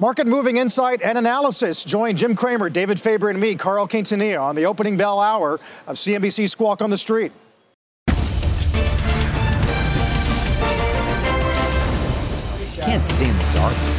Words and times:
Market 0.00 0.28
moving 0.28 0.58
insight 0.58 1.02
and 1.02 1.18
analysis. 1.18 1.84
Join 1.84 2.14
Jim 2.14 2.36
Cramer, 2.36 2.70
David 2.70 3.00
Faber, 3.00 3.30
and 3.30 3.40
me, 3.40 3.56
Carl 3.56 3.88
Quintanilla, 3.88 4.40
on 4.40 4.54
the 4.54 4.64
opening 4.64 4.96
bell 4.96 5.18
hour 5.18 5.54
of 5.88 5.96
CNBC 5.96 6.48
Squawk 6.48 6.80
on 6.80 6.90
the 6.90 6.96
Street. 6.96 7.32
Can't 12.76 13.04
see 13.04 13.24
in 13.24 13.36
the 13.36 13.44
dark. 13.54 13.97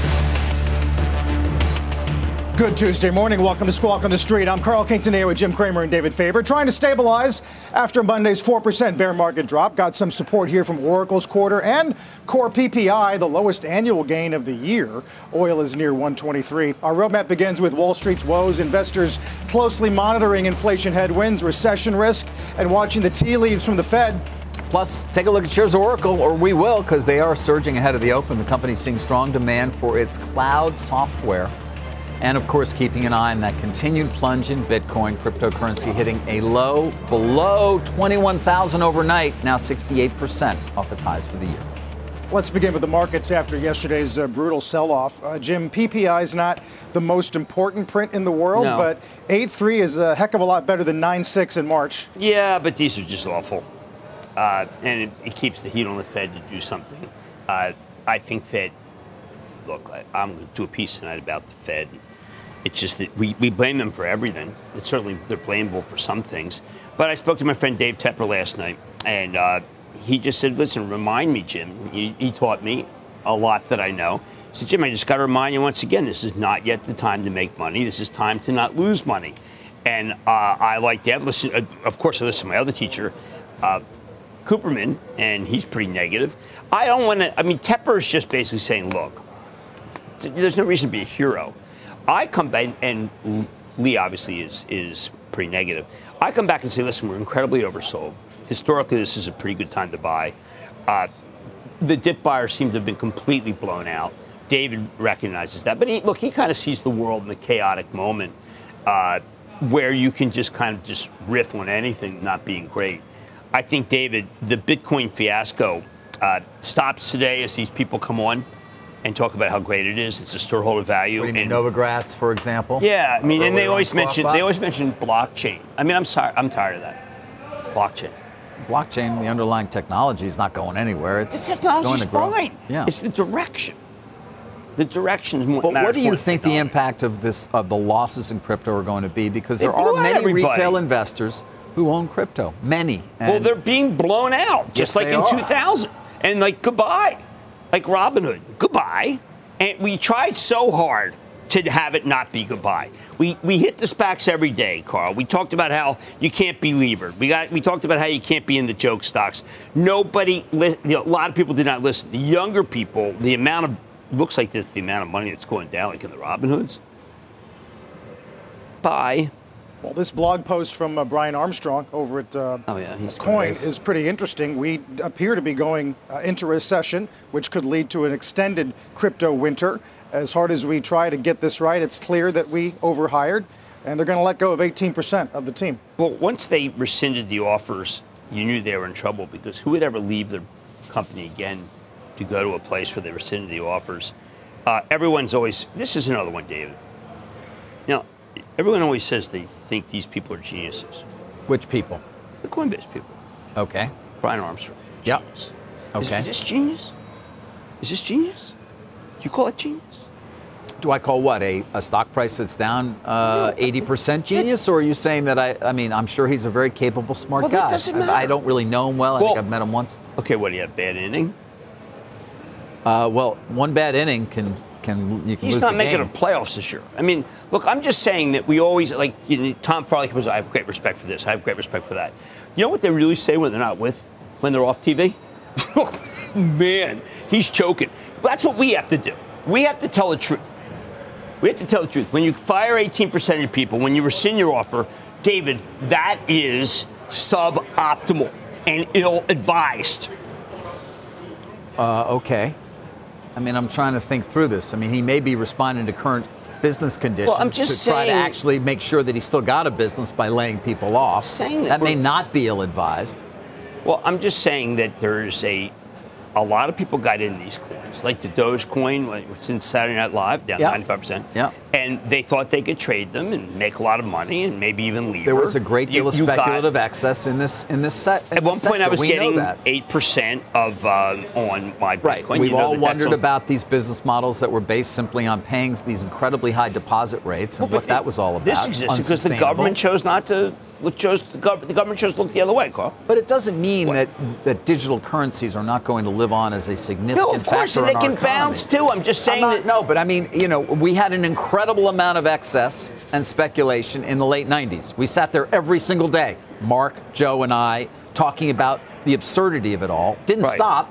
Good 2.59 2.75
Tuesday 2.75 3.09
morning. 3.09 3.41
Welcome 3.41 3.67
to 3.67 3.71
Squawk 3.71 4.03
on 4.03 4.11
the 4.11 4.17
Street. 4.17 4.49
I'm 4.49 4.59
Carl 4.59 4.83
Quintanilla 4.83 5.27
with 5.27 5.37
Jim 5.37 5.53
Cramer 5.53 5.83
and 5.83 5.89
David 5.89 6.13
Faber, 6.13 6.43
trying 6.43 6.65
to 6.65 6.73
stabilize 6.73 7.41
after 7.73 8.03
Monday's 8.03 8.43
4% 8.43 8.97
bear 8.97 9.13
market 9.13 9.47
drop. 9.47 9.77
Got 9.77 9.95
some 9.95 10.11
support 10.11 10.49
here 10.49 10.65
from 10.65 10.83
Oracle's 10.83 11.25
quarter 11.25 11.61
and 11.61 11.95
core 12.25 12.49
PPI, 12.49 13.17
the 13.17 13.29
lowest 13.29 13.63
annual 13.63 14.03
gain 14.03 14.33
of 14.33 14.43
the 14.43 14.53
year. 14.53 15.03
Oil 15.33 15.61
is 15.61 15.77
near 15.77 15.93
123. 15.93 16.75
Our 16.83 16.93
roadmap 16.93 17.29
begins 17.29 17.61
with 17.61 17.73
Wall 17.73 17.93
Street's 17.93 18.25
woes, 18.25 18.59
investors 18.59 19.21
closely 19.47 19.89
monitoring 19.89 20.45
inflation 20.45 20.91
headwinds, 20.91 21.41
recession 21.43 21.95
risk, 21.95 22.27
and 22.57 22.69
watching 22.69 23.01
the 23.01 23.09
tea 23.09 23.37
leaves 23.37 23.63
from 23.63 23.77
the 23.77 23.83
Fed. 23.83 24.19
Plus, 24.69 25.05
take 25.13 25.27
a 25.27 25.31
look 25.31 25.45
at 25.45 25.49
shares 25.49 25.75
of 25.75 25.79
Oracle, 25.79 26.19
or 26.19 26.33
we 26.33 26.51
will, 26.51 26.81
because 26.81 27.05
they 27.05 27.21
are 27.21 27.37
surging 27.37 27.77
ahead 27.77 27.95
of 27.95 28.01
the 28.01 28.11
open. 28.11 28.37
The 28.37 28.43
company's 28.43 28.79
seeing 28.79 28.99
strong 28.99 29.31
demand 29.31 29.73
for 29.75 29.97
its 29.97 30.17
cloud 30.17 30.77
software 30.77 31.49
and 32.21 32.37
of 32.37 32.47
course, 32.47 32.73
keeping 32.73 33.05
an 33.05 33.13
eye 33.13 33.31
on 33.31 33.39
that 33.41 33.57
continued 33.59 34.09
plunge 34.11 34.49
in 34.49 34.63
Bitcoin, 34.65 35.15
cryptocurrency 35.17 35.93
hitting 35.93 36.21
a 36.27 36.41
low 36.41 36.91
below 37.07 37.79
21,000 37.85 38.81
overnight, 38.81 39.33
now 39.43 39.57
68% 39.57 40.57
off 40.75 40.91
its 40.91 41.03
highs 41.03 41.25
for 41.25 41.37
the 41.37 41.45
year. 41.45 41.63
Let's 42.31 42.51
begin 42.51 42.73
with 42.73 42.81
the 42.81 42.87
markets 42.87 43.31
after 43.31 43.57
yesterday's 43.57 44.19
uh, 44.19 44.27
brutal 44.27 44.61
sell 44.61 44.91
off. 44.91 45.23
Uh, 45.23 45.39
Jim, 45.39 45.67
PPI 45.67 46.21
is 46.21 46.35
not 46.35 46.61
the 46.93 47.01
most 47.01 47.35
important 47.35 47.87
print 47.87 48.13
in 48.13 48.23
the 48.23 48.31
world, 48.31 48.65
no. 48.65 48.77
but 48.77 49.01
8.3 49.29 49.79
is 49.79 49.97
a 49.97 50.13
heck 50.13 50.35
of 50.35 50.41
a 50.41 50.45
lot 50.45 50.67
better 50.67 50.83
than 50.83 51.01
9.6 51.01 51.57
in 51.57 51.67
March. 51.67 52.07
Yeah, 52.15 52.59
but 52.59 52.75
these 52.75 52.99
are 52.99 53.03
just 53.03 53.25
awful. 53.25 53.63
Uh, 54.37 54.67
and 54.83 55.01
it, 55.01 55.11
it, 55.25 55.35
keeps 55.35 55.61
the 55.61 55.69
heat 55.69 55.87
on 55.87 55.97
the 55.97 56.03
Fed 56.03 56.31
to 56.33 56.39
do 56.53 56.61
something. 56.61 57.09
Uh, 57.47 57.71
I 58.05 58.19
think 58.19 58.47
that, 58.51 58.69
look, 59.65 59.89
I, 59.89 60.03
I'm 60.13 60.35
going 60.35 60.47
to 60.47 60.53
do 60.53 60.63
a 60.65 60.67
piece 60.67 60.99
tonight 60.99 61.17
about 61.17 61.47
the 61.47 61.53
Fed 61.53 61.89
it's 62.65 62.79
just 62.79 62.97
that 62.97 63.15
we, 63.17 63.35
we 63.39 63.49
blame 63.49 63.77
them 63.77 63.91
for 63.91 64.05
everything. 64.05 64.55
It's 64.75 64.89
certainly 64.89 65.17
they're 65.27 65.37
blamable 65.37 65.83
for 65.83 65.97
some 65.97 66.23
things. 66.23 66.61
But 66.97 67.09
I 67.09 67.15
spoke 67.15 67.37
to 67.39 67.45
my 67.45 67.53
friend 67.53 67.77
Dave 67.77 67.97
Tepper 67.97 68.27
last 68.27 68.57
night, 68.57 68.77
and 69.05 69.37
uh, 69.37 69.61
he 70.03 70.19
just 70.19 70.39
said, 70.39 70.57
"Listen, 70.57 70.89
remind 70.89 71.31
me, 71.31 71.41
Jim." 71.41 71.89
He, 71.91 72.15
he 72.19 72.31
taught 72.31 72.63
me 72.63 72.85
a 73.25 73.35
lot 73.35 73.65
that 73.69 73.79
I 73.79 73.91
know. 73.91 74.17
He 74.51 74.57
said, 74.57 74.67
"Jim, 74.67 74.83
I 74.83 74.89
just 74.89 75.07
got 75.07 75.17
to 75.17 75.21
remind 75.21 75.53
you 75.53 75.61
once 75.61 75.83
again. 75.83 76.05
This 76.05 76.23
is 76.23 76.35
not 76.35 76.65
yet 76.65 76.83
the 76.83 76.93
time 76.93 77.23
to 77.23 77.29
make 77.29 77.57
money. 77.57 77.83
This 77.83 77.99
is 77.99 78.09
time 78.09 78.39
to 78.41 78.51
not 78.51 78.75
lose 78.75 79.05
money." 79.05 79.35
And 79.85 80.11
uh, 80.11 80.17
I 80.27 80.77
like 80.79 81.03
to 81.03 81.11
have 81.13 81.23
listen. 81.23 81.55
Uh, 81.55 81.65
of 81.85 81.97
course, 81.97 82.21
I 82.21 82.25
listen 82.25 82.47
to 82.47 82.53
my 82.53 82.57
other 82.57 82.73
teacher. 82.73 83.13
Uh, 83.61 83.79
Cooperman, 84.45 84.97
and 85.17 85.47
he's 85.47 85.63
pretty 85.63 85.91
negative. 85.91 86.35
I 86.71 86.87
don't 86.87 87.05
want 87.05 87.19
to. 87.19 87.39
I 87.39 87.43
mean, 87.43 87.59
Tepper 87.59 87.99
is 87.99 88.07
just 88.07 88.29
basically 88.29 88.59
saying, 88.59 88.89
look, 88.89 89.21
there's 90.19 90.57
no 90.57 90.63
reason 90.63 90.89
to 90.89 90.91
be 90.91 91.01
a 91.01 91.05
hero. 91.05 91.53
I 92.09 92.25
come 92.25 92.49
back, 92.49 92.69
and 92.81 93.09
Lee 93.77 93.97
obviously 93.97 94.41
is 94.41 94.65
is 94.67 95.11
pretty 95.31 95.51
negative. 95.51 95.85
I 96.19 96.31
come 96.31 96.47
back 96.47 96.63
and 96.63 96.71
say, 96.71 96.81
listen, 96.81 97.07
we're 97.07 97.17
incredibly 97.17 97.61
oversold. 97.61 98.13
Historically, 98.47 98.97
this 98.97 99.15
is 99.15 99.27
a 99.27 99.31
pretty 99.31 99.53
good 99.53 99.69
time 99.69 99.91
to 99.91 99.97
buy. 99.97 100.33
Uh, 100.87 101.07
the 101.81 101.95
dip 101.95 102.23
buyers 102.23 102.51
seem 102.53 102.69
to 102.69 102.77
have 102.77 102.85
been 102.85 102.95
completely 102.95 103.51
blown 103.51 103.87
out. 103.87 104.11
David 104.47 104.87
recognizes 104.97 105.63
that, 105.65 105.77
but 105.77 105.87
he, 105.87 106.01
look, 106.01 106.17
he 106.17 106.31
kind 106.31 106.49
of 106.49 106.57
sees 106.57 106.81
the 106.81 106.89
world 106.89 107.21
in 107.21 107.27
the 107.27 107.35
chaotic 107.35 107.93
moment 107.93 108.33
uh, 108.87 109.19
where 109.69 109.91
you 109.91 110.11
can 110.11 110.31
just 110.31 110.51
kind 110.51 110.75
of 110.75 110.83
just 110.83 111.11
riff 111.27 111.53
on 111.53 111.69
anything 111.69 112.23
not 112.23 112.43
being 112.43 112.67
great. 112.67 113.01
I 113.53 113.61
think 113.61 113.87
David, 113.87 114.27
the 114.41 114.57
Bitcoin 114.57 115.11
fiasco 115.11 115.83
uh, 116.19 116.39
stops 116.59 117.11
today 117.11 117.43
as 117.43 117.55
these 117.55 117.69
people 117.69 117.99
come 117.99 118.19
on 118.19 118.43
and 119.03 119.15
talk 119.15 119.33
about 119.33 119.49
how 119.49 119.59
great 119.59 119.85
it 119.85 119.97
is. 119.97 120.21
It's 120.21 120.35
a 120.35 120.39
storeholder 120.39 120.83
value. 120.83 121.21
What 121.21 121.33
do 121.33 121.39
you 121.39 121.45
mean, 121.45 121.49
Novogratz, 121.49 122.15
for 122.15 122.31
example? 122.31 122.79
Yeah, 122.81 123.19
I 123.21 123.25
mean, 123.25 123.41
and 123.43 123.57
they 123.57 123.67
always 123.67 123.93
mention 123.93 124.25
they 124.25 124.41
always 124.41 124.59
mention 124.59 124.93
blockchain. 124.93 125.59
I 125.77 125.83
mean, 125.83 125.95
I'm 125.95 126.05
sorry, 126.05 126.33
I'm 126.35 126.49
tired 126.49 126.75
of 126.75 126.81
that. 126.81 127.73
Blockchain. 127.73 128.11
Blockchain, 128.67 129.19
the 129.19 129.27
underlying 129.27 129.67
technology 129.67 130.27
is 130.27 130.37
not 130.37 130.53
going 130.53 130.77
anywhere. 130.77 131.21
It's, 131.21 131.47
the 131.47 131.55
technology's 131.55 132.03
it's 132.03 132.11
going 132.11 132.31
to 132.31 132.35
grow. 132.35 132.49
fine. 132.49 132.57
Yeah. 132.67 132.85
It's 132.87 132.99
the 132.99 133.09
direction. 133.09 133.75
The 134.75 134.85
direction 134.85 135.41
is 135.41 135.47
more. 135.47 135.61
But 135.61 135.73
what 135.73 135.93
do 135.95 136.01
you 136.01 136.07
more 136.07 136.15
think 136.15 136.41
the 136.41 136.57
impact 136.57 137.03
of 137.03 137.21
this 137.21 137.49
of 137.53 137.69
the 137.69 137.75
losses 137.75 138.31
in 138.31 138.39
crypto 138.39 138.75
are 138.77 138.83
going 138.83 139.03
to 139.03 139.09
be? 139.09 139.29
Because 139.29 139.59
there 139.59 139.73
are 139.73 139.93
many 139.93 140.15
everybody. 140.15 140.45
retail 140.45 140.77
investors 140.77 141.43
who 141.75 141.89
own 141.89 142.07
crypto. 142.07 142.53
Many. 142.61 143.03
well, 143.19 143.39
they're 143.39 143.55
being 143.55 143.95
blown 143.95 144.33
out, 144.33 144.73
just 144.73 144.91
Yes, 144.91 144.95
like 144.95 145.07
in 145.07 145.15
are. 145.15 145.27
2000. 145.27 145.91
And 146.21 146.39
like 146.39 146.61
goodbye, 146.61 147.17
like 147.71 147.83
Robinhood, 147.83 148.41
goodbye. 148.57 149.19
And 149.59 149.79
we 149.79 149.97
tried 149.97 150.37
so 150.37 150.71
hard 150.71 151.13
to 151.49 151.63
have 151.63 151.95
it 151.95 152.05
not 152.05 152.31
be 152.31 152.43
goodbye. 152.43 152.91
We 153.17 153.37
we 153.43 153.57
hit 153.57 153.77
the 153.77 153.87
SPACs 153.87 154.27
every 154.27 154.51
day, 154.51 154.83
Carl. 154.85 155.13
We 155.13 155.25
talked 155.25 155.53
about 155.53 155.71
how 155.71 155.97
you 156.19 156.29
can't 156.29 156.59
be 156.61 156.73
levered. 156.73 157.19
We 157.19 157.27
got 157.27 157.51
we 157.51 157.59
talked 157.59 157.85
about 157.85 157.99
how 157.99 158.05
you 158.05 158.21
can't 158.21 158.45
be 158.45 158.57
in 158.57 158.67
the 158.67 158.73
joke 158.73 159.03
stocks. 159.03 159.43
Nobody, 159.75 160.45
li- 160.51 160.77
you 160.83 160.91
know, 160.91 161.03
a 161.03 161.03
lot 161.03 161.29
of 161.29 161.35
people 161.35 161.53
did 161.53 161.65
not 161.65 161.81
listen. 161.81 162.11
The 162.11 162.17
younger 162.19 162.63
people, 162.63 163.13
the 163.19 163.33
amount 163.33 163.65
of 163.65 163.77
looks 164.11 164.37
like 164.37 164.51
this, 164.51 164.67
the 164.67 164.79
amount 164.79 165.03
of 165.03 165.09
money 165.09 165.29
that's 165.31 165.45
going 165.45 165.67
down, 165.69 165.91
like 165.91 166.03
in 166.03 166.11
the 166.11 166.17
Robinhoods. 166.17 166.79
Bye. 168.81 169.31
Well, 169.81 169.93
this 169.93 170.11
blog 170.11 170.43
post 170.43 170.75
from 170.75 170.97
uh, 170.97 171.05
Brian 171.05 171.35
Armstrong 171.35 171.85
over 171.93 172.19
at 172.19 172.35
uh, 172.35 172.57
Oh, 172.67 172.75
yeah, 172.75 172.97
Coin 173.17 173.49
is 173.49 173.79
pretty 173.79 174.09
interesting. 174.09 174.57
We 174.57 174.81
appear 175.01 175.35
to 175.35 175.41
be 175.41 175.53
going 175.53 175.95
uh, 176.09 176.19
into 176.19 176.45
recession, 176.47 177.07
which 177.31 177.49
could 177.49 177.63
lead 177.63 177.89
to 177.91 178.03
an 178.03 178.11
extended 178.11 178.73
crypto 178.93 179.31
winter. 179.31 179.79
As 180.11 180.33
hard 180.33 180.51
as 180.51 180.67
we 180.67 180.81
try 180.81 181.09
to 181.09 181.15
get 181.15 181.39
this 181.39 181.61
right, 181.61 181.81
it's 181.81 181.97
clear 181.97 182.29
that 182.31 182.49
we 182.49 182.73
overhired, 182.81 183.45
and 183.85 183.97
they're 183.97 184.05
going 184.05 184.19
to 184.19 184.23
let 184.23 184.37
go 184.37 184.51
of 184.51 184.59
18% 184.59 185.31
of 185.31 185.45
the 185.45 185.51
team. 185.51 185.79
Well, 185.95 186.11
once 186.11 186.45
they 186.45 186.69
rescinded 186.69 187.29
the 187.29 187.39
offers, 187.39 188.03
you 188.31 188.43
knew 188.43 188.61
they 188.61 188.75
were 188.75 188.85
in 188.85 188.93
trouble 188.93 189.27
because 189.27 189.59
who 189.59 189.71
would 189.71 189.83
ever 189.83 189.99
leave 189.99 190.29
their 190.29 190.43
company 190.89 191.27
again 191.27 191.63
to 192.17 192.25
go 192.25 192.43
to 192.43 192.55
a 192.55 192.59
place 192.59 192.93
where 192.95 193.03
they 193.03 193.11
rescinded 193.11 193.49
the 193.49 193.61
offers? 193.61 194.13
Uh, 194.65 194.81
everyone's 194.91 195.33
always, 195.33 195.67
this 195.75 195.95
is 195.95 196.09
another 196.09 196.31
one, 196.31 196.45
David. 196.47 196.75
Now, 197.87 198.03
everyone 198.57 198.81
always 198.81 199.03
says 199.03 199.27
they 199.29 199.43
think 199.69 199.89
these 199.89 200.05
people 200.05 200.35
are 200.35 200.39
geniuses. 200.39 201.03
which 201.47 201.67
people? 201.69 201.99
The 202.41 202.47
Coinbase 202.47 202.91
people. 202.93 203.09
Okay. 203.57 203.89
Brian 204.21 204.39
Armstrong. 204.39 204.77
Yep. 205.03 205.19
Genius. 205.21 205.53
Okay. 205.95 206.19
Is, 206.19 206.25
this 206.27 206.39
genius? 206.39 206.93
Is 207.81 207.89
this 207.89 208.01
genius? 208.01 208.53
Do 209.19 209.23
you 209.23 209.29
call 209.29 209.47
it 209.47 209.57
genius? 209.57 209.83
Do 210.81 210.91
I 210.91 210.99
call 210.99 211.21
what 211.21 211.41
a, 211.41 211.63
a 211.73 211.81
stock 211.81 212.11
price 212.13 212.37
that's 212.37 212.55
down 212.55 212.95
uh, 213.03 213.53
No. 213.57 213.63
80% 213.63 214.23
genius, 214.23 214.67
or 214.69 214.77
are 214.77 214.81
you 214.81 214.93
saying 214.93 215.25
that 215.25 215.37
I? 215.37 215.57
I 215.61 215.73
mean, 215.73 215.91
I'm 215.91 216.05
sure 216.07 216.25
he's 216.27 216.45
a 216.45 216.49
very 216.49 216.69
capable, 216.69 217.15
smart 217.15 217.43
Well, 217.43 217.51
guy. 217.51 217.57
that 217.61 217.69
doesn't 217.71 217.95
I- 217.95 217.99
matter. 217.99 218.11
I 218.11 218.25
don't 218.27 218.45
really 218.45 218.63
know 218.65 218.89
him 218.89 218.97
well. 218.97 219.17
I 219.17 219.19
Well- 219.21 219.29
think 219.33 219.39
I've 219.39 219.49
met 219.49 219.61
him 219.61 219.71
once. 219.73 219.97
Okay, 220.19 220.35
what 220.37 220.49
do 220.49 220.55
you 220.55 220.61
have? 220.61 220.75
Bad 220.77 220.95
inning? 220.95 221.33
Uh, 222.85 223.09
well, 223.11 223.35
one 223.49 223.73
bad 223.73 223.93
inning 223.95 224.25
can 224.27 224.55
can 224.81 225.27
you 225.27 225.37
can 225.37 225.45
He's 225.47 225.61
not 225.61 225.71
the 225.71 225.77
making 225.77 225.97
game. 225.97 226.09
a 226.13 226.17
playoffs 226.17 226.55
this 226.55 226.71
year. 226.71 226.81
I 226.97 227.01
mean, 227.01 227.25
look, 227.51 227.65
I'm 227.65 227.81
just 227.81 228.03
saying 228.03 228.33
that 228.33 228.47
we 228.47 228.59
always 228.59 228.93
like 228.93 229.13
you 229.27 229.37
know, 229.37 229.55
Tom 229.61 229.85
Farley 229.85 230.11
was. 230.11 230.27
I 230.27 230.35
have 230.37 230.51
great 230.51 230.67
respect 230.67 230.97
for 230.97 231.07
this. 231.07 231.25
I 231.27 231.31
have 231.31 231.43
great 231.43 231.57
respect 231.57 231.85
for 231.85 231.95
that. 231.95 232.13
You 232.55 232.63
know 232.63 232.69
what 232.69 232.81
they 232.81 232.89
really 232.89 233.15
say 233.15 233.37
when 233.37 233.51
they're 233.51 233.59
not 233.59 233.77
with, 233.77 234.01
when 234.39 234.53
they're 234.53 234.65
off 234.65 234.81
TV? 234.81 235.15
Man, 236.35 237.01
he's 237.29 237.49
choking. 237.49 237.89
That's 238.21 238.43
what 238.43 238.57
we 238.57 238.71
have 238.71 238.89
to 238.89 238.97
do. 238.97 239.15
We 239.47 239.63
have 239.63 239.79
to 239.79 239.87
tell 239.87 240.09
the 240.09 240.17
truth. 240.17 240.41
We 241.41 241.49
have 241.49 241.57
to 241.59 241.65
tell 241.65 241.81
the 241.81 241.87
truth. 241.87 242.11
When 242.11 242.23
you 242.23 242.33
fire 242.33 242.73
18% 242.73 243.33
of 243.33 243.39
your 243.39 243.49
people, 243.49 243.79
when 243.79 243.95
you 243.95 244.03
rescind 244.03 244.37
your 244.37 244.53
offer, 244.53 244.85
David, 245.23 245.61
that 245.83 246.19
is 246.27 246.85
suboptimal 247.07 248.31
and 248.67 248.87
ill 248.93 249.23
advised. 249.29 250.09
Uh, 251.77 252.15
okay. 252.15 252.53
I 253.39 253.41
mean, 253.41 253.55
I'm 253.55 253.69
trying 253.69 253.93
to 253.93 254.01
think 254.01 254.25
through 254.25 254.49
this. 254.49 254.73
I 254.73 254.77
mean, 254.77 254.89
he 254.89 255.01
may 255.01 255.21
be 255.21 255.37
responding 255.37 255.85
to 255.85 255.93
current 255.93 256.27
business 256.61 256.97
conditions 256.97 257.29
Well, 257.29 257.41
I'm 257.41 257.51
just 257.51 257.85
to 257.85 257.91
try 257.91 258.07
to 258.07 258.11
actually 258.11 258.59
make 258.59 258.81
sure 258.81 259.01
that 259.01 259.15
he's 259.15 259.23
still 259.23 259.39
got 259.39 259.65
a 259.65 259.71
business 259.71 260.11
by 260.11 260.27
laying 260.27 260.57
people 260.59 260.97
off. 260.97 261.23
Saying 261.23 261.63
that 261.63 261.79
that 261.79 261.81
may 261.81 261.95
not 261.95 262.33
be 262.33 262.47
ill-advised. 262.47 263.23
Well, 263.85 264.01
I'm 264.03 264.19
just 264.19 264.39
saying 264.39 264.75
that 264.75 264.97
there's 264.97 265.41
a 265.45 265.71
a 266.35 266.43
lot 266.43 266.69
of 266.69 266.77
people 266.77 266.97
got 266.97 267.21
in 267.21 267.39
these 267.39 267.57
coins, 267.57 268.03
like 268.03 268.21
the 268.21 268.27
Dogecoin 268.27 269.23
since 269.39 269.65
Saturday 269.65 269.95
Night 269.95 270.13
Live, 270.13 270.45
down 270.45 270.59
Yeah. 270.59 270.71
95%. 270.71 271.25
Yeah. 271.33 271.51
And 271.73 271.99
they 272.07 272.21
thought 272.21 272.49
they 272.51 272.61
could 272.61 272.77
trade 272.77 273.11
them 273.11 273.33
and 273.33 273.55
make 273.55 273.79
a 273.79 273.83
lot 273.83 273.99
of 273.99 274.05
money 274.05 274.43
and 274.43 274.59
maybe 274.59 274.83
even 274.83 275.11
leave. 275.11 275.25
There 275.25 275.35
her. 275.35 275.41
was 275.41 275.55
a 275.55 275.59
great 275.59 275.89
deal 275.89 276.03
You- 276.03 276.07
of 276.09 276.15
you 276.19 276.25
got- 276.25 276.35
speculative 276.35 276.75
excess 276.75 277.25
in 277.27 277.37
this 277.39 277.65
in 277.69 277.81
this 277.81 277.93
set. 277.95 278.23
in 278.31 278.37
At 278.37 278.43
one 278.43 278.53
this 278.55 278.65
point, 278.65 278.81
I 278.81 278.87
was 278.89 278.99
We 279.01 279.07
getting 279.07 279.39
eight 279.65 279.87
percent 279.89 280.43
of 280.53 280.85
um, 280.85 281.25
on 281.35 281.73
my 281.79 281.97
Bitcoin. 281.97 282.03
Right. 282.03 282.29
We've 282.29 282.51
know 282.51 282.57
all 282.59 282.71
that 282.73 282.79
wondered 282.79 283.07
on- 283.07 283.13
about 283.13 283.47
these 283.47 283.63
business 283.63 284.05
models 284.05 284.39
that 284.39 284.51
were 284.51 284.61
based 284.61 284.91
simply 284.93 285.25
on 285.27 285.41
paying 285.41 285.77
these 285.85 286.03
incredibly 286.03 286.51
high 286.51 286.69
deposit 286.69 287.21
rates 287.25 287.59
and 287.59 287.69
Well, 287.69 287.79
what 287.79 287.87
but 287.87 287.93
that 287.93 288.05
was 288.05 288.19
all 288.19 288.35
about. 288.35 288.45
This 288.45 288.65
exists 288.65 288.97
because 288.97 289.23
the 289.23 289.35
government 289.35 289.75
chose 289.77 290.03
not 290.03 290.25
to. 290.27 290.53
The, 290.81 290.91
gov- 290.91 291.67
the 291.67 291.73
government 291.73 291.99
chose 291.99 292.13
to 292.13 292.21
look 292.23 292.31
the 292.31 292.41
other 292.41 292.53
way, 292.53 292.69
Carl. 292.69 292.93
But 293.07 293.17
it 293.17 293.27
doesn't 293.27 293.59
mean 293.59 293.87
What? 293.87 293.93
that, 293.95 294.43
that 294.45 294.65
digital 294.65 294.99
currencies 294.99 295.55
are 295.55 295.63
not 295.63 295.83
going 295.83 296.05
to 296.05 296.09
live 296.09 296.31
on 296.33 296.53
as 296.53 296.67
a 296.67 296.75
significant 296.75 297.17
No, 297.27 297.33
of 297.35 297.45
course, 297.45 297.75
and 297.77 297.87
they 297.87 297.93
can 297.93 298.13
economy. 298.13 298.21
bounce 298.21 298.63
too. 298.63 298.87
I'm 298.89 299.03
just 299.03 299.23
saying 299.23 299.43
I'm 299.43 299.49
not- 299.49 299.57
that. 299.57 299.65
no, 299.65 299.83
but 299.83 299.97
I 299.97 300.03
mean, 300.03 300.29
you 300.33 300.47
know, 300.47 300.59
we 300.61 300.93
had 300.93 301.13
an 301.13 301.25
incredible 301.25 301.89
amount 301.89 302.17
of 302.17 302.25
excess 302.25 302.91
and 303.13 303.25
speculation 303.25 304.03
in 304.03 304.17
the 304.17 304.25
late 304.25 304.47
90s. 304.47 304.95
We 304.97 305.07
sat 305.07 305.31
there 305.31 305.47
every 305.53 305.79
single 305.79 306.07
day, 306.07 306.37
Mark, 306.61 306.95
Joe, 307.13 307.43
and 307.43 307.53
I, 307.53 307.89
talking 308.13 308.49
about 308.49 308.81
the 309.05 309.13
absurdity 309.13 309.73
of 309.73 309.81
it 309.83 309.89
all. 309.89 310.17
Didn't 310.25 310.43
Right. 310.43 310.55
stop 310.55 310.89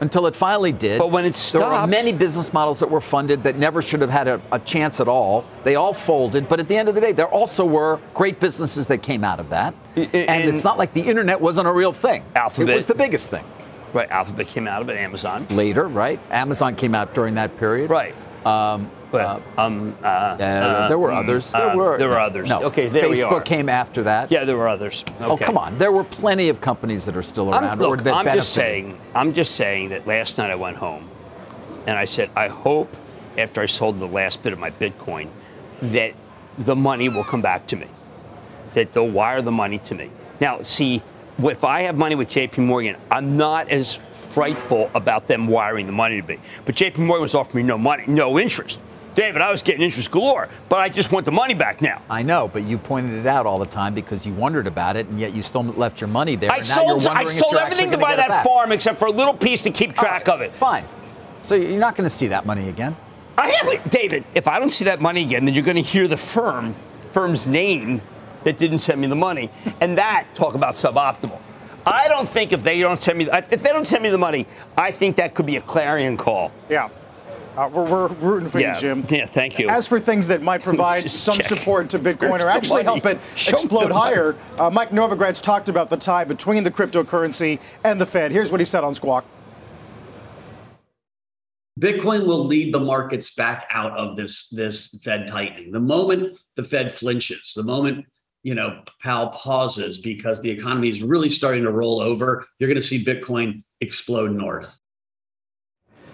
until 0.00 0.26
it 0.26 0.36
finally 0.36 0.72
did. 0.72 0.98
But 0.98 1.10
when 1.10 1.24
it 1.24 1.34
started. 1.34 1.70
there 1.72 1.80
were 1.80 1.86
many 1.86 2.12
business 2.12 2.52
models 2.52 2.80
that 2.80 2.90
were 2.90 3.00
funded 3.00 3.42
that 3.44 3.56
never 3.56 3.80
should 3.82 4.00
have 4.00 4.10
had 4.10 4.28
a, 4.28 4.40
a 4.52 4.58
chance 4.58 5.00
at 5.00 5.08
all. 5.08 5.44
They 5.64 5.76
all 5.76 5.92
folded. 5.92 6.48
But 6.48 6.60
at 6.60 6.68
the 6.68 6.76
end 6.76 6.88
of 6.88 6.94
the 6.94 7.00
day, 7.00 7.12
there 7.12 7.28
also 7.28 7.64
were 7.64 8.00
great 8.14 8.40
businesses 8.40 8.86
that 8.88 8.98
came 8.98 9.24
out 9.24 9.40
of 9.40 9.48
that. 9.50 9.74
And, 9.94 10.14
and- 10.14 10.48
it's 10.48 10.64
not 10.64 10.78
like 10.78 10.92
the 10.92 11.02
internet 11.02 11.40
wasn't 11.40 11.68
a 11.68 11.72
real 11.72 11.92
thing. 11.92 12.24
Alphabet. 12.34 12.70
It 12.70 12.74
was 12.74 12.86
the 12.86 12.94
biggest 12.94 13.30
thing. 13.30 13.44
Right, 13.92 14.10
Alphabet 14.10 14.48
came 14.48 14.68
out 14.68 14.82
of 14.82 14.90
it. 14.90 14.98
Amazon. 14.98 15.46
Later, 15.50 15.86
right? 15.88 16.20
Amazon 16.30 16.76
came 16.76 16.94
out 16.94 17.14
during 17.14 17.34
that 17.36 17.56
period. 17.58 17.88
Right. 17.88 18.14
Um, 18.44 18.90
But 19.10 19.40
um, 19.56 19.96
uh, 20.02 20.06
uh, 20.06 20.88
there 20.88 20.98
were 20.98 21.12
others. 21.12 21.52
There 21.52 21.70
uh, 21.70 21.76
were 21.76 21.98
there 21.98 22.08
were 22.08 22.20
others. 22.20 22.48
No. 22.48 22.64
Okay, 22.64 22.88
there 22.88 23.04
Facebook 23.04 23.10
we 23.10 23.22
are. 23.22 23.40
came 23.40 23.68
after 23.68 24.02
that. 24.02 24.30
Yeah, 24.30 24.44
there 24.44 24.56
were 24.56 24.68
others. 24.68 25.04
Oh, 25.20 25.36
come 25.36 25.56
on. 25.56 25.78
There 25.78 25.92
were 25.92 26.04
plenty 26.04 26.48
of 26.48 26.60
companies 26.60 27.04
that 27.04 27.16
are 27.16 27.22
still 27.22 27.50
around. 27.50 27.64
I'm, 27.64 27.80
or 27.80 27.96
look, 27.96 28.04
that 28.04 28.14
I'm 28.14 28.26
just 28.26 28.52
saying. 28.52 28.98
I'm 29.14 29.32
just 29.32 29.54
saying 29.54 29.90
that 29.90 30.06
last 30.06 30.38
night 30.38 30.50
I 30.50 30.56
went 30.56 30.76
home, 30.76 31.08
and 31.86 31.96
I 31.96 32.04
said, 32.04 32.30
I 32.34 32.48
hope 32.48 32.94
after 33.38 33.60
I 33.60 33.66
sold 33.66 34.00
the 34.00 34.08
last 34.08 34.42
bit 34.42 34.52
of 34.52 34.58
my 34.58 34.70
Bitcoin, 34.70 35.28
that 35.82 36.14
the 36.58 36.74
money 36.74 37.08
will 37.08 37.24
come 37.24 37.42
back 37.42 37.66
to 37.68 37.76
me, 37.76 37.86
that 38.72 38.92
they'll 38.92 39.08
wire 39.08 39.42
the 39.42 39.52
money 39.52 39.78
to 39.78 39.94
me. 39.94 40.10
Now, 40.40 40.62
see, 40.62 41.02
if 41.38 41.64
I 41.64 41.82
have 41.82 41.96
money 41.96 42.14
with 42.14 42.28
J.P. 42.28 42.62
Morgan, 42.62 42.96
I'm 43.10 43.36
not 43.36 43.68
as 43.68 44.00
frightful 44.12 44.90
about 44.94 45.26
them 45.26 45.46
wiring 45.46 45.86
the 45.86 45.92
money 45.92 46.20
to 46.20 46.26
me. 46.26 46.38
But 46.64 46.74
J.P. 46.74 47.02
Morgan 47.02 47.22
was 47.22 47.34
offering 47.34 47.64
me 47.64 47.68
no 47.68 47.78
money, 47.78 48.04
no 48.06 48.38
interest. 48.38 48.80
David, 49.16 49.40
I 49.40 49.50
was 49.50 49.62
getting 49.62 49.80
interest 49.80 50.10
galore, 50.10 50.48
but 50.68 50.78
I 50.78 50.90
just 50.90 51.10
want 51.10 51.24
the 51.24 51.32
money 51.32 51.54
back 51.54 51.80
now. 51.80 52.02
I 52.10 52.22
know, 52.22 52.48
but 52.48 52.64
you 52.64 52.76
pointed 52.76 53.18
it 53.18 53.26
out 53.26 53.46
all 53.46 53.58
the 53.58 53.64
time 53.64 53.94
because 53.94 54.26
you 54.26 54.34
wondered 54.34 54.66
about 54.66 54.94
it, 54.96 55.06
and 55.06 55.18
yet 55.18 55.32
you 55.32 55.40
still 55.40 55.64
left 55.64 56.02
your 56.02 56.08
money 56.08 56.36
there. 56.36 56.52
I 56.52 56.58
and 56.58 56.68
now 56.68 56.82
you're 56.82 57.00
sold, 57.00 57.16
I 57.16 57.24
sold 57.24 57.54
everything 57.54 57.90
to 57.92 57.96
buy 57.96 58.10
gonna 58.10 58.16
get 58.16 58.26
it 58.26 58.28
that 58.28 58.44
farm 58.44 58.72
except 58.72 58.98
for 58.98 59.06
a 59.06 59.10
little 59.10 59.32
piece 59.32 59.62
to 59.62 59.70
keep 59.70 59.94
track 59.94 60.28
All 60.28 60.34
of 60.34 60.42
it. 60.42 60.54
Fine. 60.54 60.84
So 61.40 61.54
you're 61.54 61.80
not 61.80 61.96
going 61.96 62.06
to 62.08 62.14
see 62.14 62.26
that 62.26 62.44
money 62.44 62.68
again. 62.68 62.94
I 63.38 63.48
have, 63.48 63.90
David. 63.90 64.24
If 64.34 64.48
I 64.48 64.58
don't 64.58 64.70
see 64.70 64.84
that 64.84 65.00
money 65.00 65.24
again, 65.24 65.46
then 65.46 65.54
you're 65.54 65.64
going 65.64 65.76
to 65.76 65.82
hear 65.82 66.08
the 66.08 66.16
firm, 66.18 66.74
firm's 67.10 67.46
name 67.46 68.02
that 68.44 68.58
didn't 68.58 68.78
send 68.78 69.00
me 69.00 69.06
the 69.06 69.16
money, 69.16 69.50
and 69.80 69.96
that 69.96 70.26
talk 70.34 70.54
about 70.54 70.74
suboptimal. 70.74 71.38
I 71.86 72.08
don't 72.08 72.28
think 72.28 72.52
if 72.52 72.62
they 72.62 72.80
don't 72.80 73.00
send 73.00 73.16
me, 73.16 73.28
if 73.32 73.62
they 73.62 73.70
don't 73.70 73.86
send 73.86 74.02
me 74.02 74.10
the 74.10 74.18
money, 74.18 74.46
I 74.76 74.90
think 74.90 75.16
that 75.16 75.34
could 75.34 75.46
be 75.46 75.56
a 75.56 75.60
clarion 75.62 76.16
call. 76.16 76.52
Yeah. 76.68 76.90
Uh, 77.56 77.70
we're, 77.72 77.84
we're 77.84 78.06
rooting 78.08 78.48
for 78.48 78.60
Yeah. 78.60 78.74
you, 78.74 78.80
Jim. 78.80 79.04
Yeah, 79.08 79.24
thank 79.26 79.58
you. 79.58 79.68
As 79.68 79.86
for 79.86 79.98
things 79.98 80.26
that 80.28 80.42
might 80.42 80.62
provide 80.70 81.10
some 81.10 81.36
check. 81.36 81.46
support 81.46 81.90
to 81.90 81.98
Bitcoin 81.98 82.30
Where's 82.30 82.44
or 82.44 82.48
actually 82.48 82.82
help 82.82 83.06
it 83.06 83.18
Show 83.34 83.52
explode 83.52 83.92
higher, 83.92 84.36
uh, 84.58 84.68
Mike 84.70 84.90
Novogratz 84.90 85.40
talked 85.40 85.68
about 85.68 85.88
the 85.88 85.96
tie 85.96 86.24
between 86.24 86.64
the 86.64 86.70
cryptocurrency 86.70 87.58
and 87.82 88.00
the 88.00 88.06
Fed. 88.06 88.30
Here's 88.32 88.50
what 88.50 88.60
he 88.60 88.66
said 88.66 88.84
on 88.84 88.94
Squawk. 88.94 89.24
Bitcoin 91.80 92.26
will 92.26 92.44
lead 92.46 92.72
the 92.72 92.80
markets 92.80 93.34
back 93.34 93.66
out 93.70 93.92
of 93.98 94.16
this 94.16 94.48
this 94.48 94.98
Fed 95.02 95.28
tightening. 95.28 95.72
The 95.72 95.80
moment 95.80 96.38
the 96.56 96.64
Fed 96.64 96.90
flinches, 96.92 97.52
the 97.54 97.62
moment 97.62 98.06
you 98.42 98.54
know 98.54 98.82
Powell 99.02 99.28
pauses 99.28 99.98
because 99.98 100.40
the 100.40 100.50
economy 100.50 100.88
is 100.88 101.02
really 101.02 101.28
starting 101.28 101.64
to 101.64 101.70
roll 101.70 102.00
over, 102.00 102.46
you're 102.58 102.68
going 102.68 102.80
to 102.80 102.86
see 102.86 103.04
Bitcoin 103.04 103.62
explode 103.82 104.32
north. 104.32 104.78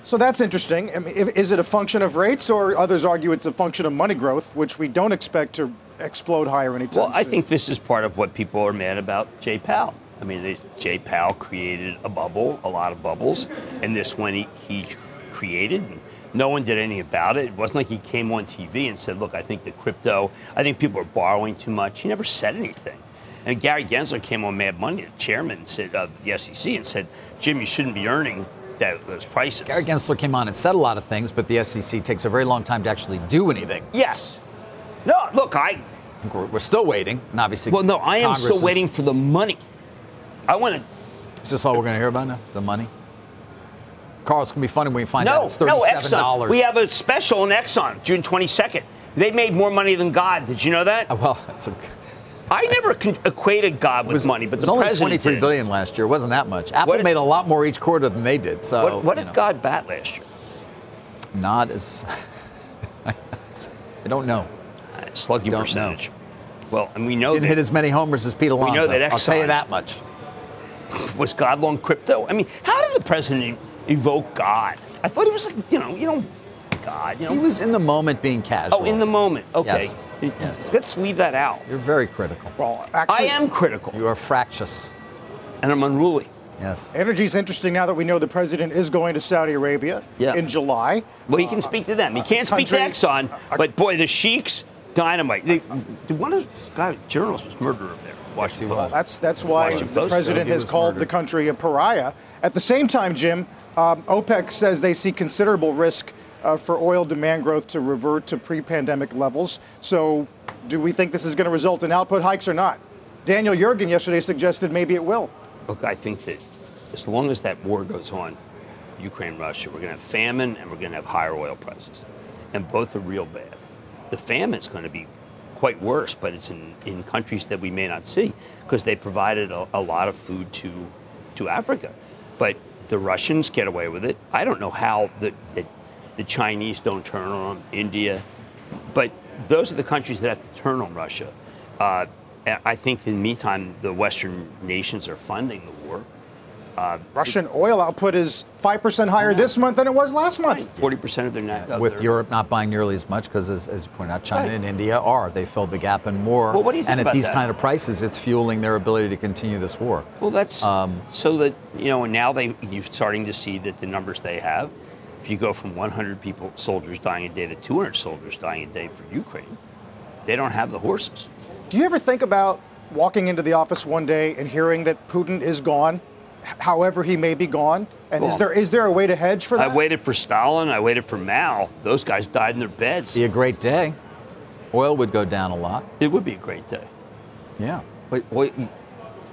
So 0.05 0.19
that's 0.19 0.41
interesting. 0.41 0.95
I 0.95 0.99
mean, 0.99 1.15
is 1.15 1.53
it 1.53 1.59
a 1.61 1.65
function 1.65 2.03
of 2.03 2.17
rates, 2.17 2.51
or 2.51 2.77
others 2.77 3.05
argue 3.05 3.33
it's 3.33 3.47
a 3.47 3.53
function 3.53 3.87
of 3.87 3.93
money 3.93 4.15
growth, 4.15 4.57
which 4.57 4.79
we 4.79 4.89
don't 4.89 5.13
expect 5.13 5.55
to 5.55 5.73
explode 6.01 6.49
higher 6.49 6.75
anytime 6.75 6.93
soon? 6.93 7.03
Well, 7.05 7.13
I 7.15 7.23
think 7.23 7.47
this 7.47 7.69
is 7.69 7.79
part 7.79 8.05
of 8.05 8.19
what 8.19 8.35
people 8.35 8.61
are 8.63 8.73
mad 8.73 8.99
about 8.99 9.41
Jay 9.41 9.59
Powell. 9.59 9.95
I 10.21 10.25
mean, 10.25 10.43
they, 10.43 10.57
Jay 10.79 10.99
Powell 10.99 11.35
created 11.35 11.97
a 12.05 12.09
bubble, 12.09 12.61
a 12.65 12.69
lot 12.69 12.93
of 12.93 13.03
bubbles, 13.03 13.49
and 13.81 13.95
this 13.95 14.19
one 14.19 14.35
he, 14.35 14.49
he 14.67 14.87
created. 15.33 15.83
And 15.83 16.01
no 16.35 16.49
one 16.49 16.65
did 16.65 16.79
anything 16.79 17.01
about 17.01 17.37
it. 17.37 17.47
It 17.47 17.57
wasn't 17.57 17.77
like 17.77 17.89
he 17.89 17.99
came 17.99 18.33
on 18.33 18.45
TV 18.45 18.89
and 18.89 18.99
said, 18.99 19.19
"Look, 19.19 19.35
I 19.35 19.43
think 19.43 19.63
the 19.63 19.73
crypto, 19.73 20.33
I 20.57 20.65
think 20.65 20.79
people 20.81 21.01
are 21.01 21.05
borrowing 21.05 21.55
too 21.55 21.71
much." 21.71 22.01
He 22.01 22.09
never 22.09 22.25
said 22.25 22.57
anything. 22.57 22.99
And 23.45 23.61
Gary 23.61 23.85
Gensler 23.85 24.23
came 24.23 24.45
on 24.45 24.57
Mad 24.57 24.79
Money, 24.79 25.03
the 25.03 25.19
chairman 25.19 25.67
said, 25.67 25.97
of 25.97 26.11
the 26.25 26.39
SEC, 26.39 26.73
and 26.75 26.87
said, 26.87 27.07
"Jim, 27.41 27.61
you 27.61 27.67
shouldn't 27.67 27.95
be 27.95 28.07
earning 28.09 28.47
those 28.79 29.25
prices." 29.25 29.63
Gary 29.67 29.85
Gensler 29.85 30.19
came 30.19 30.35
on 30.35 30.49
and 30.49 30.57
said 30.57 30.75
a 30.75 30.79
lot 30.79 30.99
of 30.99 31.05
things, 31.05 31.31
but 31.33 31.49
the 31.49 31.63
SEC 31.65 32.03
takes 32.03 32.25
a 32.25 32.29
very 32.31 32.45
long 32.45 32.65
time 32.65 32.83
to 32.85 32.91
actually 32.91 33.19
do 33.29 33.51
anything. 33.51 33.85
yes. 33.93 34.41
No, 35.05 35.29
look, 35.35 35.57
I 35.57 35.81
We're, 36.33 36.47
we're 36.47 36.59
still 36.61 36.85
waiting, 36.87 37.21
and 37.33 37.41
obviously. 37.41 37.73
well, 37.73 37.83
no, 37.83 37.97
I 37.97 38.19
am 38.19 38.27
Congress 38.27 38.45
still 38.45 38.57
is- 38.59 38.63
waiting 38.63 38.87
for 38.89 39.03
the 39.03 39.13
money. 39.15 39.59
I 40.47 40.57
want 40.57 40.77
to. 40.77 40.83
Is 41.43 41.51
this 41.51 41.65
all 41.65 41.73
we're 41.75 41.83
going 41.83 41.95
to 41.95 41.99
hear 41.99 42.07
about 42.09 42.29
now? 42.29 42.39
The 42.55 42.61
money? 42.61 42.87
Carl, 44.25 44.43
it's 44.43 44.53
going 44.53 44.63
to 44.63 44.69
be 44.69 44.73
funny 44.73 44.89
when 44.89 44.97
we 45.03 45.05
find 45.05 45.29
out 45.29 45.41
No, 45.41 45.47
it's 45.47 45.59
no, 45.59 45.81
thirty-seven 45.81 46.25
Exxon. 46.25 46.49
We 46.51 46.61
have 46.61 46.77
a 46.77 46.87
special 46.89 47.43
on 47.43 47.49
Exxon, 47.49 48.01
June 48.05 48.23
22nd. 48.23 48.85
They 49.17 49.33
made 49.33 49.53
more 49.53 49.71
money 49.71 49.97
than 49.97 50.13
God. 50.13 50.47
Did 50.47 50.63
you 50.63 50.71
know 50.71 50.85
that? 50.85 51.09
Oh, 51.11 51.17
well, 51.17 51.39
that's 51.49 51.67
a, 51.67 51.75
I 52.53 52.67
never 52.67 52.95
con- 52.95 53.17
equated 53.25 53.81
God 53.81 54.07
with 54.07 54.27
money, 54.27 54.47
but 54.47 54.59
it 54.59 54.61
was 54.61 54.67
the 54.67 54.73
only 54.73 54.85
president 54.85 55.09
twenty-three 55.09 55.33
did. 55.35 55.41
billion 55.41 55.69
last 55.69 55.97
year. 55.97 56.05
It 56.05 56.09
wasn't 56.09 56.31
that 56.31 56.49
much. 56.49 56.71
Apple 56.73 56.95
did- 56.95 57.05
made 57.05 57.17
a 57.17 57.21
lot 57.23 57.49
more 57.49 57.65
each 57.65 57.81
quarter 57.81 58.09
than 58.09 58.23
they 58.23 58.37
did. 58.39 58.63
So 58.65 58.85
What, 58.97 59.05
what 59.05 59.17
did 59.17 59.27
know, 59.29 59.33
God 59.33 59.63
bat 59.63 59.89
last 59.89 60.17
year? 60.19 60.27
Not 61.35 61.71
as. 61.71 62.05
I 63.07 64.09
don't 64.09 64.27
know. 64.27 64.47
Uh, 64.97 65.05
slugging 65.15 65.51
Don't 65.53 65.61
know. 65.61 65.65
percentage. 65.65 66.11
Well, 66.71 66.91
and 66.95 67.07
we 67.07 67.17
know 67.17 67.33
Didn't 67.33 67.43
that 67.43 67.49
hit 67.49 67.59
as 67.59 67.71
many 67.73 67.89
homers 67.89 68.27
as 68.27 68.35
Pete 68.35 68.51
Alonso. 68.51 68.73
We 68.73 68.77
know 68.79 68.87
that 68.87 69.13
I'll 69.13 69.19
tell 69.19 69.37
you 69.37 69.47
that 69.47 69.71
much. 69.71 69.97
was 71.17 71.33
God 71.33 71.61
long 71.61 71.79
crypto. 71.79 72.27
I 72.29 72.33
mean, 72.33 72.47
how 72.63 72.81
did 72.89 73.01
the 73.01 73.05
president 73.05 73.59
evoke 73.89 74.35
God? 74.35 74.77
I 75.03 75.09
thought 75.09 75.25
he 75.25 75.31
was 75.31 75.47
like, 75.47 75.71
you 75.73 75.79
know, 75.79 75.95
you 75.97 76.07
know, 76.07 76.25
God. 76.83 77.21
You 77.21 77.27
know, 77.27 77.33
He 77.33 77.39
was 77.39 77.61
in 77.61 77.73
the 77.73 77.79
moment 77.79 78.21
being 78.23 78.43
casual. 78.43 78.81
oh, 78.83 78.85
in 78.85 78.99
the 78.99 79.07
moment. 79.07 79.47
Okay, 79.55 79.85
Yes. 79.85 79.97
Yes. 80.23 80.73
let's 80.73 80.97
leave 80.97 81.17
that 81.17 81.35
out. 81.35 81.61
You're 81.69 81.79
very 81.79 82.07
critical. 82.07 82.53
well, 82.57 82.89
actually, 82.95 83.29
I 83.29 83.33
am 83.33 83.49
critical, 83.49 83.93
You 83.97 84.07
are 84.07 84.15
fractious. 84.15 84.91
and 85.63 85.73
I'm 85.73 85.83
unruly. 85.83 86.29
Yes. 86.61 86.91
Energy 86.95 87.25
is 87.25 87.35
interesting 87.35 87.73
now 87.73 87.87
that 87.87 87.95
we 87.95 88.05
know 88.05 88.21
the 88.21 88.29
president 88.29 88.73
is 88.73 88.89
going 88.89 89.15
to 89.15 89.21
Saudi 89.21 89.53
Arabia 89.55 90.03
Yeah. 90.19 90.35
in 90.35 90.47
July. 90.47 91.03
Well, 91.29 91.39
he 91.39 91.47
can 91.49 91.61
speak 91.61 91.87
to 91.87 91.97
them. 91.97 92.15
He 92.15 92.21
uh, 92.21 92.25
can't 92.25 92.47
speak 92.47 92.69
to 92.69 92.77
country- 92.77 92.93
Exxon, 92.93 93.33
uh, 93.33 93.37
uh, 93.51 93.57
but 93.57 93.75
boy, 93.75 93.97
the 93.97 94.07
sheiks, 94.07 94.65
dynamite. 94.95 95.45
They, 95.45 95.59
one 96.15 96.33
of 96.33 96.49
the 96.67 96.71
guy, 96.77 96.97
journalists 97.09 97.47
was 97.47 97.61
murdered 97.61 97.87
over 97.87 97.95
there. 98.05 98.15
Washington 98.37 98.69
he 98.69 98.73
was. 98.75 98.83
Post. 98.85 98.95
That's 98.95 99.19
that's 99.19 99.45
why 99.45 99.65
Washington 99.71 99.89
the 99.95 100.01
Post. 100.03 100.13
president 100.13 100.49
has 100.49 100.63
was 100.63 100.71
called 100.71 100.99
the 100.99 101.07
country 101.07 101.49
a 101.49 101.55
pariah. 101.55 102.13
At 102.43 102.55
the 102.55 102.61
same 102.61 102.87
time, 102.87 103.15
Jim, 103.15 103.47
um, 103.77 104.03
OPEC 104.05 104.51
says 104.51 104.81
they 104.81 104.95
see 104.95 105.11
considerable 105.13 105.75
risk 105.75 106.13
uh, 106.43 106.57
for 106.57 106.77
oil 106.77 107.05
demand 107.05 107.43
growth 107.43 107.67
to 107.69 107.81
revert 107.81 108.27
to 108.29 108.37
pre-pandemic 108.37 109.15
levels. 109.15 109.61
So, 109.81 110.27
do 110.69 110.81
we 110.81 110.93
think 110.93 111.13
this 111.13 111.25
is 111.25 111.35
going 111.35 111.47
to 111.47 111.51
result 111.51 111.83
in 111.83 111.93
output 111.93 112.23
hikes 112.23 112.49
or 112.49 112.55
not? 112.55 112.79
Daniel 113.25 113.55
Yergin 113.55 113.89
yesterday 113.89 114.21
suggested 114.21 114.73
maybe 114.73 114.95
it 114.95 115.05
will. 115.05 115.31
Look, 115.69 115.85
I 115.85 115.95
think 115.95 116.21
that 116.25 116.41
as 116.93 117.07
long 117.07 117.31
as 117.31 117.41
that 117.43 117.63
war 117.65 117.85
goes 117.85 118.13
on, 118.13 118.37
Ukraine, 119.01 119.39
Russia, 119.39 119.71
we're 119.71 119.81
going 119.81 119.87
to 119.87 119.93
have 119.93 120.01
famine 120.01 120.57
and 120.57 120.71
we're 120.71 120.77
going 120.77 120.91
to 120.91 120.97
have 120.97 121.07
higher 121.07 121.35
oil 121.35 121.57
prices. 121.57 122.05
And 122.53 122.71
both 122.71 122.95
are 122.95 123.01
real 123.01 123.27
bad. 123.27 123.57
The 124.11 124.17
famine's 124.17 124.69
going 124.69 124.85
to 124.85 124.91
be 124.91 125.07
quite 125.57 125.81
worse, 125.81 126.15
but 126.15 126.35
it's 126.35 126.51
in, 126.51 126.75
in 126.87 127.03
countries 127.05 127.47
that 127.47 127.61
we 127.61 127.71
may 127.71 127.89
not 127.89 128.07
see 128.07 128.33
because 128.61 128.85
they 128.85 128.97
provided 128.97 129.53
a, 129.53 129.67
a 129.73 129.81
lot 129.81 130.09
of 130.09 130.17
food 130.17 130.53
to, 130.55 130.73
to 131.37 131.49
Africa. 131.49 131.93
But 132.39 132.57
the 132.89 132.99
Russians 132.99 133.49
get 133.49 133.67
away 133.67 133.89
with 133.89 134.05
it. 134.05 134.17
I 134.33 134.45
don't 134.45 134.61
know 134.61 134.71
how 134.71 135.11
the, 135.21 135.33
the, 135.55 135.65
the 136.17 136.25
Chinese 136.25 136.81
don't 136.81 137.05
turn 137.05 137.29
on 137.29 137.57
them, 137.57 137.65
India, 137.73 138.23
but 138.95 139.11
those 139.49 139.73
are 139.73 139.77
the 139.77 139.85
countries 139.85 140.21
that 140.21 140.39
have 140.39 140.55
to 140.55 140.61
turn 140.61 140.81
on 140.81 140.95
Russia. 140.95 141.33
Uh, 141.79 142.07
I 142.65 142.75
think 142.75 143.07
in 143.07 143.15
the 143.15 143.19
meantime, 143.19 143.75
the 143.83 143.93
Western 143.93 144.51
nations 144.63 145.09
are 145.09 145.17
funding 145.17 145.65
the 145.65 145.73
war. 145.87 146.05
Uh, 146.77 146.99
Russian 147.13 147.47
oil 147.55 147.83
output 147.83 148.15
is 148.15 148.47
5% 148.63 149.09
higher 149.09 149.35
this 149.35 149.59
month 149.59 149.77
than 149.77 149.87
it 149.87 149.93
was 149.93 150.15
last 150.15 150.41
month. 150.41 150.81
40% 150.81 151.27
of 151.27 151.35
their 151.35 151.43
net. 151.43 151.79
With 151.79 152.01
Europe 152.01 152.31
not 152.31 152.49
buying 152.49 152.71
nearly 152.71 152.95
as 152.95 153.09
much 153.11 153.25
because, 153.25 153.51
as, 153.51 153.69
as, 153.69 153.85
you 153.85 153.93
point 153.93 154.11
out, 154.11 154.25
China 154.25 154.49
right. 154.49 154.55
and 154.55 154.65
India 154.65 154.99
are. 154.99 155.29
They 155.29 155.45
filled 155.45 155.71
the 155.71 155.77
gap 155.77 156.07
and 156.07 156.25
more. 156.25 156.53
Well, 156.53 156.63
what 156.63 156.73
do 156.73 156.79
you 156.79 156.85
think 156.85 156.99
and 156.99 157.07
at 157.07 157.13
these 157.13 157.27
that? 157.27 157.35
kind 157.35 157.51
of 157.51 157.59
prices, 157.59 158.03
it's 158.03 158.17
fueling 158.17 158.63
their 158.63 158.77
ability 158.77 159.11
to 159.11 159.19
continue 159.19 159.59
this 159.59 159.79
war. 159.79 160.03
Well, 160.21 160.31
that's 160.31 160.65
um, 160.65 161.03
so 161.09 161.37
that, 161.39 161.55
you 161.77 161.87
know, 161.87 162.05
and 162.05 162.13
now 162.13 162.33
they, 162.33 162.57
you're 162.63 162.83
starting 162.85 163.27
to 163.27 163.35
see 163.35 163.59
that 163.59 163.77
the 163.77 163.87
numbers 163.87 164.21
they 164.21 164.41
have, 164.41 164.71
if 165.23 165.31
you 165.31 165.37
go 165.37 165.53
from 165.53 165.77
100 165.77 166.21
people, 166.21 166.51
soldiers 166.57 166.99
dying 166.99 167.27
a 167.27 167.29
day 167.29 167.47
to 167.47 167.55
200 167.55 167.95
soldiers 167.95 168.37
dying 168.37 168.69
a 168.69 168.73
day 168.73 168.89
for 168.89 169.05
Ukraine, 169.15 169.57
they 170.27 170.35
don't 170.35 170.51
have 170.51 170.73
the 170.73 170.81
horses. 170.81 171.29
Do 171.69 171.79
you 171.79 171.85
ever 171.85 171.99
think 171.99 172.23
about 172.23 172.61
walking 172.91 173.29
into 173.29 173.41
the 173.41 173.53
office 173.53 173.87
one 173.87 174.05
day 174.05 174.35
and 174.35 174.49
hearing 174.49 174.83
that 174.85 175.07
Putin 175.07 175.41
is 175.41 175.61
gone, 175.61 176.01
however 176.59 177.05
he 177.05 177.17
may 177.17 177.35
be 177.35 177.47
gone? 177.47 177.87
And 178.11 178.25
is 178.25 178.37
there 178.37 178.53
is 178.53 178.71
there 178.71 178.85
a 178.85 178.91
way 178.91 179.07
to 179.07 179.15
hedge 179.15 179.47
for 179.47 179.57
that? 179.59 179.71
I 179.71 179.75
waited 179.75 180.01
for 180.01 180.13
Stalin. 180.13 180.69
I 180.69 180.81
waited 180.81 181.05
for 181.05 181.17
Mao. 181.17 181.71
Those 181.85 182.03
guys 182.03 182.27
died 182.27 182.55
in 182.55 182.59
their 182.59 182.69
beds. 182.69 183.15
Be 183.15 183.25
a 183.25 183.29
great 183.29 183.61
day. 183.61 183.95
Oil 184.75 184.97
would 184.97 185.13
go 185.13 185.25
down 185.25 185.53
a 185.53 185.57
lot. 185.57 185.85
It 186.01 186.09
would 186.09 186.25
be 186.25 186.33
a 186.33 186.39
great 186.39 186.69
day. 186.69 186.87
Yeah. 187.61 187.81
Wait, 188.11 188.25
wait. 188.31 188.53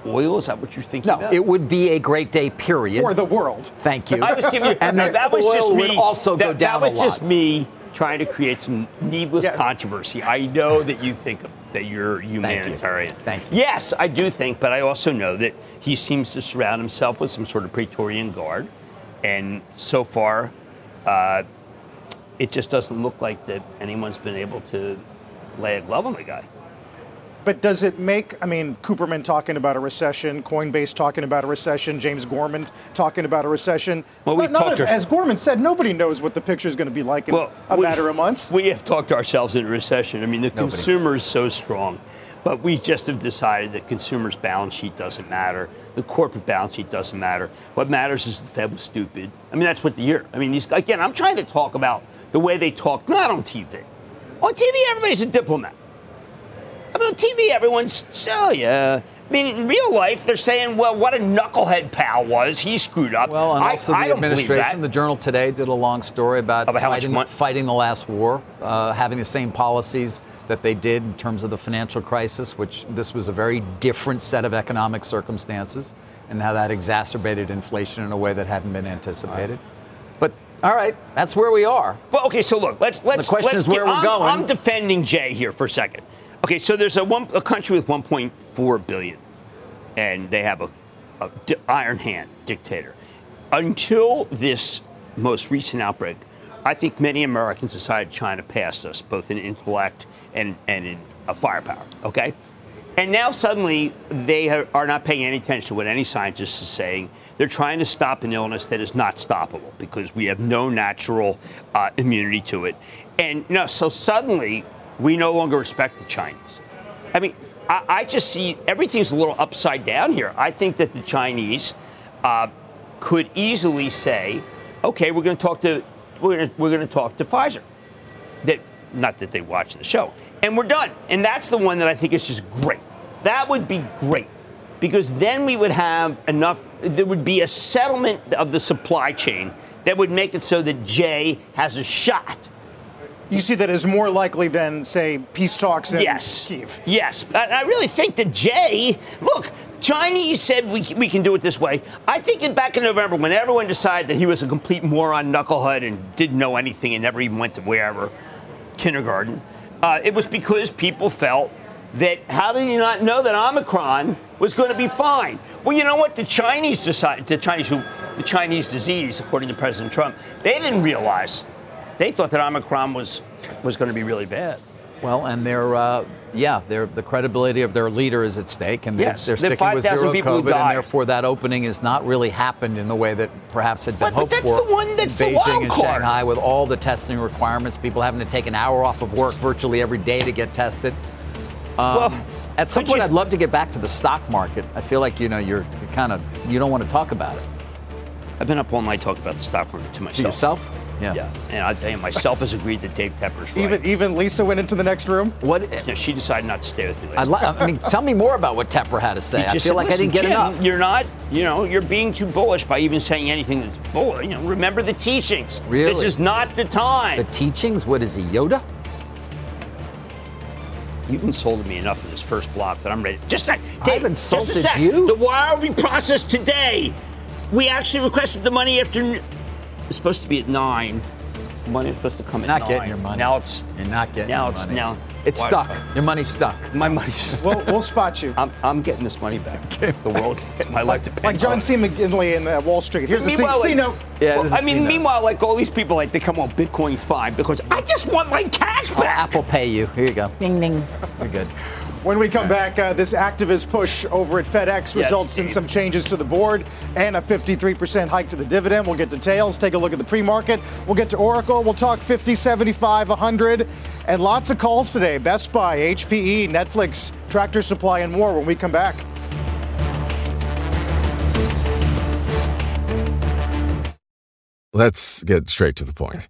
Oil? 0.05 0.37
Is 0.37 0.45
that 0.47 0.57
what 0.59 0.75
you're 0.75 0.83
thinking? 0.83 1.09
No, 1.09 1.17
about? 1.17 1.33
it 1.33 1.45
would 1.45 1.67
be 1.67 1.89
a 1.89 1.99
great 1.99 2.31
day. 2.31 2.49
Period 2.49 3.01
for 3.01 3.13
the 3.13 3.25
world. 3.25 3.71
Thank 3.81 4.11
you. 4.11 4.23
I 4.23 4.33
was 4.33 4.45
giving 4.47 4.69
you, 4.71 4.77
and 4.81 4.97
no, 4.97 5.11
that 5.11 5.31
was 5.31 5.45
oil 5.45 5.53
just 5.53 5.73
me. 5.73 5.89
Would 5.89 5.97
also 5.97 6.35
that, 6.35 6.43
go 6.43 6.53
down 6.53 6.81
That 6.81 6.87
was 6.87 6.93
a 6.93 6.97
lot. 6.97 7.03
just 7.03 7.21
me 7.23 7.67
trying 7.93 8.19
to 8.19 8.25
create 8.25 8.59
some 8.59 8.87
needless 9.01 9.43
Yes. 9.43 9.57
controversy. 9.57 10.23
I 10.23 10.45
know 10.45 10.81
that 10.83 11.03
you 11.03 11.13
think 11.13 11.43
of, 11.43 11.51
that 11.73 11.85
you're 11.85 12.19
humanitarian. 12.21 13.13
Thank 13.25 13.43
you. 13.51 13.57
Yes, 13.57 13.93
I 13.97 14.07
do 14.07 14.29
think, 14.29 14.59
but 14.59 14.71
I 14.71 14.81
also 14.81 15.11
know 15.11 15.35
that 15.37 15.53
he 15.79 15.95
seems 15.95 16.31
to 16.33 16.41
surround 16.41 16.81
himself 16.81 17.19
with 17.19 17.29
some 17.31 17.45
sort 17.45 17.63
of 17.65 17.73
Praetorian 17.73 18.31
guard, 18.31 18.67
and 19.23 19.61
so 19.75 20.03
far, 20.03 20.51
uh, 21.05 21.43
it 22.37 22.51
just 22.51 22.69
doesn't 22.69 23.01
look 23.01 23.21
like 23.21 23.45
that 23.47 23.61
anyone's 23.81 24.17
been 24.17 24.35
able 24.35 24.61
to 24.61 24.97
lay 25.57 25.75
a 25.77 25.81
glove 25.81 26.05
on 26.05 26.13
the 26.13 26.23
guy. 26.23 26.45
But 27.45 27.61
does 27.61 27.83
it 27.83 27.97
make, 27.97 28.35
I 28.43 28.45
mean, 28.45 28.75
Cooperman 28.83 29.23
talking 29.23 29.55
about 29.57 29.75
a 29.75 29.79
recession, 29.79 30.43
Coinbase 30.43 30.93
talking 30.93 31.23
about 31.23 31.43
a 31.43 31.47
recession, 31.47 31.99
James 31.99 32.25
Gorman 32.25 32.67
talking 32.93 33.25
about 33.25 33.45
a 33.45 33.47
recession. 33.47 34.03
Well, 34.25 34.35
we've 34.35 34.51
talked 34.51 34.79
of- 34.81 34.87
our- 34.87 34.93
as 34.93 35.05
Gorman 35.05 35.37
said, 35.37 35.59
nobody 35.59 35.93
knows 35.93 36.21
what 36.21 36.33
the 36.33 36.41
picture 36.41 36.67
is 36.67 36.75
going 36.75 36.87
to 36.89 36.93
be 36.93 37.01
like 37.03 37.27
in 37.29 37.33
Well, 37.35 37.51
a 37.69 37.77
we- 37.77 37.83
matter 37.83 38.07
of 38.09 38.15
months. 38.17 38.51
We 38.51 38.67
have 38.67 38.83
talked 38.83 39.11
ourselves 39.11 39.55
into 39.55 39.69
recession. 39.69 40.21
I 40.21 40.25
mean, 40.25 40.41
the 40.41 40.49
Nobody. 40.49 40.69
consumer 40.69 41.15
is 41.15 41.23
so 41.23 41.47
strong, 41.49 41.97
but 42.43 42.61
we 42.61 42.77
just 42.77 43.07
have 43.07 43.19
decided 43.19 43.71
that 43.73 43.87
consumer's 43.87 44.35
balance 44.35 44.73
sheet 44.75 44.95
doesn't 44.97 45.29
matter. 45.29 45.69
The 45.95 46.03
corporate 46.03 46.45
balance 46.45 46.75
sheet 46.75 46.89
doesn't 46.89 47.17
matter. 47.19 47.49
What 47.73 47.89
matters 47.89 48.27
is 48.27 48.41
the 48.41 48.47
Fed 48.47 48.71
was 48.73 48.81
stupid. 48.83 49.31
I 49.51 49.55
mean, 49.55 49.65
that's 49.65 49.83
what 49.83 49.95
the 49.95 50.03
year. 50.03 50.25
I 50.33 50.37
mean, 50.37 50.51
these 50.51 50.69
again. 50.71 50.99
I'm 50.99 51.13
trying 51.13 51.37
to 51.37 51.43
talk 51.43 51.73
about 51.73 52.03
the 52.33 52.39
way 52.39 52.57
they 52.57 52.69
talk, 52.69 53.07
not 53.09 53.31
on 53.31 53.43
TV. 53.43 53.79
On 54.41 54.53
TV, 54.53 54.75
everybody's 54.91 55.21
a 55.21 55.25
diplomat. 55.25 55.73
I 56.93 56.97
mean, 56.97 57.07
on 57.07 57.15
TV, 57.15 57.49
everyone's 57.51 58.03
so 58.11 58.51
yeah. 58.51 59.01
I 59.01 59.31
mean, 59.31 59.45
in 59.45 59.67
real 59.67 59.93
life, 59.93 60.25
they're 60.25 60.35
saying, 60.35 60.75
"Well, 60.75 60.95
what 60.95 61.13
a 61.13 61.19
knucklehead 61.19 61.91
Powell 61.91 62.25
was. 62.25 62.59
He 62.59 62.79
screwed 62.79 63.13
up." 63.13 63.29
Well, 63.29 63.55
and 63.55 63.63
I- 63.63 63.71
also 63.71 63.93
I 63.93 64.05
the 64.07 64.09
don't 64.13 64.21
believe 64.21 64.39
administration, 64.39 64.81
the 64.81 64.87
Journal 64.89 65.15
today 65.15 65.51
did 65.51 65.67
a 65.67 65.73
long 65.73 66.01
story 66.01 66.39
about, 66.39 66.67
About 66.67 66.81
how 66.81 66.89
much 66.89 67.05
fighting, 67.05 67.25
fighting 67.27 67.65
the 67.67 67.73
last 67.73 68.09
war, 68.09 68.41
uh, 68.61 68.91
having 68.93 69.19
the 69.19 69.25
same 69.25 69.51
policies 69.51 70.21
that 70.47 70.63
they 70.63 70.73
did 70.73 71.03
in 71.03 71.13
terms 71.13 71.43
of 71.43 71.51
the 71.51 71.59
financial 71.59 72.01
crisis, 72.01 72.57
which 72.57 72.85
this 72.89 73.13
was 73.13 73.27
a 73.27 73.31
very 73.31 73.59
different 73.79 74.23
set 74.23 74.45
of 74.45 74.53
economic 74.55 75.05
circumstances, 75.05 75.93
and 76.31 76.41
how 76.41 76.53
that 76.53 76.71
exacerbated 76.71 77.51
inflation 77.51 78.03
in 78.03 78.11
a 78.11 78.17
way 78.17 78.33
that 78.33 78.47
hadn't 78.47 78.73
been 78.73 78.87
anticipated. 78.87 79.59
But 80.19 80.31
all 80.63 80.73
right, 80.75 80.95
that's 81.13 81.35
where 81.35 81.51
we 81.51 81.65
are. 81.65 81.99
Well, 82.11 82.25
okay, 82.25 82.41
so 82.41 82.57
look, 82.57 82.81
let's 82.81 83.03
let's. 83.03 83.27
The 83.27 83.29
question 83.29 83.51
let's 83.53 83.61
is 83.61 83.67
where 83.67 83.85
get- 83.85 83.89
we're 83.89 83.93
I'm, 83.93 84.03
going. 84.03 84.23
I'm 84.29 84.45
defending 84.47 85.03
Jay 85.03 85.33
here 85.35 85.51
for 85.51 85.65
a 85.65 85.69
second. 85.69 86.01
Okay, 86.43 86.57
so 86.57 86.77
there's 86.77 86.95
a 86.95 87.03
one 87.03 87.27
a 87.33 87.41
country 87.41 87.75
with 87.75 87.87
1.4 87.87 88.87
billion, 88.87 89.17
and 89.97 90.29
they 90.29 90.43
have 90.43 90.61
a, 90.61 90.69
a 91.19 91.29
di- 91.45 91.55
iron 91.67 91.99
hand 91.99 92.29
dictator. 92.45 92.95
Until 93.51 94.25
this 94.25 94.81
most 95.17 95.51
recent 95.51 95.83
outbreak, 95.83 96.15
I 96.63 96.73
think 96.73 96.99
many 96.99 97.23
Americans 97.23 97.73
decided 97.73 98.11
China 98.11 98.41
passed 98.43 98.85
us, 98.85 99.01
both 99.01 99.31
in 99.31 99.37
intellect 99.37 100.07
and 100.33 100.55
and 100.67 100.85
in 100.85 100.99
firepower. 101.35 101.85
Okay. 102.03 102.33
And 102.97 103.11
now 103.11 103.31
suddenly 103.31 103.93
they 104.09 104.49
are 104.49 104.87
not 104.87 105.05
paying 105.05 105.23
any 105.23 105.37
attention 105.37 105.69
to 105.69 105.73
what 105.73 105.87
any 105.87 106.03
scientist 106.03 106.61
is 106.61 106.67
saying. 106.67 107.09
They're 107.37 107.47
trying 107.47 107.79
to 107.79 107.85
stop 107.85 108.23
an 108.23 108.33
illness 108.33 108.65
that 108.67 108.81
is 108.81 108.93
not 108.93 109.15
stoppable 109.15 109.71
because 109.77 110.13
we 110.13 110.25
have 110.25 110.39
no 110.39 110.69
natural 110.69 111.39
uh, 111.73 111.91
immunity 111.95 112.41
to 112.41 112.65
it. 112.65 112.75
And 113.17 113.49
no, 113.49 113.67
so 113.67 113.87
suddenly 113.87 114.65
we 114.99 115.17
no 115.17 115.33
longer 115.33 115.57
respect 115.57 115.97
the 115.97 116.03
Chinese. 116.05 116.61
I 117.13 117.19
mean, 117.19 117.35
I, 117.67 117.83
I 117.87 118.05
just 118.05 118.31
see 118.31 118.57
everything's 118.67 119.11
a 119.11 119.15
little 119.15 119.35
upside 119.39 119.85
down 119.85 120.13
here. 120.13 120.33
I 120.37 120.51
think 120.51 120.77
that 120.77 120.93
the 120.93 121.01
Chinese 121.01 121.75
uh, 122.23 122.47
could 122.99 123.29
easily 123.35 123.89
say, 123.89 124.43
"Okay, 124.83 125.11
we're 125.11 125.23
going 125.23 125.37
to 125.37 125.41
talk 125.41 125.61
to 125.61 125.83
we're 126.21 126.35
going 126.35 126.49
to, 126.49 126.55
we're 126.57 126.69
going 126.69 126.87
to 126.87 126.93
talk 126.93 127.17
to 127.17 127.25
Pfizer." 127.25 127.61
That 128.45 128.59
not 128.93 129.17
that 129.19 129.31
they 129.31 129.41
watch 129.41 129.75
the 129.75 129.83
show, 129.83 130.13
and 130.43 130.57
we're 130.57 130.63
done. 130.63 130.91
And 131.09 131.23
that's 131.23 131.49
the 131.49 131.57
one 131.57 131.79
that 131.79 131.87
I 131.87 131.95
think 131.95 132.13
is 132.13 132.27
just 132.27 132.49
great. 132.55 132.79
That 133.23 133.49
would 133.49 133.67
be 133.67 133.85
great 133.99 134.27
because 134.79 135.11
then 135.13 135.45
we 135.45 135.57
would 135.57 135.71
have 135.71 136.19
enough. 136.27 136.63
There 136.81 137.05
would 137.05 137.25
be 137.25 137.41
a 137.41 137.47
settlement 137.47 138.33
of 138.33 138.51
the 138.51 138.59
supply 138.59 139.11
chain 139.11 139.53
that 139.85 139.97
would 139.97 140.11
make 140.11 140.35
it 140.35 140.43
so 140.43 140.61
that 140.61 140.85
Jay 140.85 141.39
has 141.53 141.77
a 141.77 141.83
shot. 141.83 142.49
You 143.29 143.39
see 143.39 143.55
that 143.55 143.69
as 143.69 143.85
more 143.85 144.09
likely 144.09 144.47
than, 144.47 144.83
say, 144.83 145.19
peace 145.33 145.55
talks 145.55 145.93
in 145.93 146.01
Yes. 146.01 146.47
Kiev. 146.47 146.79
Yes. 146.85 147.33
I, 147.35 147.45
I 147.45 147.61
really 147.61 147.87
think 147.87 148.15
that 148.15 148.31
Jay, 148.31 148.97
look, 149.21 149.51
Chinese 149.81 150.41
said 150.41 150.65
we, 150.65 150.83
we 150.97 151.07
can 151.07 151.21
do 151.21 151.35
it 151.35 151.41
this 151.41 151.59
way. 151.61 151.81
I 152.07 152.19
think 152.19 152.41
that 152.41 152.55
back 152.55 152.75
in 152.75 152.83
November, 152.83 153.15
when 153.15 153.31
everyone 153.31 153.67
decided 153.67 154.09
that 154.09 154.17
he 154.17 154.25
was 154.25 154.41
a 154.41 154.47
complete 154.47 154.83
moron, 154.83 155.31
knucklehead, 155.31 155.87
and 155.87 156.15
didn't 156.15 156.37
know 156.37 156.55
anything 156.55 156.95
and 156.95 157.03
never 157.03 157.21
even 157.21 157.37
went 157.37 157.55
to 157.55 157.61
wherever, 157.61 158.11
kindergarten, 158.77 159.41
uh, 159.83 159.99
it 160.03 160.13
was 160.13 160.25
because 160.25 160.71
people 160.71 161.09
felt 161.09 161.51
that 161.95 162.19
how 162.29 162.51
did 162.51 162.67
you 162.67 162.77
not 162.79 163.01
know 163.01 163.23
that 163.23 163.35
Omicron 163.35 164.17
was 164.39 164.53
going 164.53 164.69
to 164.69 164.77
be 164.77 164.87
fine? 164.87 165.39
Well, 165.63 165.77
you 165.77 165.83
know 165.83 165.95
what? 165.95 166.15
The 166.15 166.23
Chinese 166.23 166.83
decided, 166.83 167.27
the 167.27 167.37
Chinese 167.37 167.69
the 167.69 168.23
Chinese 168.23 168.69
disease, 168.69 169.19
according 169.19 169.49
to 169.49 169.55
President 169.55 169.93
Trump, 169.93 170.15
they 170.41 170.59
didn't 170.59 170.81
realize. 170.83 171.45
They 171.99 172.11
thought 172.11 172.31
that 172.31 172.39
Omicron 172.41 172.95
was 172.95 173.21
was 173.63 173.77
going 173.77 173.89
to 173.89 173.93
be 173.95 174.03
really 174.03 174.25
bad. 174.25 174.59
Well, 175.01 175.27
and 175.27 175.45
they're, 175.45 175.75
uh, 175.75 176.03
yeah, 176.33 176.61
they're, 176.67 176.85
the 176.85 177.01
credibility 177.01 177.61
of 177.61 177.71
their 177.73 177.89
leader 177.89 178.21
is 178.23 178.37
at 178.37 178.49
stake, 178.49 178.85
and 178.85 178.99
they're, 178.99 179.07
Yes, 179.07 179.25
they're 179.25 179.35
the 179.37 179.55
sticking 179.55 179.73
with 179.73 179.85
5,000 179.85 179.97
zero 179.97 180.11
people 180.11 180.41
COVID, 180.41 180.53
and 180.53 180.71
therefore 180.71 181.05
that 181.05 181.23
opening 181.23 181.63
has 181.63 181.81
not 181.81 182.05
really 182.05 182.29
happened 182.29 182.77
in 182.77 182.89
the 182.89 182.95
way 182.95 183.13
that 183.13 183.29
perhaps 183.47 183.85
had 183.85 183.93
been 183.97 184.09
But- 184.09 184.13
but 184.13 184.19
hoped 184.19 184.31
that's 184.31 184.43
for. 184.43 184.57
the 184.65 184.73
one 184.73 184.95
that's 184.97 185.17
in 185.21 185.33
the 185.33 185.39
Beijing 185.39 185.63
and. 185.63 185.73
Shanghai, 185.73 186.25
with 186.25 186.37
all 186.37 186.65
the 186.67 186.75
testing 186.75 187.17
requirements, 187.17 187.77
people 187.77 188.01
having 188.01 188.19
to 188.19 188.25
take 188.25 188.45
an 188.45 188.55
hour 188.55 188.83
off 188.83 189.01
of 189.01 189.13
work 189.13 189.35
virtually 189.35 189.81
every 189.81 189.97
day 189.99 190.19
to 190.19 190.33
get 190.33 190.53
tested. 190.53 190.93
Um, 191.77 191.95
well, 191.95 192.25
At 192.57 192.69
some 192.69 192.83
point, 192.83 192.97
you- 192.97 193.03
I'd 193.03 193.11
love 193.11 193.29
to 193.29 193.37
get 193.37 193.51
back 193.53 193.71
to 193.71 193.79
the 193.79 193.87
stock 193.87 194.21
market. 194.29 194.65
I 194.75 194.81
feel 194.81 194.99
like 194.99 195.17
you 195.21 195.29
know 195.29 195.37
you're, 195.37 195.65
you're 195.81 195.91
kind 195.93 196.11
of 196.11 196.21
you 196.49 196.59
don't 196.59 196.71
want 196.71 196.83
to 196.83 196.89
talk 196.89 197.11
about 197.13 197.37
it 197.37 197.43
I've 198.41 198.47
been 198.47 198.57
up 198.57 198.71
all 198.73 198.81
night 198.81 198.99
talking 199.01 199.21
about 199.23 199.35
the 199.35 199.43
stock 199.43 199.71
market 199.73 199.93
to 199.93 200.03
myself. 200.03 200.15
to 200.17 200.21
yourself. 200.23 200.78
Yeah, 201.01 201.13
yeah. 201.13 201.31
and 201.49 201.63
I 201.63 201.73
tell 201.73 201.89
you, 201.89 201.97
myself 201.97 202.39
has 202.39 202.53
agreed 202.53 202.81
that 202.81 202.93
Dave 202.93 203.13
Tepper's 203.19 203.55
right. 203.55 203.65
Even 203.65 203.85
even 203.85 204.15
Lisa 204.17 204.43
went 204.43 204.59
into 204.59 204.75
the 204.75 204.83
next 204.83 205.07
room. 205.07 205.31
What? 205.41 205.61
You 205.61 205.87
know, 205.87 205.93
she 205.93 206.11
decided 206.11 206.45
not 206.45 206.61
to 206.61 206.67
stay 206.67 206.87
with 206.87 207.01
me. 207.03 207.09
I, 207.15 207.23
Last 207.23 207.55
li- 207.55 207.63
I 207.63 207.65
mean, 207.65 207.77
tell 207.79 208.01
me 208.01 208.13
more 208.13 208.35
about 208.35 208.55
what 208.55 208.69
Tepper 208.69 208.99
had 208.99 209.13
to 209.13 209.21
say. 209.21 209.39
He 209.39 209.45
I 209.45 209.51
feel 209.51 209.61
said, 209.61 209.75
like 209.75 209.87
I 209.91 209.97
didn't 209.97 210.13
get 210.13 210.23
Jim, 210.23 210.31
enough. 210.31 210.61
You're 210.61 210.77
not, 210.77 211.05
you 211.31 211.43
know, 211.43 211.63
you're 211.63 211.81
being 211.81 212.11
too 212.11 212.25
bullish 212.25 212.65
by 212.65 212.79
even 212.79 212.99
saying 212.99 213.31
anything 213.31 213.61
that's 213.61 213.77
bullish. 213.93 214.23
You 214.25 214.31
know, 214.31 214.41
remember 214.43 214.81
the 214.81 214.93
teachings. 214.93 215.61
Really? 215.69 215.93
This 215.93 216.03
is 216.03 216.19
not 216.19 216.53
the 216.55 216.65
time. 216.65 217.17
The 217.17 217.23
teachings. 217.31 217.85
What 217.85 218.03
is 218.03 218.15
he, 218.15 218.23
Yoda? 218.23 218.61
You've 221.09 221.23
insulted 221.23 221.65
me 221.65 221.77
enough 221.77 222.03
in 222.03 222.11
this 222.11 222.21
first 222.21 222.53
block 222.53 222.81
that 222.83 222.91
I'm 222.91 223.01
ready. 223.01 223.19
Just 223.27 223.43
a 223.43 223.53
sec. 223.53 223.61
Dave, 223.83 224.03
insulted 224.05 224.47
just 224.47 224.57
a 224.59 224.61
sec. 224.69 224.79
you? 224.79 225.07
The 225.07 225.15
wire 225.15 225.55
will 225.55 225.61
be 225.61 225.73
processed 225.73 226.29
today. 226.29 226.93
We 227.51 227.67
actually 227.67 228.03
requested 228.03 228.43
the 228.43 228.51
money 228.51 228.79
after. 228.79 229.21
N- 229.89 229.91
It's 229.91 229.97
supposed 229.97 230.21
to 230.21 230.27
be 230.27 230.39
at 230.39 230.47
nine. 230.47 231.01
Money 231.67 231.87
was 231.89 231.97
supposed 231.97 232.17
to 232.17 232.23
come 232.23 232.41
at 232.43 232.47
Not 232.47 232.61
nine. 232.61 232.69
getting 232.69 232.87
your 232.89 232.97
money. 232.97 233.17
Now 233.19 233.37
it's 233.37 233.63
You're 233.77 233.87
not 233.87 234.11
getting 234.13 234.29
now 234.29 234.43
your 234.45 234.51
it's 234.51 234.63
money. 234.65 234.75
now. 234.75 234.97
It's 235.25 235.43
stuck. 235.43 235.69
Your 235.93 236.03
money's 236.03 236.29
stuck. 236.29 236.55
My 236.73 236.87
money's. 236.87 237.41
We'll, 237.43 237.61
we'll 237.65 237.81
spot 237.81 238.23
you. 238.23 238.33
I'm, 238.37 238.49
I'm 238.63 238.81
getting 238.81 239.03
this 239.03 239.19
money 239.21 239.37
back. 239.37 239.59
The 240.03 240.09
world, 240.09 240.39
my 240.71 240.81
life 240.81 241.03
depends. 241.03 241.23
Like 241.25 241.37
John 241.37 241.51
on 241.53 241.57
it. 241.57 241.61
C. 241.61 241.75
McGinley 241.75 242.35
in 242.37 242.47
uh, 242.47 242.61
Wall 242.61 242.79
Street. 242.81 243.09
Here's 243.09 243.25
the 243.25 243.31
C, 243.31 243.37
Meanwhile, 243.37 243.55
C 243.61 243.67
like- 243.69 243.77
note. 243.77 243.95
Yeah, 244.21 244.35
Well, 244.35 244.43
this 244.43 244.53
is 244.53 244.57
I 244.57 244.61
mean, 244.61 244.75
C-note. 244.77 244.87
meanwhile, 244.87 245.21
like 245.23 245.43
all 245.43 245.55
these 245.57 245.69
people, 245.69 245.95
like 245.97 246.11
they 246.13 246.19
come 246.21 246.39
on, 246.39 246.49
Bitcoin's 246.51 247.03
fine 247.03 247.33
because 247.35 247.59
I 247.69 247.81
just 247.81 248.07
want 248.11 248.29
my 248.29 248.43
cash 248.43 248.91
Oh, 248.91 248.95
back. 248.95 249.17
Apple 249.19 249.43
Pay 249.43 249.67
you. 249.67 249.87
Here 249.87 250.05
you 250.05 250.13
go. 250.13 250.31
Ding 250.39 250.59
ding. 250.61 250.85
You're 251.19 251.27
good. 251.27 251.47
When 252.03 252.17
we 252.17 252.29
come 252.29 252.47
back, 252.47 252.79
uh, 252.79 252.93
this 252.93 253.13
activist 253.13 253.69
push 253.69 254.05
over 254.05 254.39
at 254.39 254.45
FedEx 254.45 254.95
results 254.95 255.37
in 255.37 255.49
some 255.49 255.67
changes 255.67 256.05
to 256.05 256.15
the 256.15 256.23
board 256.23 256.65
and 256.95 257.17
a 257.17 257.19
53% 257.19 258.07
hike 258.07 258.29
to 258.29 258.37
the 258.37 258.45
dividend. 258.45 258.87
We'll 258.87 258.95
get 258.95 259.09
details, 259.09 259.57
take 259.57 259.73
a 259.73 259.77
look 259.77 259.91
at 259.91 259.99
the 259.99 260.05
pre 260.05 260.21
market. 260.21 260.61
We'll 260.85 260.95
get 260.95 261.09
to 261.09 261.17
Oracle. 261.17 261.61
We'll 261.61 261.73
talk 261.73 261.99
50, 261.99 262.35
75, 262.35 263.09
100, 263.09 263.67
and 264.07 264.23
lots 264.23 264.49
of 264.49 264.57
calls 264.57 264.93
today 264.93 265.17
Best 265.17 265.51
Buy, 265.51 265.77
HPE, 265.77 266.47
Netflix, 266.47 267.11
Tractor 267.29 267.61
Supply, 267.61 267.99
and 267.99 268.13
more 268.13 268.33
when 268.33 268.45
we 268.45 268.55
come 268.55 268.71
back. 268.71 268.95
Let's 274.71 275.21
get 275.23 275.49
straight 275.49 275.75
to 275.75 275.83
the 275.83 275.93
point. 275.93 276.29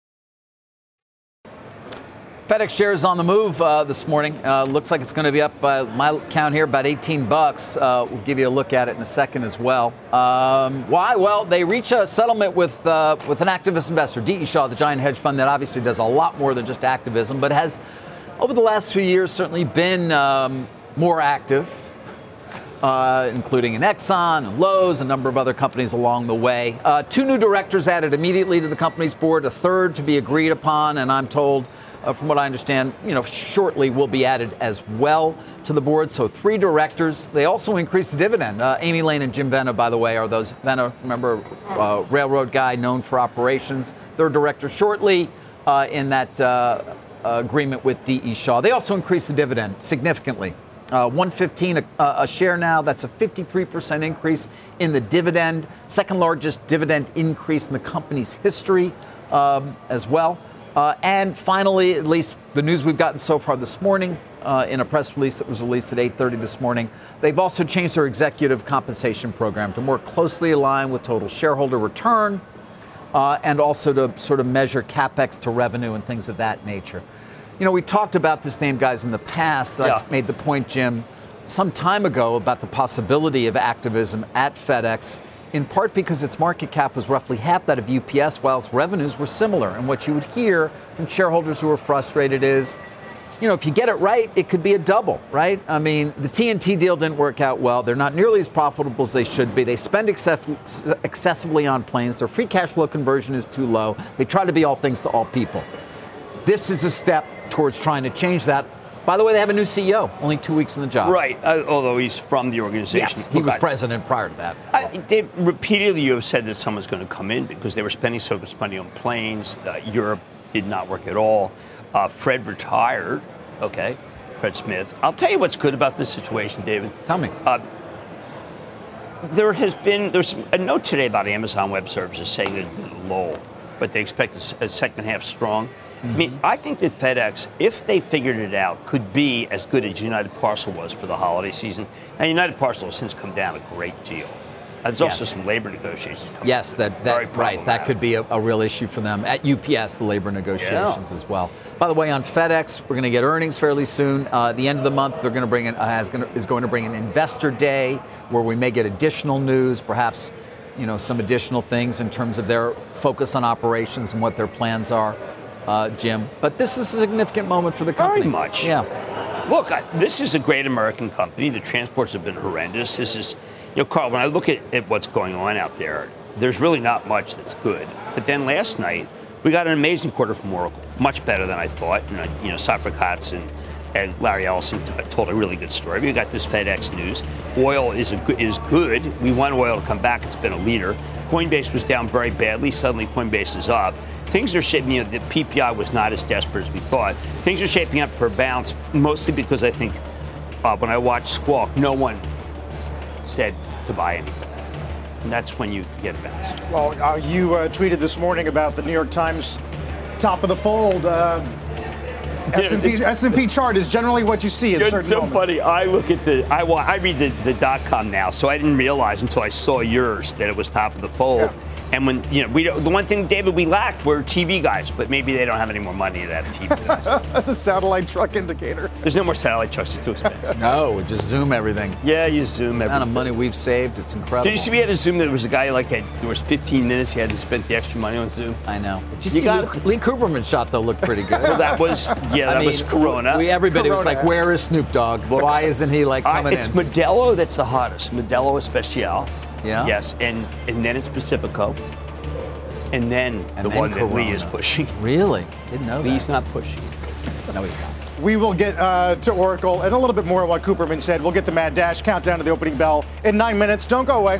FedEx 2.51 2.71
shares 2.71 3.05
on 3.05 3.15
the 3.15 3.23
move 3.23 3.61
uh, 3.61 3.85
this 3.85 4.09
morning. 4.09 4.37
Uh, 4.45 4.65
looks 4.65 4.91
like 4.91 4.99
it's 4.99 5.13
going 5.13 5.23
to 5.23 5.31
be 5.31 5.41
up 5.41 5.61
by 5.61 5.83
my 5.83 6.19
count 6.31 6.53
here 6.53 6.65
about 6.65 6.85
18 6.85 7.23
bucks. 7.23 7.77
Uh, 7.77 8.05
we'll 8.09 8.21
give 8.23 8.37
you 8.37 8.45
a 8.45 8.49
look 8.49 8.73
at 8.73 8.89
it 8.89 8.97
in 8.97 9.01
a 9.01 9.05
second 9.05 9.45
as 9.45 9.57
well. 9.57 9.93
Um, 10.11 10.85
why? 10.89 11.15
Well, 11.15 11.45
they 11.45 11.63
reach 11.63 11.93
a 11.93 12.05
settlement 12.05 12.53
with 12.53 12.85
uh, 12.85 13.15
with 13.25 13.39
an 13.39 13.47
activist 13.47 13.89
investor, 13.89 14.19
D.E. 14.19 14.45
Shaw, 14.45 14.67
the 14.67 14.75
giant 14.75 14.99
hedge 14.99 15.17
fund 15.17 15.39
that 15.39 15.47
obviously 15.47 15.81
does 15.81 15.99
a 15.99 16.03
lot 16.03 16.37
more 16.37 16.53
than 16.53 16.65
just 16.65 16.83
activism, 16.83 17.39
but 17.39 17.53
has 17.53 17.79
over 18.37 18.53
the 18.53 18.59
last 18.59 18.91
few 18.91 19.01
years 19.01 19.31
certainly 19.31 19.63
been 19.63 20.11
um, 20.11 20.67
more 20.97 21.21
active. 21.21 21.73
Uh, 22.83 23.29
including 23.31 23.75
in 23.75 23.83
Exxon 23.83 24.39
and 24.39 24.59
Lowe's, 24.59 25.01
a 25.01 25.05
number 25.05 25.29
of 25.29 25.37
other 25.37 25.53
companies 25.53 25.93
along 25.93 26.25
the 26.25 26.33
way. 26.33 26.79
Uh, 26.83 27.03
two 27.03 27.23
new 27.23 27.37
directors 27.37 27.87
added 27.87 28.11
immediately 28.11 28.59
to 28.59 28.67
the 28.67 28.75
company's 28.75 29.13
board, 29.13 29.45
a 29.45 29.51
third 29.51 29.95
to 29.97 30.01
be 30.01 30.17
agreed 30.17 30.51
upon, 30.51 30.97
and 30.97 31.11
I'm 31.11 31.27
told, 31.27 31.67
uh, 32.03 32.13
from 32.13 32.27
what 32.27 32.37
I 32.37 32.45
understand, 32.45 32.93
you 33.05 33.13
know, 33.13 33.23
shortly 33.23 33.89
will 33.89 34.07
be 34.07 34.25
added 34.25 34.53
as 34.59 34.85
well 34.87 35.35
to 35.65 35.73
the 35.73 35.81
board. 35.81 36.11
So 36.11 36.27
three 36.27 36.57
directors. 36.57 37.27
They 37.27 37.45
also 37.45 37.77
increased 37.77 38.11
the 38.11 38.17
dividend. 38.17 38.61
Uh, 38.61 38.77
Amy 38.79 39.01
Lane 39.01 39.21
and 39.21 39.33
Jim 39.33 39.49
Vena, 39.49 39.73
by 39.73 39.89
the 39.89 39.97
way, 39.97 40.17
are 40.17 40.27
those 40.27 40.51
Vena, 40.63 40.91
remember, 41.01 41.43
uh, 41.69 42.03
railroad 42.09 42.51
guy 42.51 42.75
known 42.75 43.01
for 43.01 43.19
operations. 43.19 43.93
Third 44.17 44.33
director 44.33 44.69
shortly 44.69 45.29
uh, 45.67 45.87
in 45.89 46.09
that 46.09 46.41
uh, 46.41 46.95
agreement 47.23 47.83
with 47.83 48.03
D.E. 48.05 48.33
Shaw. 48.33 48.61
They 48.61 48.71
also 48.71 48.95
increased 48.95 49.27
the 49.27 49.33
dividend 49.33 49.75
significantly. 49.79 50.53
Uh, 50.91 51.07
115 51.07 51.77
a, 51.77 51.85
a 51.99 52.27
share 52.27 52.57
now. 52.57 52.81
That's 52.81 53.05
a 53.05 53.07
53% 53.07 54.03
increase 54.03 54.49
in 54.79 54.91
the 54.91 54.99
dividend. 54.99 55.65
Second 55.87 56.19
largest 56.19 56.65
dividend 56.67 57.09
increase 57.15 57.67
in 57.67 57.73
the 57.73 57.79
company's 57.79 58.33
history 58.33 58.91
um, 59.31 59.77
as 59.87 60.05
well. 60.05 60.37
Uh, 60.75 60.95
and 61.03 61.37
finally, 61.37 61.95
at 61.95 62.07
least 62.07 62.37
the 62.53 62.61
news 62.61 62.83
we've 62.83 62.97
gotten 62.97 63.19
so 63.19 63.37
far 63.37 63.57
this 63.57 63.81
morning 63.81 64.17
uh, 64.41 64.65
in 64.69 64.79
a 64.79 64.85
press 64.85 65.17
release 65.17 65.37
that 65.37 65.47
was 65.47 65.61
released 65.61 65.91
at 65.91 65.99
8:30 65.99 66.39
this 66.39 66.61
morning, 66.61 66.89
they've 67.19 67.37
also 67.37 67.63
changed 67.63 67.95
their 67.95 68.05
executive 68.07 68.63
compensation 68.65 69.33
program 69.33 69.73
to 69.73 69.81
more 69.81 69.99
closely 69.99 70.51
align 70.51 70.89
with 70.89 71.03
total 71.03 71.27
shareholder 71.27 71.77
return 71.77 72.39
uh, 73.13 73.37
and 73.43 73.59
also 73.59 73.91
to 73.91 74.17
sort 74.17 74.39
of 74.39 74.45
measure 74.45 74.81
capex 74.81 75.37
to 75.41 75.49
revenue 75.49 75.93
and 75.93 76.05
things 76.05 76.29
of 76.29 76.37
that 76.37 76.65
nature. 76.65 77.01
You 77.59 77.65
know, 77.65 77.71
we 77.71 77.81
talked 77.81 78.15
about 78.15 78.41
this 78.41 78.59
name, 78.61 78.77
guys, 78.77 79.03
in 79.03 79.11
the 79.11 79.19
past. 79.19 79.79
I 79.81 79.87
Yeah. 79.87 80.01
made 80.09 80.25
the 80.25 80.33
point, 80.33 80.69
Jim, 80.69 81.03
some 81.45 81.71
time 81.71 82.05
ago 82.05 82.35
about 82.35 82.61
the 82.61 82.67
possibility 82.67 83.45
of 83.45 83.55
activism 83.57 84.25
at 84.33 84.55
FedEx, 84.55 85.19
in 85.53 85.65
part 85.65 85.93
because 85.93 86.23
its 86.23 86.39
market 86.39 86.71
cap 86.71 86.95
was 86.95 87.09
roughly 87.09 87.37
half 87.37 87.65
that 87.65 87.77
of 87.77 87.89
UPS, 87.89 88.37
while 88.37 88.59
its 88.59 88.73
revenues 88.73 89.19
were 89.19 89.25
similar. 89.25 89.69
And 89.69 89.87
what 89.87 90.07
you 90.07 90.13
would 90.13 90.23
hear 90.23 90.71
from 90.95 91.07
shareholders 91.07 91.59
who 91.61 91.69
are 91.69 91.77
frustrated 91.77 92.43
is, 92.43 92.77
you 93.41 93.47
know, 93.47 93.53
if 93.53 93.65
you 93.65 93.73
get 93.73 93.89
it 93.89 93.95
right, 93.95 94.31
it 94.35 94.49
could 94.49 94.61
be 94.61 94.75
a 94.75 94.79
double, 94.79 95.19
right? 95.31 95.59
I 95.67 95.79
mean, 95.79 96.13
the 96.17 96.29
TNT 96.29 96.77
deal 96.77 96.95
didn't 96.95 97.17
work 97.17 97.41
out 97.41 97.59
well. 97.59 97.81
They're 97.81 97.95
not 97.95 98.13
nearly 98.13 98.39
as 98.39 98.47
profitable 98.47 99.03
as 99.03 99.13
they 99.13 99.23
should 99.23 99.55
be. 99.55 99.63
They 99.63 99.75
spend 99.75 100.09
excess- 100.09 100.47
excessively 101.03 101.65
on 101.65 101.83
planes. 101.83 102.19
Their 102.19 102.27
free 102.27 102.45
cash 102.45 102.71
flow 102.71 102.87
conversion 102.87 103.33
is 103.33 103.47
too 103.47 103.65
low. 103.65 103.97
They 104.17 104.25
try 104.25 104.45
to 104.45 104.53
be 104.53 104.63
all 104.63 104.75
things 104.75 105.01
to 105.01 105.09
all 105.09 105.25
people. 105.25 105.63
This 106.45 106.69
is 106.69 106.83
a 106.83 106.91
step 106.91 107.25
towards 107.49 107.79
trying 107.79 108.03
to 108.03 108.09
change 108.11 108.45
that. 108.45 108.65
By 109.11 109.17
the 109.17 109.25
way, 109.25 109.33
they 109.33 109.39
have 109.39 109.49
a 109.49 109.53
new 109.53 109.63
CEO, 109.63 110.09
only 110.21 110.37
two 110.37 110.53
weeks 110.55 110.77
in 110.77 110.83
the 110.83 110.87
job. 110.87 111.09
Right, 111.09 111.37
uh, 111.43 111.65
although 111.67 111.97
he's 111.97 112.17
from 112.17 112.49
the 112.49 112.61
organization. 112.61 112.99
Yes, 113.09 113.27
he 113.27 113.39
Look, 113.39 113.47
was 113.47 113.55
I- 113.55 113.59
president 113.59 114.07
prior 114.07 114.29
to 114.29 114.35
that. 114.35 114.55
I, 114.71 114.87
Dave, 114.95 115.29
repeatedly 115.37 115.99
you 115.99 116.13
have 116.13 116.23
said 116.23 116.45
that 116.45 116.55
someone's 116.55 116.87
going 116.87 117.05
to 117.05 117.13
come 117.13 117.29
in 117.29 117.45
because 117.45 117.75
they 117.75 117.81
were 117.81 117.89
spending 117.89 118.21
so 118.21 118.37
much 118.37 118.57
money 118.61 118.77
on 118.77 118.89
planes. 118.91 119.57
Uh, 119.65 119.81
Europe 119.85 120.21
did 120.53 120.65
not 120.65 120.87
work 120.87 121.07
at 121.07 121.17
all. 121.17 121.51
Uh, 121.93 122.07
Fred 122.07 122.47
retired. 122.47 123.21
Okay, 123.61 123.97
Fred 124.39 124.55
Smith. 124.55 124.95
I'll 125.01 125.11
tell 125.11 125.29
you 125.29 125.39
what's 125.39 125.57
good 125.57 125.73
about 125.73 125.97
this 125.97 126.09
situation, 126.09 126.63
David. 126.63 126.89
Tell 127.03 127.17
me. 127.17 127.29
Uh, 127.45 127.59
there 129.23 129.51
has 129.51 129.75
been 129.75 130.13
there's 130.13 130.35
a 130.53 130.57
note 130.57 130.85
today 130.85 131.07
about 131.07 131.27
Amazon 131.27 131.69
Web 131.69 131.89
Services 131.89 132.29
saying 132.29 132.53
been 132.53 133.09
lull, 133.09 133.37
but 133.77 133.91
they 133.91 133.99
expect 133.99 134.37
a 134.61 134.69
second 134.69 135.03
half 135.03 135.21
strong. 135.21 135.67
I 136.03 136.07
mean, 136.07 136.39
I 136.43 136.55
think 136.57 136.79
that 136.79 136.97
FedEx, 136.97 137.47
if 137.59 137.85
they 137.85 137.99
figured 137.99 138.37
it 138.37 138.55
out, 138.55 138.85
could 138.87 139.13
be 139.13 139.47
as 139.47 139.65
good 139.67 139.85
as 139.85 140.01
United 140.01 140.33
Parcel 140.35 140.73
was 140.73 140.91
for 140.91 141.05
the 141.05 141.15
holiday 141.15 141.51
season. 141.51 141.85
Now, 142.17 142.25
United 142.25 142.57
Parcel 142.57 142.87
has 142.87 142.95
since 142.95 143.13
come 143.13 143.35
down 143.35 143.55
a 143.55 143.59
great 143.73 144.03
deal. 144.03 144.27
Uh, 144.79 144.85
there's 144.85 145.01
also 145.01 145.25
some 145.25 145.45
labor 145.45 145.69
negotiations 145.69 146.27
coming. 146.31 146.47
Yes, 146.47 146.73
that, 146.73 147.03
that 147.03 147.35
right. 147.37 147.63
That 147.65 147.85
could 147.85 147.99
be 147.99 148.15
a, 148.15 148.25
a 148.31 148.41
real 148.41 148.61
issue 148.61 148.87
for 148.87 149.01
them 149.01 149.23
at 149.25 149.47
UPS, 149.47 149.95
the 149.95 150.03
labor 150.05 150.31
negotiations 150.31 151.11
as 151.11 151.29
well. 151.29 151.51
By 151.77 151.87
the 151.87 151.93
way, 151.93 152.09
on 152.09 152.23
FedEx, 152.23 152.81
we're 152.81 152.95
going 152.95 153.03
to 153.03 153.11
get 153.11 153.23
earnings 153.23 153.59
fairly 153.59 153.85
soon. 153.85 154.25
Uh, 154.27 154.47
at 154.47 154.57
the 154.57 154.67
end 154.67 154.79
of 154.79 154.83
the 154.83 154.89
month, 154.89 155.21
they're 155.21 155.29
going 155.29 155.41
to 155.41 155.47
bring 155.47 155.67
in, 155.67 155.75
uh, 155.75 155.99
is, 156.01 156.09
going 156.09 156.27
to, 156.27 156.33
is 156.33 156.47
going 156.47 156.63
to 156.63 156.67
bring 156.67 156.87
an 156.87 156.95
investor 156.95 157.51
day 157.51 157.97
where 158.29 158.41
we 158.41 158.55
may 158.55 158.71
get 158.71 158.87
additional 158.87 159.39
news, 159.39 159.81
perhaps 159.81 160.31
you 160.77 160.85
know 160.85 160.97
some 160.97 161.19
additional 161.19 161.61
things 161.61 161.99
in 161.99 162.09
terms 162.09 162.37
of 162.37 162.47
their 162.47 162.71
focus 162.95 163.35
on 163.35 163.43
operations 163.43 164.13
and 164.13 164.21
what 164.21 164.37
their 164.37 164.47
plans 164.47 164.91
are, 164.91 165.15
uh, 165.67 165.89
Jim. 165.89 166.29
But 166.39 166.57
this 166.57 166.77
is 166.77 166.93
a 166.93 166.99
significant 166.99 167.47
moment 167.47 167.75
for 167.75 167.85
the 167.85 167.93
company. 167.93 168.21
Very 168.21 168.31
much. 168.31 168.65
Yeah. 168.65 168.81
Look, 169.49 169.71
I, 169.71 169.81
this 169.97 170.21
is 170.21 170.35
a 170.35 170.39
great 170.39 170.65
American 170.65 171.09
company. 171.09 171.49
The 171.49 171.59
transports 171.59 172.13
have 172.13 172.23
been 172.23 172.35
horrendous. 172.35 172.97
This 172.97 173.15
is, 173.15 173.35
you 173.75 173.83
know, 173.83 173.85
Carl, 173.85 174.11
when 174.11 174.21
I 174.21 174.25
look 174.25 174.49
at, 174.49 174.61
at 174.73 174.89
what's 174.89 175.07
going 175.07 175.35
on 175.35 175.57
out 175.57 175.75
there, 175.77 176.09
there's 176.37 176.59
really 176.61 176.79
not 176.79 177.07
much 177.07 177.35
that's 177.35 177.55
good. 177.55 177.87
But 178.15 178.25
then 178.25 178.45
last 178.45 178.79
night, 178.79 179.07
we 179.43 179.51
got 179.51 179.67
an 179.67 179.73
amazing 179.73 180.11
quarter 180.11 180.33
from 180.33 180.53
Oracle, 180.53 180.81
much 180.99 181.25
better 181.25 181.47
than 181.47 181.57
I 181.57 181.67
thought. 181.67 182.03
You 182.09 182.17
know, 182.17 182.23
you 182.43 182.49
know 182.49 182.55
Safra 182.55 182.95
Catz 182.95 183.33
and, 183.33 183.49
and 183.95 184.19
Larry 184.21 184.45
Ellison 184.45 184.83
told 185.09 185.29
a 185.29 185.33
really 185.33 185.55
good 185.55 185.71
story. 185.71 185.99
We 185.99 186.13
got 186.13 186.31
this 186.31 186.45
FedEx 186.45 186.95
news. 186.95 187.23
Oil 187.57 187.91
is, 187.91 188.11
good- 188.25 188.39
is 188.39 188.57
good. 188.69 189.05
We 189.21 189.31
want 189.31 189.53
oil 189.53 189.81
to 189.81 189.85
come 189.85 190.01
back. 190.01 190.23
It's 190.23 190.35
been 190.35 190.53
a 190.53 190.57
leader. 190.57 190.95
Coinbase 191.29 191.73
was 191.73 191.83
down 191.83 192.07
very 192.07 192.29
badly. 192.29 192.71
Suddenly, 192.71 193.07
Coinbase 193.07 193.57
is 193.57 193.69
up. 193.69 193.93
Things 194.27 194.55
are 194.55 194.61
shaping, 194.61 194.91
you 194.91 195.03
know, 195.03 195.09
the 195.09 195.19
PPI 195.19 195.75
was 195.75 195.91
not 195.91 196.13
as 196.13 196.23
desperate 196.23 196.61
as 196.61 196.71
we 196.71 196.79
thought. 196.79 197.15
Things 197.43 197.61
are 197.61 197.67
shaping 197.67 197.99
up 197.99 198.09
for 198.09 198.27
a 198.27 198.29
bounce, 198.29 198.75
mostly 198.93 199.33
because 199.33 199.63
I 199.63 199.71
think 199.71 199.93
uh, 200.63 200.77
when 200.77 200.89
I 200.89 200.97
watched 200.97 201.27
Squawk, 201.27 201.75
no 201.75 201.91
one 201.91 202.19
said 203.25 203.53
to 203.85 203.93
buy 203.93 204.17
anything. 204.17 204.49
And 205.23 205.31
that's 205.31 205.59
when 205.59 205.71
you 205.71 205.83
get 206.01 206.21
bounce. 206.23 206.59
Well, 206.71 207.01
uh, 207.03 207.17
you 207.17 207.55
uh, 207.55 207.67
tweeted 207.67 207.97
this 207.99 208.17
morning 208.17 208.47
about 208.47 208.75
the 208.75 208.81
New 208.81 208.91
York 208.91 209.11
Times 209.11 209.59
top 210.17 210.43
of 210.43 210.49
the 210.49 210.55
fold. 210.55 211.05
Uh, 211.05 211.45
S&P, 212.53 213.03
S&P 213.03 213.47
chart 213.47 213.77
is 213.77 213.87
generally 213.87 214.23
what 214.23 214.43
you 214.43 214.49
see 214.49 214.75
at 214.75 214.81
It's 214.81 214.89
so 215.07 215.15
moments. 215.21 215.33
funny. 215.33 215.61
I 215.61 215.85
look 215.85 216.09
at 216.11 216.23
the 216.25 216.45
I 216.51 216.63
wa- 216.63 216.83
I 216.87 216.97
read 216.97 217.17
the, 217.19 217.29
the 217.43 217.53
dot 217.53 217.81
com 217.85 218.09
now, 218.11 218.29
so 218.29 218.49
I 218.49 218.57
didn't 218.57 218.77
realize 218.77 219.21
until 219.21 219.41
I 219.43 219.49
saw 219.49 219.79
yours 219.81 220.33
that 220.33 220.49
it 220.49 220.55
was 220.55 220.67
top 220.67 220.95
of 220.95 221.01
the 221.01 221.07
fold. 221.07 221.41
Yeah. 221.41 221.53
And 221.93 222.07
when 222.07 222.23
you 222.31 222.43
know, 222.43 222.47
we 222.53 222.63
don't- 222.63 222.83
the 222.83 222.89
one 222.89 223.05
thing, 223.05 223.27
David, 223.27 223.53
we 223.53 223.65
lacked 223.65 224.05
were 224.05 224.23
TV 224.23 224.61
guys, 224.61 224.89
but 224.91 225.09
maybe 225.09 225.35
they 225.35 225.43
don't 225.45 225.57
have 225.57 225.69
any 225.69 225.79
more 225.79 225.93
money 225.93 226.21
to 226.25 226.33
have 226.33 226.45
TV 226.47 226.69
guys. 226.87 227.03
the 227.45 227.53
satellite 227.53 228.07
truck 228.07 228.35
indicator. 228.35 228.89
There's 229.01 229.15
no 229.15 229.23
more 229.23 229.35
satellite 229.35 229.71
trucks; 229.71 229.93
it's 229.95 230.05
too 230.05 230.11
expensive. 230.11 230.57
No, 230.57 230.93
we 230.93 231.03
just 231.03 231.23
zoom 231.27 231.51
everything. 231.51 231.95
Yeah, 232.03 232.27
you 232.27 232.45
zoom 232.45 232.79
The 232.79 232.85
amount 232.85 233.03
of 233.03 233.09
money 233.09 233.31
we've 233.31 233.55
saved, 233.55 233.99
it's 233.99 234.13
incredible. 234.13 234.43
Did 234.45 234.51
you 234.51 234.57
see 234.57 234.71
we 234.71 234.77
had 234.77 234.87
to 234.87 234.95
zoom? 234.95 235.17
There 235.17 235.29
was 235.29 235.43
a 235.45 235.49
guy 235.49 235.69
like 235.71 235.87
had 235.87 236.03
there 236.21 236.29
was 236.29 236.39
15 236.39 236.87
minutes. 236.87 237.11
He 237.11 237.19
had 237.19 237.29
to 237.29 237.37
spend 237.37 237.65
the 237.65 237.75
extra 237.75 237.99
money 237.99 238.17
on 238.17 238.29
Zoom. 238.29 238.55
I 238.65 238.77
know. 238.79 239.01
Did 239.19 239.25
you 239.25 239.31
You 239.31 239.39
see 239.39 239.41
got 239.41 239.85
Lee, 239.85 239.95
Lee 239.95 239.97
Cooperman's 239.97 240.47
shot 240.47 240.71
though 240.71 240.81
looked 240.81 241.01
pretty 241.01 241.23
good. 241.23 241.41
Well, 241.41 241.57
that 241.57 241.77
was 241.79 242.07
yeah, 242.33 242.49
I 242.49 242.53
that 242.53 242.59
mean, 242.59 242.67
was 242.67 242.81
Corona. 242.83 243.37
We, 243.37 243.49
everybody 243.49 243.89
was 243.89 244.05
like, 244.05 244.23
"Where 244.23 244.51
is 244.53 244.61
Snoop 244.63 244.91
Dogg? 244.93 245.21
Why 245.29 245.61
isn't 245.61 245.89
he 245.89 246.05
like 246.05 246.25
I- 246.25 246.41
coming 246.41 246.53
it's 246.57 246.67
in?" 246.67 246.73
Modelo 246.73 247.35
that's 247.35 247.57
the 247.57 247.65
hottest. 247.65 248.11
Modelo 248.13 248.57
Especial. 248.57 249.27
Yeah? 249.63 249.85
Yes, 249.85 250.15
and 250.19 250.45
and 250.67 250.83
then 250.83 250.97
it's 250.97 251.09
Pacifico, 251.09 251.75
and 252.91 253.11
then 253.11 253.45
And 253.55 253.65
the 253.65 253.69
then 253.69 253.79
one 253.79 253.91
that 253.91 254.05
Lee 254.13 254.31
is 254.31 254.43
pushing. 254.43 254.87
really? 255.01 255.45
Didn't 255.69 255.85
know 255.87 256.01
Lee's 256.01 256.27
that. 256.27 256.33
not 256.33 256.45
pushing. 256.45 256.81
No, 257.53 257.63
he's 257.63 257.77
not. 257.79 257.91
We 258.21 258.37
will 258.37 258.53
get 258.53 258.77
uh, 258.77 259.15
to 259.21 259.31
Oracle 259.31 259.81
and 259.81 259.93
a 259.93 259.97
little 259.97 260.13
bit 260.13 260.25
more 260.25 260.43
of 260.43 260.49
what 260.49 260.61
Cooperman 260.61 261.01
said. 261.01 261.21
We'll 261.21 261.31
get 261.31 261.45
the 261.45 261.51
Mad 261.51 261.73
Dash 261.75 262.01
countdown 262.01 262.37
to 262.37 262.43
the 262.43 262.51
opening 262.51 262.75
bell 262.77 263.03
in 263.23 263.35
nine 263.35 263.57
minutes. 263.57 263.87
Don't 263.87 264.05
go 264.05 264.19
away. 264.19 264.39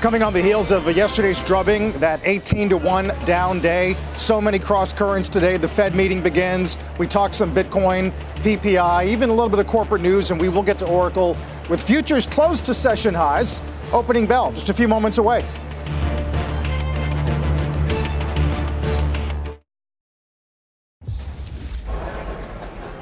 Coming 0.00 0.22
on 0.22 0.32
the 0.32 0.40
heels 0.40 0.70
of 0.70 0.86
yesterday's 0.96 1.42
drubbing, 1.42 1.90
that 1.98 2.20
18 2.22 2.68
to 2.68 2.76
1 2.76 3.12
down 3.24 3.58
day. 3.58 3.96
So 4.14 4.40
many 4.40 4.60
cross 4.60 4.92
currents 4.92 5.28
today. 5.28 5.56
The 5.56 5.66
Fed 5.66 5.96
meeting 5.96 6.22
begins. 6.22 6.78
We 6.98 7.08
talk 7.08 7.34
some 7.34 7.52
Bitcoin, 7.52 8.12
PPI, 8.44 9.08
even 9.08 9.28
a 9.28 9.32
little 9.32 9.48
bit 9.48 9.58
of 9.58 9.66
corporate 9.66 10.00
news, 10.00 10.30
and 10.30 10.40
we 10.40 10.48
will 10.48 10.62
get 10.62 10.78
to 10.78 10.86
Oracle 10.86 11.36
with 11.68 11.82
futures 11.82 12.28
close 12.28 12.62
to 12.62 12.74
session 12.74 13.12
highs. 13.12 13.60
Opening 13.92 14.24
bell 14.24 14.52
just 14.52 14.68
a 14.68 14.72
few 14.72 14.86
moments 14.86 15.18
away. 15.18 15.44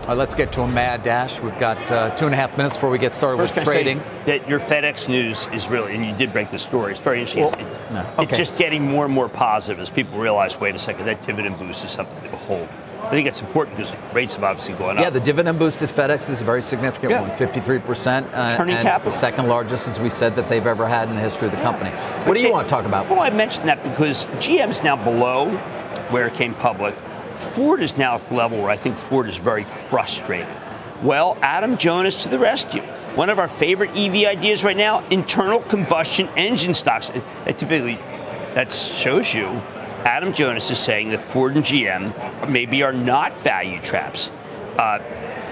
All 0.07 0.13
right, 0.13 0.19
let's 0.19 0.37
get 0.37 0.53
to 0.53 0.61
a 0.61 0.69
mad 0.69 1.03
dash. 1.03 1.41
We've 1.41 1.59
got 1.59 1.91
uh, 1.91 2.15
two 2.15 2.27
and 2.27 2.35
a 2.35 2.37
half 2.37 2.57
minutes 2.57 2.77
before 2.77 2.91
we 2.91 2.99
get 2.99 3.13
started 3.13 3.39
First, 3.39 3.57
with 3.57 3.65
can 3.65 3.69
I 3.69 3.73
say 3.73 3.83
trading. 3.83 4.03
that 4.27 4.49
your 4.49 4.61
FedEx 4.61 5.09
news 5.09 5.49
is 5.53 5.67
really, 5.69 5.97
and 5.97 6.07
you 6.07 6.15
did 6.15 6.33
break 6.33 6.49
the 6.51 6.59
story. 6.61 6.93
It's 6.93 7.01
very 7.01 7.19
interesting. 7.19 7.43
Well, 7.43 7.55
It- 7.55 7.93
no, 7.93 8.07
It's 8.23 8.37
just 8.39 8.55
getting 8.57 8.83
more 8.89 9.05
and 9.05 9.13
more 9.13 9.29
positive 9.29 9.81
as 9.81 9.91
people 9.91 10.17
realize. 10.19 10.61
Wait 10.61 10.77
a 10.77 10.79
second, 10.79 11.07
that 11.07 11.23
dividend 11.23 11.59
boost 11.59 11.85
is 11.85 11.91
something 11.91 12.21
to 12.23 12.29
behold. 12.29 12.69
I 13.03 13.09
think 13.11 13.27
it's 13.27 13.41
important 13.41 13.77
because 13.77 13.97
rates 14.13 14.37
have 14.37 14.45
obviously 14.45 14.75
gone 14.75 14.97
up. 14.99 15.03
Yeah, 15.03 15.11
the 15.11 15.19
dividend 15.21 15.59
boosted 15.59 15.89
FedEx 15.89 16.31
is 16.31 16.41
a 16.41 16.45
very 16.45 16.63
significant 16.63 17.11
Yeah. 17.11 17.23
one, 17.23 17.31
53%. 17.31 18.27
Uh, 18.33 18.57
Turning 18.57 18.77
and 18.77 18.85
capital. 18.87 19.11
The 19.11 19.17
second 19.17 19.49
largest, 19.49 19.89
as 19.89 19.99
we 19.99 20.09
said, 20.09 20.37
that 20.37 20.49
they've 20.49 20.67
ever 20.67 20.87
had 20.87 21.09
in 21.09 21.17
the 21.17 21.21
history 21.21 21.47
of 21.49 21.53
the 21.57 21.61
company. 21.63 21.91
What 22.25 22.35
do 22.35 22.41
you 22.41 22.47
But 22.49 22.53
want 22.55 22.69
to 22.69 22.75
talk 22.75 22.85
about? 22.85 23.11
Well, 23.11 23.21
I 23.21 23.31
mentioned 23.31 23.69
that 23.69 23.83
because 23.83 24.27
GM's 24.39 24.85
now 24.85 24.95
below 24.95 25.51
where 26.11 26.29
it 26.29 26.35
came 26.35 26.55
public. 26.55 26.95
Ford 27.39 27.83
is 27.83 27.97
now 27.97 28.15
at 28.15 28.29
the 28.29 28.35
level 28.35 28.59
where 28.59 28.71
I 28.71 28.77
think 28.77 28.97
Ford 28.97 29.29
is 29.29 29.37
very 29.37 29.65
frustrated. 29.65 30.49
Well, 31.03 31.37
Adam 31.43 31.77
Jonas 31.77 32.23
to 32.23 32.29
the 32.29 32.39
rescue. 32.39 32.83
One 33.15 33.29
of 33.29 33.39
our 33.39 33.49
favorite 33.49 33.91
EV 33.97 34.27
ideas 34.27 34.65
right 34.65 34.77
now: 34.77 35.07
internal 35.09 35.61
combustion 35.61 36.29
engine 36.37 36.75
stocks. 36.75 37.11
It 37.47 37.59
typically, 37.59 37.97
that 38.55 38.73
shows 38.73 39.35
you. 39.35 39.47
Adam 40.05 40.33
Jonas 40.33 40.71
is 40.71 40.79
saying 40.79 41.11
that 41.11 41.21
Ford 41.21 41.57
and 41.57 41.65
GM 41.65 42.49
maybe 42.49 42.83
are 42.83 42.93
not 42.93 43.39
value 43.41 43.81
traps. 43.81 44.31
Uh, 44.79 45.01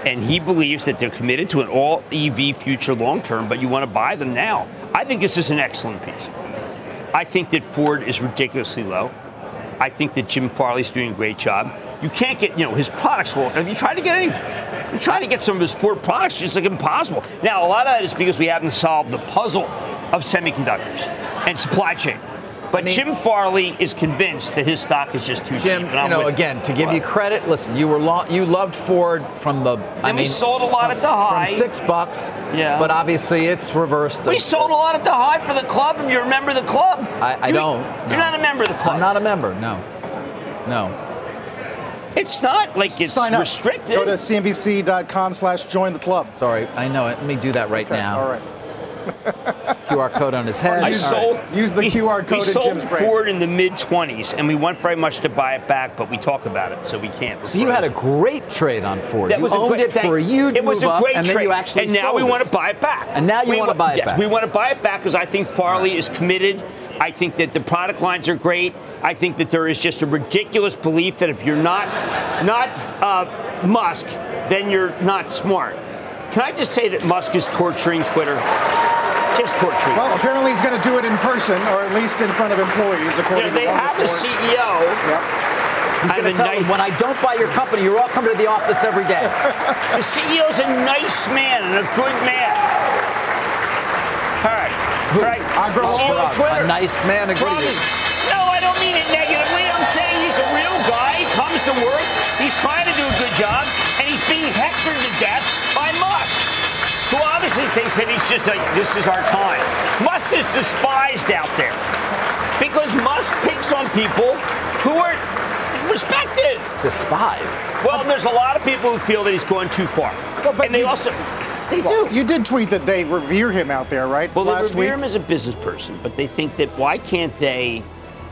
and 0.05 0.23
he 0.23 0.39
believes 0.39 0.85
that 0.85 0.99
they're 0.99 1.09
committed 1.09 1.49
to 1.49 1.61
an 1.61 1.67
all 1.67 2.03
EV 2.11 2.55
future 2.55 2.93
long 2.93 3.21
term, 3.21 3.49
but 3.49 3.59
you 3.59 3.67
want 3.67 3.83
to 3.83 3.91
buy 3.91 4.15
them 4.15 4.33
now. 4.33 4.67
I 4.93 5.03
think 5.03 5.19
this 5.19 5.37
is 5.37 5.49
an 5.49 5.59
excellent 5.59 6.01
piece. 6.03 6.29
I 7.13 7.23
think 7.23 7.49
that 7.51 7.63
Ford 7.63 8.03
is 8.03 8.21
ridiculously 8.21 8.83
low. 8.83 9.11
I 9.79 9.89
think 9.89 10.13
that 10.13 10.27
Jim 10.27 10.49
Farley's 10.49 10.89
doing 10.89 11.11
a 11.11 11.15
great 11.15 11.37
job. 11.37 11.73
You 12.01 12.09
can't 12.09 12.39
get, 12.39 12.57
you 12.57 12.65
know, 12.65 12.73
his 12.73 12.89
products 12.89 13.35
will. 13.35 13.49
Have 13.49 13.67
you 13.67 13.75
tried 13.75 13.95
to 13.95 14.01
get 14.01 14.15
any? 14.15 14.25
You 14.93 14.99
trying 14.99 15.21
to 15.21 15.27
get 15.27 15.41
some 15.41 15.55
of 15.55 15.61
his 15.61 15.73
Ford 15.73 16.01
products, 16.03 16.39
just 16.39 16.55
like 16.55 16.65
impossible. 16.65 17.23
Now, 17.43 17.65
a 17.65 17.67
lot 17.67 17.87
of 17.87 17.93
that 17.93 18.03
is 18.03 18.13
because 18.13 18.39
we 18.39 18.47
haven't 18.47 18.71
solved 18.71 19.11
the 19.11 19.17
puzzle 19.17 19.65
of 19.65 20.23
semiconductors 20.23 21.07
and 21.47 21.59
supply 21.59 21.95
chain. 21.95 22.19
But 22.75 22.81
I 22.83 22.85
mean- 22.87 22.93
Jim 22.93 23.15
Farley 23.15 23.75
is 23.79 23.93
convinced 23.93 24.53
that 24.55 24.65
his 24.67 24.81
stock 24.81 25.15
is 25.15 25.23
just 25.25 25.45
too 25.45 25.57
Jim, 25.59 25.83
cheap. 25.83 25.91
and 25.93 26.11
you 26.11 26.17
know, 26.17 26.27
again, 26.27 26.61
to 26.63 26.73
give 26.73 26.87
What? 26.87 26.95
you 26.95 27.01
credit, 27.01 27.47
listen, 27.47 27.77
you 27.77 27.87
were 27.87 27.99
lo- 27.99 28.25
you 28.29 28.45
loved 28.45 28.75
Ford 28.75 29.23
from 29.35 29.63
the. 29.63 29.77
I 30.03 30.09
And 30.09 30.17
we 30.17 30.23
mean, 30.23 30.27
sold 30.27 30.61
a 30.61 30.65
lot 30.65 30.91
at 30.91 30.99
the 31.01 31.07
high. 31.07 31.45
from 31.45 31.53
high. 31.53 31.59
six 31.59 31.79
bucks. 31.79 32.31
Yeah. 32.53 32.77
But 32.77 32.91
obviously, 32.91 33.45
it's 33.45 33.73
reversed. 33.73 34.25
We 34.27 34.39
sold 34.39 34.71
a 34.71 34.73
lot 34.73 34.93
at 34.93 35.05
the 35.05 35.13
high 35.13 35.39
for 35.39 35.53
the 35.53 35.65
club. 35.67 35.97
If 36.01 36.11
you 36.11 36.19
remember 36.19 36.53
the 36.53 36.63
club, 36.63 37.07
I, 37.21 37.37
I 37.41 37.47
You- 37.47 37.53
don't. 37.53 37.81
You're 38.09 38.09
no. 38.09 38.17
not 38.17 38.35
a 38.35 38.41
member 38.41 38.63
of 38.63 38.67
the 38.67 38.75
club. 38.75 38.95
I'm 38.95 38.99
not 38.99 39.15
a 39.15 39.21
member. 39.21 39.55
No. 39.55 39.79
No. 40.67 40.91
It's 42.17 42.41
not 42.41 42.77
like 42.77 42.99
it's 43.01 43.13
Sign 43.13 43.33
up. 43.33 43.41
restricted. 43.41 43.95
Go 43.97 44.05
to 44.05 44.11
cnbc.com 44.11 45.33
slash 45.33 45.65
join 45.65 45.93
the 45.93 45.99
club. 45.99 46.27
Sorry, 46.37 46.67
I 46.75 46.87
know 46.87 47.07
it. 47.07 47.17
Let 47.19 47.25
me 47.25 47.35
do 47.35 47.51
that 47.53 47.69
right 47.69 47.85
Okay, 47.85 47.95
now. 47.97 48.19
All 48.19 48.29
right. 48.29 48.41
QR 49.85 50.11
code 50.11 50.33
on 50.33 50.45
his 50.47 50.59
head. 50.59 50.73
I 50.73 50.75
All 50.77 50.81
right. 50.83 50.95
sold. 50.95 51.39
Use 51.53 51.71
the 51.71 51.81
we- 51.81 51.91
QR 51.91 52.21
code 52.21 52.31
We 52.31 52.37
in 52.37 52.41
sold 52.43 52.65
Jim's 52.65 52.85
brain. 52.85 53.03
Ford 53.03 53.29
in 53.29 53.39
the 53.39 53.47
mid 53.47 53.73
20s, 53.73 54.33
and 54.33 54.47
we 54.47 54.55
want 54.55 54.77
very 54.79 54.95
much 54.95 55.19
to 55.19 55.29
buy 55.29 55.55
it 55.55 55.67
back, 55.67 55.95
but 55.95 56.09
we 56.09 56.17
talk 56.17 56.45
about 56.45 56.71
it, 56.71 56.85
so 56.85 56.97
we 56.97 57.09
can't. 57.09 57.39
We're 57.41 57.45
So 57.47 57.59
you 57.59 57.67
had 57.67 57.83
a 57.83 57.89
great 57.89 58.49
trade 58.49 58.83
on 58.83 58.97
Ford. 58.99 59.31
That 59.31 59.37
you 59.39 59.43
was 59.43 59.53
a 59.53 59.57
owned 59.57 59.69
great, 59.69 59.81
it 59.81 59.93
for 59.93 60.17
a 60.17 60.21
thank- 60.21 60.27
huge 60.31 60.55
It 60.57 60.65
was 60.65 60.81
move 60.81 60.89
a 60.91 60.93
up, 60.95 61.01
great 61.03 61.15
and 61.15 61.25
trade, 61.25 61.37
then 61.37 61.43
you 61.43 61.51
actually 61.51 61.83
and 61.83 61.93
now 61.93 62.01
sold 62.03 62.15
we 62.15 62.21
it. 62.23 62.29
want 62.29 62.43
to 62.43 62.49
buy 62.49 62.69
it 62.69 62.81
back. 62.81 63.07
And 63.13 63.27
now 63.27 63.43
you 63.43 63.51
We 63.51 63.57
wanna 63.59 63.73
buy 63.75 63.93
it 63.93 63.97
yes, 63.97 64.07
back. 64.07 64.17
we 64.17 64.27
want 64.27 64.43
to 64.43 64.49
buy 64.51 64.69
it 64.71 64.81
back 64.81 64.99
because 65.01 65.15
I 65.15 65.25
think 65.25 65.47
Farley 65.47 65.95
is 65.97 66.09
committed. 66.09 66.63
I 66.99 67.11
think 67.11 67.35
that 67.37 67.53
the 67.53 67.59
product 67.59 68.01
lines 68.01 68.27
are 68.29 68.35
great. 68.35 68.73
I 69.03 69.13
think 69.13 69.37
that 69.37 69.49
there 69.51 69.67
is 69.67 69.79
just 69.79 70.01
a 70.01 70.05
ridiculous 70.05 70.75
belief 70.75 71.19
that 71.19 71.29
if 71.29 71.43
you're 71.45 71.55
not 71.57 71.87
not 72.43 72.69
uh, 73.01 73.25
Musk, 73.65 74.07
then 74.49 74.69
you're 74.69 74.93
not 75.01 75.29
smart. 75.31 75.75
Can 76.35 76.43
I 76.43 76.51
just 76.51 76.75
say 76.75 76.91
that 76.91 76.99
Musk 77.07 77.31
is 77.39 77.47
torturing 77.55 78.03
Twitter? 78.11 78.35
Just 79.39 79.55
torturing. 79.55 79.95
Well, 79.95 80.11
apparently 80.19 80.51
he's 80.51 80.59
going 80.59 80.75
to 80.75 80.83
do 80.83 80.99
it 80.99 81.07
in 81.07 81.15
person, 81.23 81.55
or 81.71 81.79
at 81.79 81.95
least 81.95 82.19
in 82.19 82.27
front 82.35 82.51
of 82.51 82.59
employees, 82.59 83.15
according 83.15 83.47
to 83.47 83.55
They 83.55 83.71
have 83.71 83.95
a 83.95 84.03
CEO. 84.03 84.43
Yep. 84.51 85.23
He's 86.03 86.11
going 86.11 86.27
to 86.27 86.35
tell 86.35 86.51
nice- 86.51 86.67
when 86.67 86.83
I 86.83 86.91
don't 86.99 87.15
buy 87.23 87.39
your 87.39 87.47
company, 87.55 87.87
you're 87.87 87.95
all 87.95 88.11
coming 88.11 88.35
to 88.35 88.39
the 88.39 88.51
office 88.51 88.83
every 88.83 89.07
day. 89.07 89.23
the 89.95 90.03
CEO's 90.03 90.59
a 90.59 90.67
nice 90.83 91.23
man 91.31 91.63
and 91.63 91.79
a 91.79 91.87
good 91.95 92.15
man. 92.27 92.51
All 94.43 94.59
right. 94.59 94.75
Who? 95.15 95.23
All 95.23 95.31
right. 95.31 95.45
I 95.55 95.71
grow 95.71 95.87
up 95.87 96.35
a 96.35 96.67
nice 96.67 96.99
man 97.07 97.31
and 97.31 97.39
good 97.39 97.47
No, 97.47 98.43
I 98.51 98.59
don't 98.59 98.75
mean 98.83 98.99
it 98.99 99.07
negatively. 99.07 99.71
I'm 99.71 99.87
saying 99.95 100.19
he's 100.19 100.35
a 100.35 100.49
real 100.51 100.75
guy. 100.83 101.15
He 101.15 101.31
comes 101.31 101.63
to 101.63 101.73
work. 101.79 102.03
He's 102.43 102.51
trying 102.59 102.91
to 102.91 102.95
do 102.99 103.07
a 103.07 103.15
good 103.23 103.31
job. 103.39 103.63
And 104.03 104.11
he's 104.11 104.19
being 104.27 104.51
hectored 104.51 104.99
to 104.99 105.11
death 105.23 105.64
thinks 107.75 107.95
that 107.97 108.07
he's 108.07 108.23
just 108.29 108.47
like, 108.47 108.59
this 108.75 108.95
is 108.95 109.07
our 109.07 109.21
time. 109.27 109.59
Musk 110.03 110.31
is 110.33 110.47
despised 110.55 111.31
out 111.31 111.49
there 111.59 111.75
because 112.59 112.87
Musk 113.03 113.33
picks 113.43 113.71
on 113.73 113.83
people 113.91 114.31
who 114.83 114.91
are 114.95 115.15
respected. 115.91 116.55
Despised. 116.81 117.59
Well, 117.83 118.03
there's 118.05 118.25
a 118.25 118.29
lot 118.31 118.55
of 118.55 118.63
people 118.63 118.91
who 118.91 118.97
feel 118.99 119.23
that 119.23 119.31
he's 119.31 119.43
going 119.43 119.69
too 119.69 119.85
far. 119.85 120.11
Well, 120.43 120.59
and 120.61 120.73
they 120.73 120.79
you- 120.79 120.87
also, 120.87 121.11
they 121.69 121.81
Well, 121.81 122.07
do. 122.07 122.15
you 122.15 122.23
did 122.23 122.45
tweet 122.45 122.69
that 122.69 122.85
they 122.85 123.03
revere 123.03 123.51
him 123.51 123.69
out 123.71 123.89
there, 123.89 124.07
right? 124.07 124.33
Well, 124.35 124.45
Last 124.45 124.71
they 124.73 124.79
revere 124.79 124.95
week. 124.95 124.99
him 124.99 125.03
as 125.03 125.15
a 125.15 125.19
business 125.19 125.55
person, 125.55 125.99
but 126.01 126.15
they 126.15 126.27
think 126.27 126.55
that 126.57 126.69
why 126.77 126.97
can't 126.97 127.35
they 127.35 127.83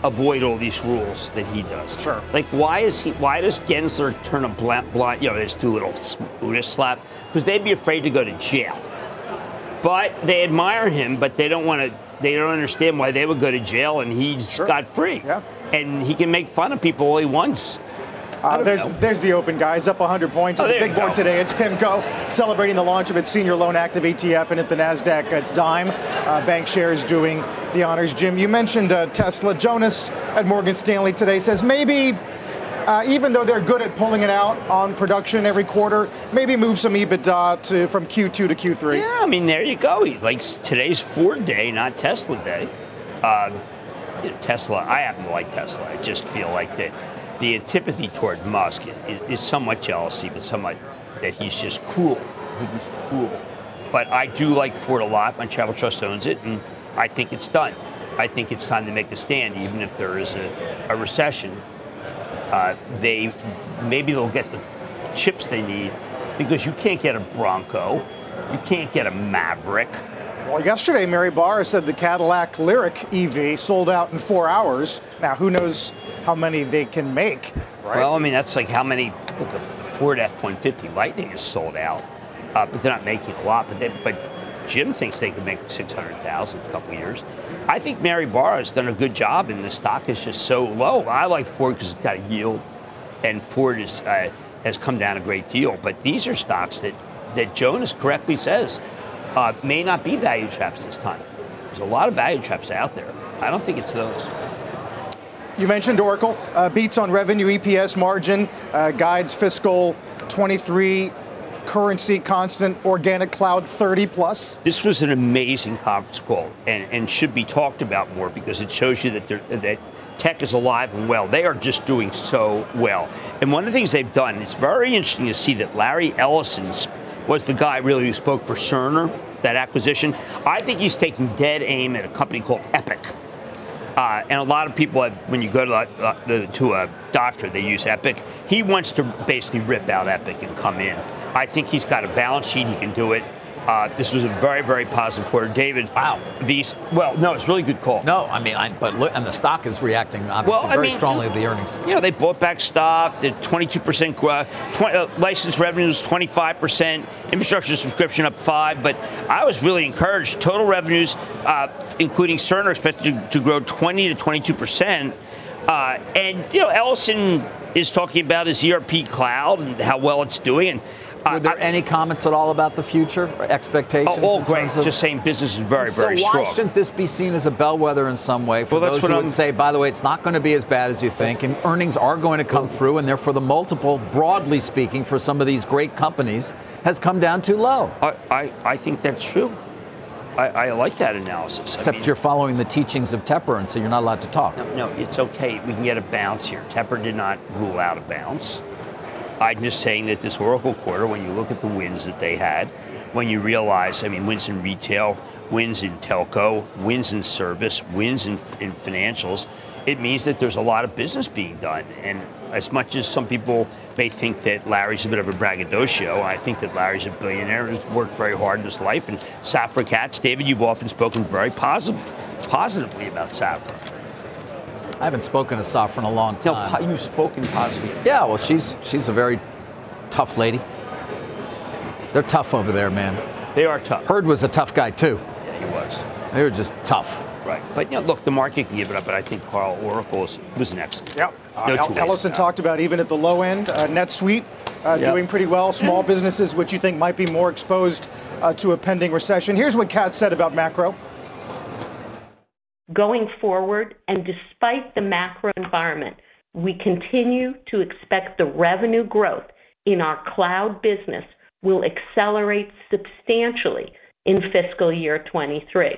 avoid 0.04 0.44
all 0.44 0.58
these 0.58 0.84
rules 0.84 1.30
that 1.32 1.46
he 1.48 1.64
does? 1.64 2.02
Sure. 2.02 2.22
Like, 2.34 2.46
why 2.48 2.80
is 2.80 3.04
he? 3.04 3.12
Why 3.14 3.42
does 3.42 3.60
Gensler 3.62 4.22
turn 4.24 4.46
a 4.46 4.50
blind? 4.50 4.92
blind 4.92 5.22
you 5.22 5.30
know, 5.30 5.36
there's 5.36 5.56
two 5.56 5.72
little 5.74 5.94
wrist 6.42 6.74
slap 6.74 7.00
because 7.28 7.44
they'd 7.44 7.64
be 7.64 7.72
afraid 7.72 8.02
to 8.04 8.10
go 8.10 8.24
to 8.24 8.38
jail. 8.38 8.78
But 9.82 10.14
they 10.26 10.44
admire 10.44 10.90
him, 10.90 11.18
but 11.18 11.36
they 11.36 11.48
don't 11.48 11.66
want 11.66 11.82
to. 11.82 11.98
They 12.22 12.36
don't 12.36 12.52
understand 12.52 12.98
why 12.98 13.12
they 13.12 13.26
would 13.26 13.42
go 13.42 13.52
to 13.52 13.60
jail 13.60 14.00
and 14.00 14.12
he's 14.14 14.50
Sure. 14.54 14.66
got 14.66 14.88
free. 14.88 15.22
Yeah. 15.26 15.42
And 15.74 16.04
he 16.04 16.14
can 16.14 16.32
make 16.32 16.48
fun 16.48 16.72
of 16.72 16.80
people 16.82 17.06
all 17.08 17.18
he 17.18 17.26
wants. 17.26 17.80
Uh, 18.44 18.62
there's 18.62 18.86
there's 18.98 19.20
the 19.20 19.32
open 19.32 19.58
guys 19.58 19.88
up 19.88 20.00
100 20.02 20.32
points 20.32 20.60
Oh, 20.60 20.66
at 20.66 20.74
the 20.74 20.80
big 20.88 20.96
board 20.96 21.16
today. 21.16 21.40
It's 21.40 21.54
PIMCO 21.54 22.30
celebrating 22.30 22.76
the 22.76 22.84
launch 22.84 23.10
of 23.10 23.16
its 23.16 23.30
senior 23.30 23.56
loan 23.56 23.78
active 23.78 24.04
ETF, 24.04 24.52
and 24.52 24.60
at 24.60 24.68
the 24.68 24.76
Nasdaq 24.76 25.32
it's 25.32 25.50
Dime. 25.50 25.90
Uh, 25.90 26.46
bank 26.46 26.68
shares 26.68 27.06
doing 27.06 27.42
the 27.74 27.84
honors. 27.84 28.14
Jim, 28.14 28.38
you 28.38 28.50
mentioned 28.50 28.92
uh, 28.92 29.06
Tesla. 29.08 29.56
Jonas 29.56 30.10
at 30.10 30.46
Morgan 30.46 30.76
Stanley 30.76 31.14
today 31.14 31.40
says 31.40 31.64
maybe. 31.64 32.18
Uh, 32.86 33.02
even 33.08 33.32
though 33.32 33.46
they're 33.46 33.62
good 33.62 33.82
at 33.82 33.96
pulling 33.96 34.24
it 34.24 34.30
out 34.30 34.58
on 34.70 34.94
production 34.94 35.46
every 35.46 35.64
quarter, 35.64 36.10
maybe 36.34 36.58
move 36.58 36.78
some 36.78 36.96
EBITDA 36.96 37.62
to, 37.62 37.88
from 37.88 38.06
Q2 38.06 38.34
to 38.34 38.48
Q3. 38.50 38.98
Yeah, 38.98 39.20
I 39.22 39.26
mean, 39.26 39.46
there 39.46 39.64
you 39.64 39.78
go. 39.78 40.04
He 40.04 40.18
likes 40.18 40.56
today's 40.56 41.00
Ford 41.00 41.46
day, 41.46 41.72
not 41.72 41.96
Tesla 41.96 42.36
day. 42.44 42.68
Uh, 43.24 43.58
Tesla, 44.42 44.84
I 44.86 45.00
happen 45.00 45.24
to 45.24 45.30
like 45.32 45.50
Tesla. 45.50 45.88
I 45.90 45.96
just 46.02 46.28
feel 46.28 46.50
like 46.50 46.76
that 46.76 46.92
the 47.40 47.56
antipathy 47.56 48.08
toward 48.10 48.46
Musk 48.46 48.88
is, 48.88 49.22
is 49.24 49.40
somewhat 49.40 49.82
jealousy, 49.82 50.30
but 50.30 50.42
somewhat 50.42 50.78
that 51.22 51.34
he's 51.36 51.60
just 51.60 51.84
cruel. 51.84 52.22
He's 52.60 52.90
cruel. 53.08 53.32
But 53.92 54.08
I 54.08 54.26
do 54.28 54.54
like 54.54 54.76
Ford 54.76 55.02
a 55.02 55.06
lot. 55.06 55.38
My 55.38 55.46
Travel 55.46 55.74
Trust 55.74 56.04
owns 56.04 56.26
it, 56.26 56.42
and 56.44 56.62
I 56.96 57.08
think 57.08 57.34
it's 57.34 57.48
done. 57.48 57.74
I 58.18 58.28
think 58.28 58.52
it's 58.52 58.68
time 58.68 58.86
to 58.86 58.92
make 58.92 59.12
a 59.12 59.16
stand, 59.16 59.56
even 59.58 59.82
if 59.82 59.98
there 59.98 60.18
is 60.18 60.36
a, 60.36 60.88
a 60.90 60.96
recession. 60.96 61.60
Uh, 62.52 62.76
they 62.98 63.34
maybe 63.84 64.14
they'll 64.14 64.30
get 64.30 64.50
the 64.52 64.60
chips 65.16 65.48
they 65.48 65.62
need 65.62 65.92
because 66.38 66.66
you 66.66 66.72
can't 66.74 67.02
get 67.02 67.16
a 67.16 67.20
Bronco, 67.20 67.96
you 68.52 68.60
can't 68.66 68.92
get 68.92 69.08
a 69.08 69.12
Maverick. 69.12 69.90
Well, 70.48 70.64
yesterday, 70.64 71.06
Mary 71.06 71.32
Barra 71.32 71.64
said 71.64 71.86
the 71.86 71.94
Cadillac 71.94 72.58
Lyriq 72.58 73.08
EV 73.14 73.60
sold 73.60 73.90
out 73.90 74.12
in 74.12 74.20
four 74.20 74.48
hours. 74.50 75.00
Now, 75.22 75.36
who 75.36 75.50
knows 75.50 75.94
how 76.26 76.36
many 76.36 76.64
they 76.64 76.86
can 76.86 77.14
make, 77.14 77.54
right? 77.84 77.98
Well, 77.98 78.14
I 78.14 78.20
mean 78.20 78.34
that's 78.34 78.56
like 78.56 78.68
how 78.68 78.84
many 78.84 79.12
look, 79.40 79.52
the 79.52 79.60
Ford 79.60 80.20
F-150 80.20 80.94
Lightning 80.94 81.32
is 81.32 81.42
sold 81.42 81.78
out, 81.78 82.04
uh, 82.54 82.66
but 82.66 82.82
they're 82.82 82.92
not 82.92 83.06
making 83.06 83.34
a 83.36 83.44
lot. 83.44 83.68
But 83.70 83.80
they, 83.80 83.88
but 84.04 84.16
Jim 84.68 84.94
thinks 84.94 85.20
they 85.20 85.32
could 85.32 85.46
make 85.46 85.60
600,000 85.70 86.60
in 86.60 86.66
a 86.66 86.70
couple 86.70 86.94
years. 86.94 87.24
I 87.68 87.80
think 87.80 88.02
Mary 88.02 88.26
Barra 88.26 88.58
has 88.58 88.70
done 88.70 88.90
a 88.90 88.94
good 88.94 89.16
job, 89.16 89.50
and 89.50 89.64
the 89.64 89.70
stock 89.70 90.10
is 90.10 90.24
just 90.24 90.44
so 90.44 90.66
low. 90.66 91.04
I 91.04 91.26
like 91.26 91.48
Ford 91.48 91.76
because 91.76 91.94
it's 91.94 92.04
got 92.04 92.18
a 92.18 92.22
yield, 92.28 92.62
and 93.24 93.42
Ford 93.42 93.80
is, 93.80 94.02
uh, 94.02 94.30
has 94.66 94.78
come 94.78 94.98
down 94.98 95.16
a 95.16 95.22
great 95.22 95.48
deal. 95.48 95.80
But 95.82 96.02
these 96.02 96.28
are 96.28 96.36
stocks 96.36 96.82
that, 96.82 96.94
that 97.36 97.56
Jonas 97.56 97.94
correctly 97.94 98.36
says 98.36 98.82
uh, 99.36 99.54
may 99.64 99.84
not 99.84 100.04
be 100.04 100.16
value 100.16 100.48
traps 100.48 100.84
this 100.84 100.98
time. 100.98 101.22
There's 101.66 101.80
a 101.80 101.86
lot 101.86 102.08
of 102.08 102.14
value 102.14 102.42
traps 102.42 102.72
out 102.72 102.94
there. 102.94 103.12
I 103.40 103.50
don't 103.50 103.64
think 103.64 103.78
it's 103.78 103.94
those. 103.94 104.30
You 105.58 105.68
mentioned 105.68 106.00
Oracle. 106.00 106.38
Uh, 106.54 106.70
beats 106.70 106.98
on 106.98 107.12
revenue, 107.12 107.48
EPS 107.48 107.98
margin, 107.98 108.50
uh, 108.72 108.92
guides 108.92 109.34
fiscal 109.36 109.96
23, 110.30 111.12
currency 111.66 112.20
constant, 112.20 112.84
organic 112.86 113.32
cloud 113.32 113.66
30 113.66 114.08
plus. 114.08 114.58
This 114.58 114.84
was 114.84 115.02
an 115.02 115.12
amazing 115.12 115.78
conference 115.78 116.20
call 116.20 116.52
and, 116.68 116.92
and 116.92 117.10
should 117.10 117.34
be 117.34 117.44
talked 117.44 117.82
about 117.82 118.14
more 118.16 118.30
because 118.30 118.62
it 118.62 118.72
shows 118.72 119.04
you 119.04 119.12
that, 119.12 119.28
that 119.28 119.80
tech 120.18 120.42
is 120.42 120.54
alive 120.54 120.94
and 120.94 121.08
well. 121.08 121.28
They 121.28 121.46
are 121.46 121.54
just 121.54 121.86
doing 121.86 122.12
so 122.12 122.68
well. 122.76 123.10
And 123.42 123.52
one 123.52 123.66
of 123.66 123.72
the 123.72 123.78
things 123.78 123.92
they've 123.92 124.14
done, 124.14 124.42
it's 124.42 124.56
very 124.56 124.96
interesting 124.96 125.28
to 125.28 125.34
see 125.34 125.54
that 125.56 125.76
Larry 125.76 126.14
Ellison 126.18 126.72
was 127.28 127.44
the 127.44 127.54
guy 127.54 127.78
really 127.78 128.06
who 128.06 128.14
spoke 128.14 128.42
for 128.42 128.56
Cerner, 128.56 129.12
that 129.42 129.56
acquisition. 129.56 130.14
I 130.46 130.62
think 130.62 130.80
he's 130.80 130.96
taking 130.96 131.28
dead 131.36 131.62
aim 131.62 131.96
at 131.96 132.06
a 132.06 132.10
company 132.10 132.40
called 132.40 132.62
Epic. 132.74 133.00
Uh, 133.96 134.24
and 134.30 134.40
a 134.40 134.44
lot 134.44 134.68
of 134.68 134.76
people, 134.76 135.04
have, 135.04 135.14
when 135.30 135.42
you 135.42 135.50
go 135.50 135.66
to, 135.66 135.74
uh, 135.74 136.26
the, 136.26 136.48
to 136.48 136.74
a 136.74 136.90
doctor, 137.12 137.50
they 137.50 137.62
use 137.62 137.86
Epic. 137.86 138.24
He 138.48 138.64
wants 138.64 138.92
to 138.94 139.04
basically 139.28 139.60
rip 139.60 139.88
out 139.90 140.08
Epic 140.08 140.42
and 140.42 140.58
come 140.58 140.80
in. 140.80 140.98
I 141.36 141.46
think 141.46 141.68
he's 141.68 141.86
got 141.86 142.04
a 142.04 142.08
balance 142.08 142.48
sheet. 142.48 142.68
He 142.68 142.76
can 142.76 142.92
do 142.94 143.14
it. 143.14 143.24
Uh, 143.68 143.88
this 143.98 144.14
was 144.14 144.26
a 144.26 144.28
very, 144.28 144.62
very 144.62 144.86
positive 144.86 145.30
quarter. 145.30 145.48
David, 145.48 145.90
Wow. 145.96 146.20
These, 146.42 146.76
well, 146.92 147.18
no, 147.18 147.34
it's 147.34 147.46
a 147.46 147.48
really 147.48 147.64
good 147.64 147.80
call. 147.82 148.04
No, 148.04 148.26
I 148.26 148.40
mean, 148.40 148.56
I, 148.56 148.70
but 148.74 149.00
look, 149.00 149.12
and 149.16 149.26
the 149.26 149.32
stock 149.32 149.66
is 149.66 149.82
reacting 149.82 150.30
obviously 150.30 150.62
Well, 150.64 150.74
very 150.74 150.88
mean- 150.88 150.96
strongly 150.98 151.28
to 151.30 151.34
the 151.34 151.46
earnings. 151.46 151.78
You 151.88 151.94
know, 151.94 152.02
they 152.02 152.12
bought 152.12 152.40
back 152.42 152.60
stock. 152.60 153.22
The 153.22 153.32
22% 153.32 154.18
growth, 154.18 154.48
20, 154.74 154.96
uh, 154.98 155.08
license 155.18 155.60
revenues 155.60 156.02
25%, 156.02 157.06
infrastructure 157.32 157.76
subscription 157.78 158.26
up 158.26 158.38
five. 158.38 158.84
But 158.84 158.98
I 159.30 159.46
was 159.46 159.64
really 159.64 159.86
encouraged. 159.86 160.42
Total 160.42 160.66
revenues, 160.66 161.16
uh, 161.46 161.68
including 162.00 162.38
Cerner, 162.38 162.70
expected 162.72 163.14
to, 163.14 163.28
to 163.38 163.40
grow 163.44 163.60
20 163.62 164.14
to 164.14 164.16
22%. 164.16 165.14
Uh, 165.68 165.98
and 166.18 166.44
you 166.54 166.60
know, 166.60 166.68
Ellison 166.68 167.46
is 167.76 167.90
talking 167.90 168.26
about 168.26 168.48
his 168.48 168.64
ERP 168.66 169.06
cloud 169.08 169.60
and 169.62 169.80
how 169.82 169.98
well 169.98 170.22
it's 170.22 170.38
doing. 170.38 170.68
And 170.70 170.82
Were 171.26 171.40
there 171.40 171.54
I- 171.54 171.60
any 171.60 171.82
comments 171.82 172.26
at 172.26 172.34
all 172.34 172.52
about 172.52 172.76
the 172.76 172.84
future 172.84 173.30
or 173.40 173.46
expectations? 173.46 174.18
oh, 174.22 174.28
all 174.28 174.40
in 174.40 174.44
great. 174.46 174.60
terms 174.62 174.78
of- 174.78 174.84
Just 174.84 175.00
saying, 175.00 175.20
business 175.20 175.54
is 175.56 175.60
very, 175.60 175.88
so 175.88 176.02
very 176.02 176.16
why 176.16 176.30
strong. 176.30 176.46
shouldn't 176.46 176.74
this 176.74 176.90
be 176.90 177.06
seen 177.08 177.34
as 177.34 177.46
a 177.46 177.52
bellwether 177.52 178.08
in 178.10 178.18
some 178.18 178.46
way 178.46 178.66
for 178.66 178.76
Well, 178.76 178.82
that's 178.82 178.96
those 178.98 179.04
what 179.04 179.12
who 179.12 179.16
I'm- 179.18 179.24
would 179.26 179.34
say, 179.34 179.52
by 179.52 179.72
the 179.72 179.80
way, 179.80 179.88
it's 179.88 180.04
not 180.04 180.22
going 180.24 180.34
to 180.34 180.40
be 180.40 180.54
as 180.54 180.66
bad 180.66 180.92
as 180.92 181.02
you 181.02 181.10
think, 181.10 181.44
and 181.44 181.56
earnings 181.64 181.96
are 181.98 182.18
going 182.18 182.40
to 182.40 182.44
come 182.44 182.68
through, 182.68 182.98
and 182.98 183.08
therefore 183.08 183.34
the 183.34 183.42
multiple, 183.42 184.00
broadly 184.12 184.60
speaking, 184.60 185.06
for 185.06 185.18
some 185.18 185.40
of 185.42 185.48
these 185.48 185.66
great 185.66 185.96
companies 185.96 186.54
has 186.84 187.00
come 187.00 187.20
down 187.20 187.42
too 187.42 187.58
low. 187.58 187.90
I, 188.02 188.14
I, 188.30 188.52
I 188.66 188.78
think 188.78 189.02
that's 189.02 189.24
true. 189.24 189.52
I, 190.38 190.48
I 190.48 190.72
like 190.72 190.98
that 190.98 191.16
analysis. 191.16 191.60
I 191.60 191.74
Except 191.76 191.98
mean- 192.00 192.06
you're 192.06 192.16
following 192.16 192.58
the 192.58 192.66
teachings 192.66 193.14
of 193.14 193.24
Tepper, 193.24 193.60
and 193.60 193.70
so 193.70 193.80
you're 193.80 193.88
not 193.90 194.02
allowed 194.02 194.22
to 194.22 194.28
talk. 194.30 194.58
No, 194.76 194.88
it's 194.98 195.20
okay. 195.20 195.62
We 195.68 195.74
can 195.74 195.84
get 195.84 195.98
a 195.98 196.02
bounce 196.02 196.48
here. 196.48 196.64
Tepper 196.70 197.02
did 197.02 197.16
not 197.16 197.38
rule 197.56 197.78
out 197.80 198.00
a 198.00 198.02
bounce. 198.02 198.64
I'm 199.40 199.62
just 199.62 199.82
saying 199.82 200.06
that 200.08 200.22
this 200.22 200.40
Oracle 200.40 200.74
quarter, 200.76 201.08
when 201.08 201.24
you 201.24 201.32
look 201.32 201.52
at 201.52 201.62
the 201.62 201.68
wins 201.68 202.06
that 202.06 202.20
they 202.20 202.36
had, 202.36 202.70
when 203.14 203.30
you 203.30 203.40
realize, 203.40 204.04
I 204.04 204.08
mean, 204.08 204.26
wins 204.26 204.50
in 204.50 204.62
retail, 204.62 205.18
wins 205.52 205.84
in 205.84 205.98
telco, 206.00 206.66
wins 206.78 207.14
in 207.14 207.22
service, 207.22 207.84
wins 207.90 208.26
in, 208.26 208.34
in 208.60 208.72
financials, 208.72 209.48
it 209.86 210.00
means 210.00 210.24
that 210.26 210.40
there's 210.40 210.56
a 210.56 210.62
lot 210.62 210.84
of 210.86 210.96
business 210.96 211.28
being 211.28 211.58
done. 211.58 211.86
And 212.02 212.22
as 212.52 212.72
much 212.72 212.96
as 212.96 213.08
some 213.08 213.28
people 213.28 213.68
may 213.98 214.10
think 214.10 214.44
that 214.44 214.68
Larry's 214.68 215.06
a 215.06 215.10
bit 215.10 215.20
of 215.20 215.28
a 215.28 215.34
braggadocio, 215.34 216.22
I 216.22 216.38
think 216.38 216.60
that 216.60 216.74
Larry's 216.74 217.06
a 217.06 217.12
billionaire 217.12 217.68
who's 217.68 217.86
worked 217.94 218.16
very 218.16 218.38
hard 218.38 218.60
in 218.60 218.66
his 218.66 218.80
life. 218.80 219.10
And 219.10 219.18
Safra 219.42 219.86
Catz, 219.86 220.20
David, 220.20 220.48
you've 220.48 220.62
often 220.62 220.88
spoken 220.88 221.24
very 221.26 221.50
positive, 221.50 222.02
positively 222.44 223.08
about 223.08 223.30
Safra. 223.30 223.93
I 225.04 225.08
haven't 225.08 225.26
spoken 225.26 225.58
to 225.58 225.66
Safra 225.66 225.98
in 225.98 226.04
a 226.06 226.10
long 226.10 226.38
time. 226.38 226.72
po- 226.74 226.88
you've 226.88 227.02
spoken 227.02 227.46
positively. 227.48 227.94
Yeah, 228.06 228.24
well, 228.24 228.38
she's 228.38 228.74
she's 228.84 229.10
a 229.10 229.12
very 229.12 229.38
tough 230.10 230.38
lady. 230.38 230.62
They're 232.14 232.22
tough 232.24 232.54
over 232.54 232.72
there, 232.72 232.90
man. 232.90 233.18
They 233.54 233.66
are 233.66 233.80
tough. 233.82 234.06
Hurd 234.06 234.26
was 234.26 234.46
a 234.46 234.48
tough 234.48 234.74
guy 234.74 234.92
too. 234.92 235.20
Yeah, 235.46 235.60
he 235.60 235.66
was. 235.66 236.04
They 236.32 236.42
were 236.42 236.50
just 236.50 236.72
tough. 236.86 237.22
Right. 237.46 237.62
But, 237.76 237.92
you 237.92 238.00
know, 238.00 238.06
look, 238.08 238.24
the 238.24 238.32
market 238.32 238.70
can 238.70 238.78
give 238.78 238.92
it 238.92 238.96
up, 238.96 239.04
but 239.04 239.14
I 239.14 239.22
think 239.22 239.46
Carl 239.48 239.78
Oracle 239.84 240.22
was, 240.22 240.40
was 240.56 240.72
an 240.72 240.80
excellent. 240.80 241.18
Yep. 241.18 241.34
Uh, 241.58 241.66
No 241.68 241.76
El- 241.76 241.86
two 241.88 241.94
ways 241.94 242.00
Ellison 242.02 242.32
about 242.32 242.38
talked 242.38 242.60
about 242.60 242.80
even 242.80 243.02
at 243.02 243.10
the 243.10 243.18
low 243.18 243.42
end, 243.42 243.70
uh, 243.72 243.88
NetSuite 243.88 244.46
uh, 244.86 244.96
Yep. 244.96 245.06
doing 245.06 245.28
pretty 245.28 245.48
well. 245.48 245.74
Small 245.74 246.02
businesses, 246.04 246.56
which 246.56 246.72
you 246.72 246.80
think 246.80 246.98
might 246.98 247.18
be 247.18 247.26
more 247.26 247.50
exposed 247.50 248.08
uh, 248.42 248.54
to 248.54 248.72
a 248.72 248.78
pending 248.78 249.12
recession. 249.12 249.58
Here's 249.58 249.76
what 249.76 249.90
Kat 249.90 250.14
said 250.14 250.32
about 250.32 250.54
macro. 250.56 250.96
Going 252.94 253.28
forward, 253.42 253.96
and 254.08 254.26
despite 254.26 254.94
the 254.96 255.02
macro 255.02 255.52
environment, 255.58 256.16
we 256.54 256.78
continue 256.84 257.54
to 257.72 257.82
expect 257.82 258.38
the 258.38 258.46
revenue 258.46 259.06
growth 259.06 259.46
in 259.86 260.02
our 260.02 260.24
cloud 260.36 260.82
business 260.82 261.26
will 261.62 261.84
accelerate 261.84 262.70
substantially 262.92 263.92
in 264.26 264.42
fiscal 264.52 264.92
year 264.94 265.24
23. 265.32 265.96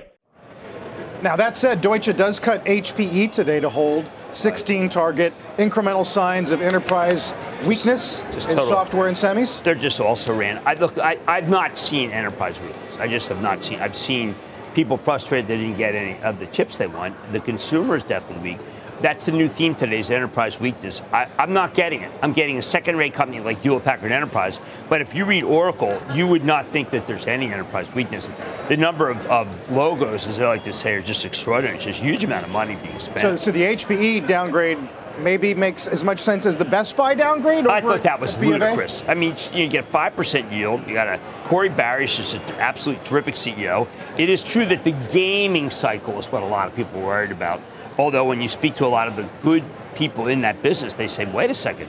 Now, 1.22 1.34
that 1.36 1.56
said, 1.56 1.80
Deutsche 1.80 2.14
does 2.16 2.38
cut 2.38 2.64
HPE 2.66 3.32
today 3.32 3.58
to 3.60 3.68
hold 3.68 4.10
16 4.32 4.88
target 4.88 5.32
incremental 5.56 6.04
signs 6.04 6.52
of 6.52 6.60
enterprise 6.60 7.34
weakness 7.64 8.22
Just 8.32 8.48
in 8.50 8.56
total. 8.56 8.66
software 8.66 9.08
and 9.08 9.16
semis. 9.16 9.62
They're 9.62 9.74
just 9.74 9.98
also 10.00 10.34
ran. 10.34 10.60
I 10.66 10.74
look. 10.74 10.98
I, 10.98 11.18
I've 11.26 11.48
not 11.48 11.78
seen 11.78 12.10
enterprise 12.10 12.60
weakness. 12.60 12.98
I 12.98 13.08
just 13.08 13.28
have 13.28 13.40
not 13.40 13.64
seen. 13.64 13.80
I've 13.80 13.96
seen 13.96 14.34
people 14.76 14.98
frustrated 14.98 15.48
they 15.48 15.56
didn't 15.56 15.78
get 15.78 15.94
any 15.94 16.20
of 16.22 16.38
the 16.38 16.44
chips 16.48 16.76
they 16.76 16.86
want. 16.86 17.16
The 17.32 17.40
consumer 17.40 17.96
is 17.96 18.04
definitely 18.04 18.50
weak. 18.50 18.60
That's 19.00 19.24
the 19.24 19.32
new 19.32 19.48
theme 19.48 19.74
today 19.74 19.98
is 19.98 20.10
enterprise 20.10 20.60
weakness. 20.60 21.00
I, 21.12 21.28
I'm 21.38 21.54
not 21.54 21.72
getting 21.72 22.02
it. 22.02 22.12
I'm 22.22 22.34
getting 22.34 22.58
a 22.58 22.62
second-rate 22.62 23.14
company 23.14 23.40
like 23.40 23.62
Hewlett 23.62 23.84
Packard 23.84 24.12
Enterprise. 24.12 24.60
But 24.90 25.00
if 25.00 25.14
you 25.14 25.24
read 25.24 25.44
Oracle, 25.44 25.98
you 26.12 26.26
would 26.26 26.44
not 26.44 26.66
think 26.66 26.90
that 26.90 27.06
there's 27.06 27.26
any 27.26 27.50
enterprise 27.50 27.92
weakness. 27.94 28.30
The 28.68 28.76
number 28.76 29.08
of, 29.08 29.24
of 29.26 29.70
logos, 29.70 30.26
as 30.26 30.36
they 30.36 30.46
like 30.46 30.64
to 30.64 30.74
say, 30.74 30.94
are 30.94 31.02
just 31.02 31.24
extraordinary. 31.24 31.76
It's 31.76 31.86
just 31.86 32.02
a 32.02 32.04
huge 32.04 32.24
amount 32.24 32.44
of 32.44 32.50
money 32.50 32.76
being 32.76 32.98
spent. 32.98 33.20
So, 33.20 33.36
so 33.36 33.50
the 33.50 33.62
HPE 33.62 34.26
downgrade 34.26 34.78
maybe 35.18 35.54
makes 35.54 35.86
as 35.86 36.04
much 36.04 36.18
sense 36.18 36.46
as 36.46 36.56
the 36.56 36.64
Best 36.64 36.96
Buy 36.96 37.14
downgrade? 37.14 37.66
I 37.66 37.80
thought 37.80 38.02
that 38.02 38.20
was 38.20 38.36
B 38.36 38.48
of 38.48 38.54
A? 38.54 38.64
ludicrous. 38.64 39.08
I 39.08 39.14
mean, 39.14 39.34
you 39.52 39.68
get 39.68 39.84
5% 39.84 40.52
yield. 40.52 40.86
You 40.86 40.94
got 40.94 41.08
a 41.08 41.20
Corie 41.44 41.68
Barry's 41.68 42.16
just 42.16 42.34
an 42.34 42.42
absolute 42.58 43.04
terrific 43.04 43.34
CEO. 43.34 43.88
It 44.18 44.28
is 44.28 44.42
true 44.42 44.64
that 44.66 44.84
the 44.84 44.92
gaming 45.12 45.70
cycle 45.70 46.18
is 46.18 46.30
what 46.30 46.42
a 46.42 46.46
lot 46.46 46.68
of 46.68 46.74
people 46.74 47.00
are 47.00 47.06
worried 47.06 47.30
about. 47.30 47.60
Although 47.98 48.24
when 48.24 48.42
you 48.42 48.48
speak 48.48 48.74
to 48.76 48.86
a 48.86 48.88
lot 48.88 49.08
of 49.08 49.16
the 49.16 49.28
good 49.42 49.64
people 49.94 50.28
in 50.28 50.42
that 50.42 50.62
business, 50.62 50.94
they 50.94 51.08
say, 51.08 51.24
wait 51.24 51.50
a 51.50 51.54
second, 51.54 51.88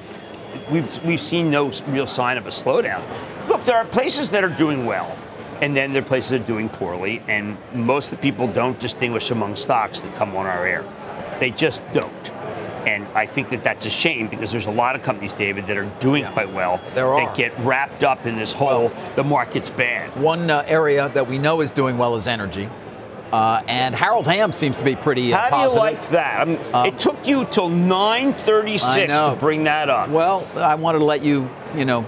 we've, 0.72 1.04
we've 1.04 1.20
seen 1.20 1.52
no 1.52 1.72
real 1.88 2.08
sign 2.08 2.38
of 2.38 2.48
a 2.48 2.50
slowdown. 2.50 3.04
Look, 3.48 3.64
there 3.64 3.76
are 3.76 3.86
places 3.86 4.30
that 4.32 4.44
are 4.44 4.50
doing 4.50 4.86
well. 4.86 5.18
And 5.60 5.76
then 5.76 5.92
there 5.92 6.04
are 6.04 6.06
places 6.06 6.32
that 6.32 6.42
are 6.42 6.46
doing 6.46 6.70
poorly, 6.70 7.24
and 7.28 7.58
most 7.74 8.12
of 8.12 8.18
the 8.18 8.22
people 8.22 8.48
don't 8.48 8.80
distinguish 8.80 9.32
among 9.32 9.56
stocks 9.56 10.02
that 10.02 10.14
come 10.14 10.36
on 10.36 10.46
our 10.46 10.68
air. 10.68 10.86
They 11.40 11.50
just 11.50 11.82
don't. 11.94 12.32
And 12.88 13.06
I 13.10 13.26
think 13.26 13.50
that 13.50 13.64
that's 13.64 13.86
a 13.86 13.90
shame 13.90 14.30
because 14.30 14.50
there's 14.50 14.66
a 14.66 14.72
lot 14.72 14.96
of 14.96 15.02
companies, 15.02 15.34
David, 15.34 15.66
that 15.66 15.76
are 15.76 15.92
doing 16.00 16.26
quite 16.28 16.50
well. 16.54 16.80
There 16.96 17.08
that 17.18 17.36
get 17.36 17.58
wrapped 17.60 18.06
up 18.06 18.26
in 18.26 18.38
this 18.38 18.54
whole 18.54 18.94
the 19.18 19.26
market's 19.26 19.70
bad. 19.70 20.16
One 20.16 20.50
uh, 20.50 20.64
area 20.66 21.10
that 21.10 21.28
we 21.28 21.38
know 21.38 21.60
is 21.60 21.72
doing 21.72 21.98
well 21.98 22.16
is 22.16 22.28
energy. 22.28 22.70
Uh, 23.34 23.62
and 23.68 23.94
Harold 23.94 24.26
Hamm 24.26 24.54
seems 24.54 24.78
to 24.78 24.86
be 24.86 24.96
pretty 24.96 25.34
uh, 25.34 25.38
How 25.38 25.68
do 25.68 25.74
you 25.74 25.78
like 25.78 26.10
that? 26.12 26.42
I 26.42 26.46
mean, 26.46 26.60
it 26.94 26.98
took 26.98 27.28
you 27.28 27.44
till 27.44 27.70
9:36 27.70 28.86
I 28.86 29.06
know. 29.08 29.34
to 29.34 29.40
bring 29.40 29.66
that 29.66 29.90
up. 29.90 30.08
Well, 30.08 30.48
I 30.56 30.76
wanted 30.76 31.00
to 31.00 31.06
let 31.06 31.24
you, 31.24 31.50
you 31.76 31.84
know, 31.84 32.06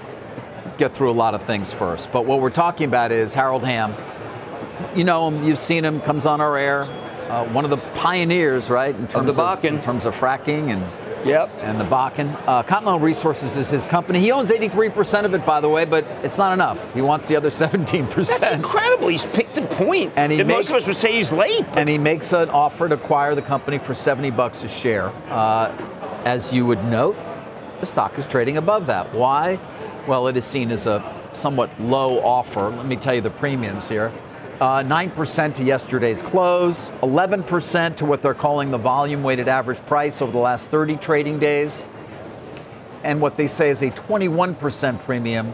get 0.78 0.94
through 0.94 1.12
a 1.12 1.20
lot 1.20 1.36
of 1.36 1.42
things 1.42 1.74
first. 1.74 2.10
But 2.13 2.26
what 2.26 2.39
we're 2.39 2.52
talking 2.52 2.88
about 2.88 3.12
is 3.12 3.34
Harold 3.34 3.65
Hamm. 3.65 3.96
You 4.96 5.04
know 5.04 5.30
him, 5.30 5.44
you've 5.44 5.60
seen 5.60 5.84
him, 5.84 6.00
comes 6.00 6.26
on 6.26 6.39
our 6.39 6.58
air. 6.58 6.88
Uh, 7.30 7.46
one 7.50 7.63
of 7.63 7.70
the 7.70 7.78
pioneers, 7.78 8.70
right, 8.70 8.96
in 8.96 9.08
terms 9.08 9.36
the 9.36 9.42
Bakken. 9.42 9.65
in 9.65 9.82
terms 9.82 10.06
of 10.06 10.15
fracking 10.15 10.70
and 10.72 10.84
Yep. 11.28 11.50
and 11.62 11.78
the 11.80 11.84
Bakken. 11.84 12.34
Uh, 12.48 12.63
Continental 12.63 13.00
Resources 13.00 13.58
is 13.58 13.70
his 13.70 13.86
company. 13.86 14.20
He 14.20 14.32
owns 14.32 14.52
83% 14.52 15.26
of 15.26 15.34
it, 15.34 15.46
by 15.46 15.60
the 15.60 15.68
way, 15.70 15.84
but 15.86 16.06
it's 16.24 16.38
not 16.38 16.54
enough. 16.54 16.80
He 16.94 17.02
wants 17.02 17.28
the 17.28 17.36
other 17.36 17.50
17%. 17.52 18.39
That's 18.39 18.52
incredible. 18.56 19.10
He's 19.10 19.26
picked 19.26 19.58
a 19.58 19.62
point. 19.63 20.13
And 20.15 20.32
he 20.32 20.38
makes- 20.44 20.48
most 20.48 20.70
of 20.72 20.76
us 20.78 20.88
would 20.88 20.96
say 20.96 21.12
he's 21.12 21.32
late. 21.32 21.65
and 21.76 21.89
he 21.89 21.98
makes 21.98 22.32
an 22.34 22.50
offer 22.50 22.88
to 22.88 22.96
acquire 22.96 23.36
the 23.36 23.42
company 23.42 23.78
for 23.80 23.94
70 23.94 24.32
bucks 24.32 24.63
a 24.63 24.70
share. 24.70 25.12
Uh, 25.30 25.72
as 26.26 26.54
you 26.54 26.65
would 26.65 26.84
note, 26.86 27.18
the 27.82 27.86
stock 27.86 28.18
is 28.18 28.26
trading 28.26 28.56
above 28.58 28.88
that. 28.88 29.13
Why? 29.13 29.60
Well, 30.08 30.28
it 30.28 30.38
is 30.38 30.46
seen 30.46 30.72
as 30.72 30.88
a 30.88 31.04
somewhat 31.34 31.70
low 31.82 32.20
offer. 32.24 32.70
Let 32.70 32.86
me 32.86 32.96
tell 32.96 33.13
you 33.13 33.22
the 33.22 33.30
premiums 33.30 33.88
here. 33.89 34.12
Uh, 34.60 34.84
9% 34.84 35.54
to 35.54 35.63
yesterday's 35.63 36.22
close, 36.22 36.91
11% 37.02 37.95
to 37.95 38.06
what 38.06 38.22
they're 38.22 38.34
calling 38.34 38.72
the 38.72 38.78
volume 38.78 39.24
weighted 39.24 39.48
average 39.48 39.80
price 39.86 40.22
over 40.22 40.34
the 40.34 40.38
last 40.38 40.69
30 40.69 40.98
trading 40.98 41.39
days, 41.39 41.86
and 43.06 43.22
what 43.22 43.38
they 43.38 43.48
say 43.48 43.69
is 43.69 43.82
a 43.82 43.89
21% 43.91 45.00
premium 45.00 45.54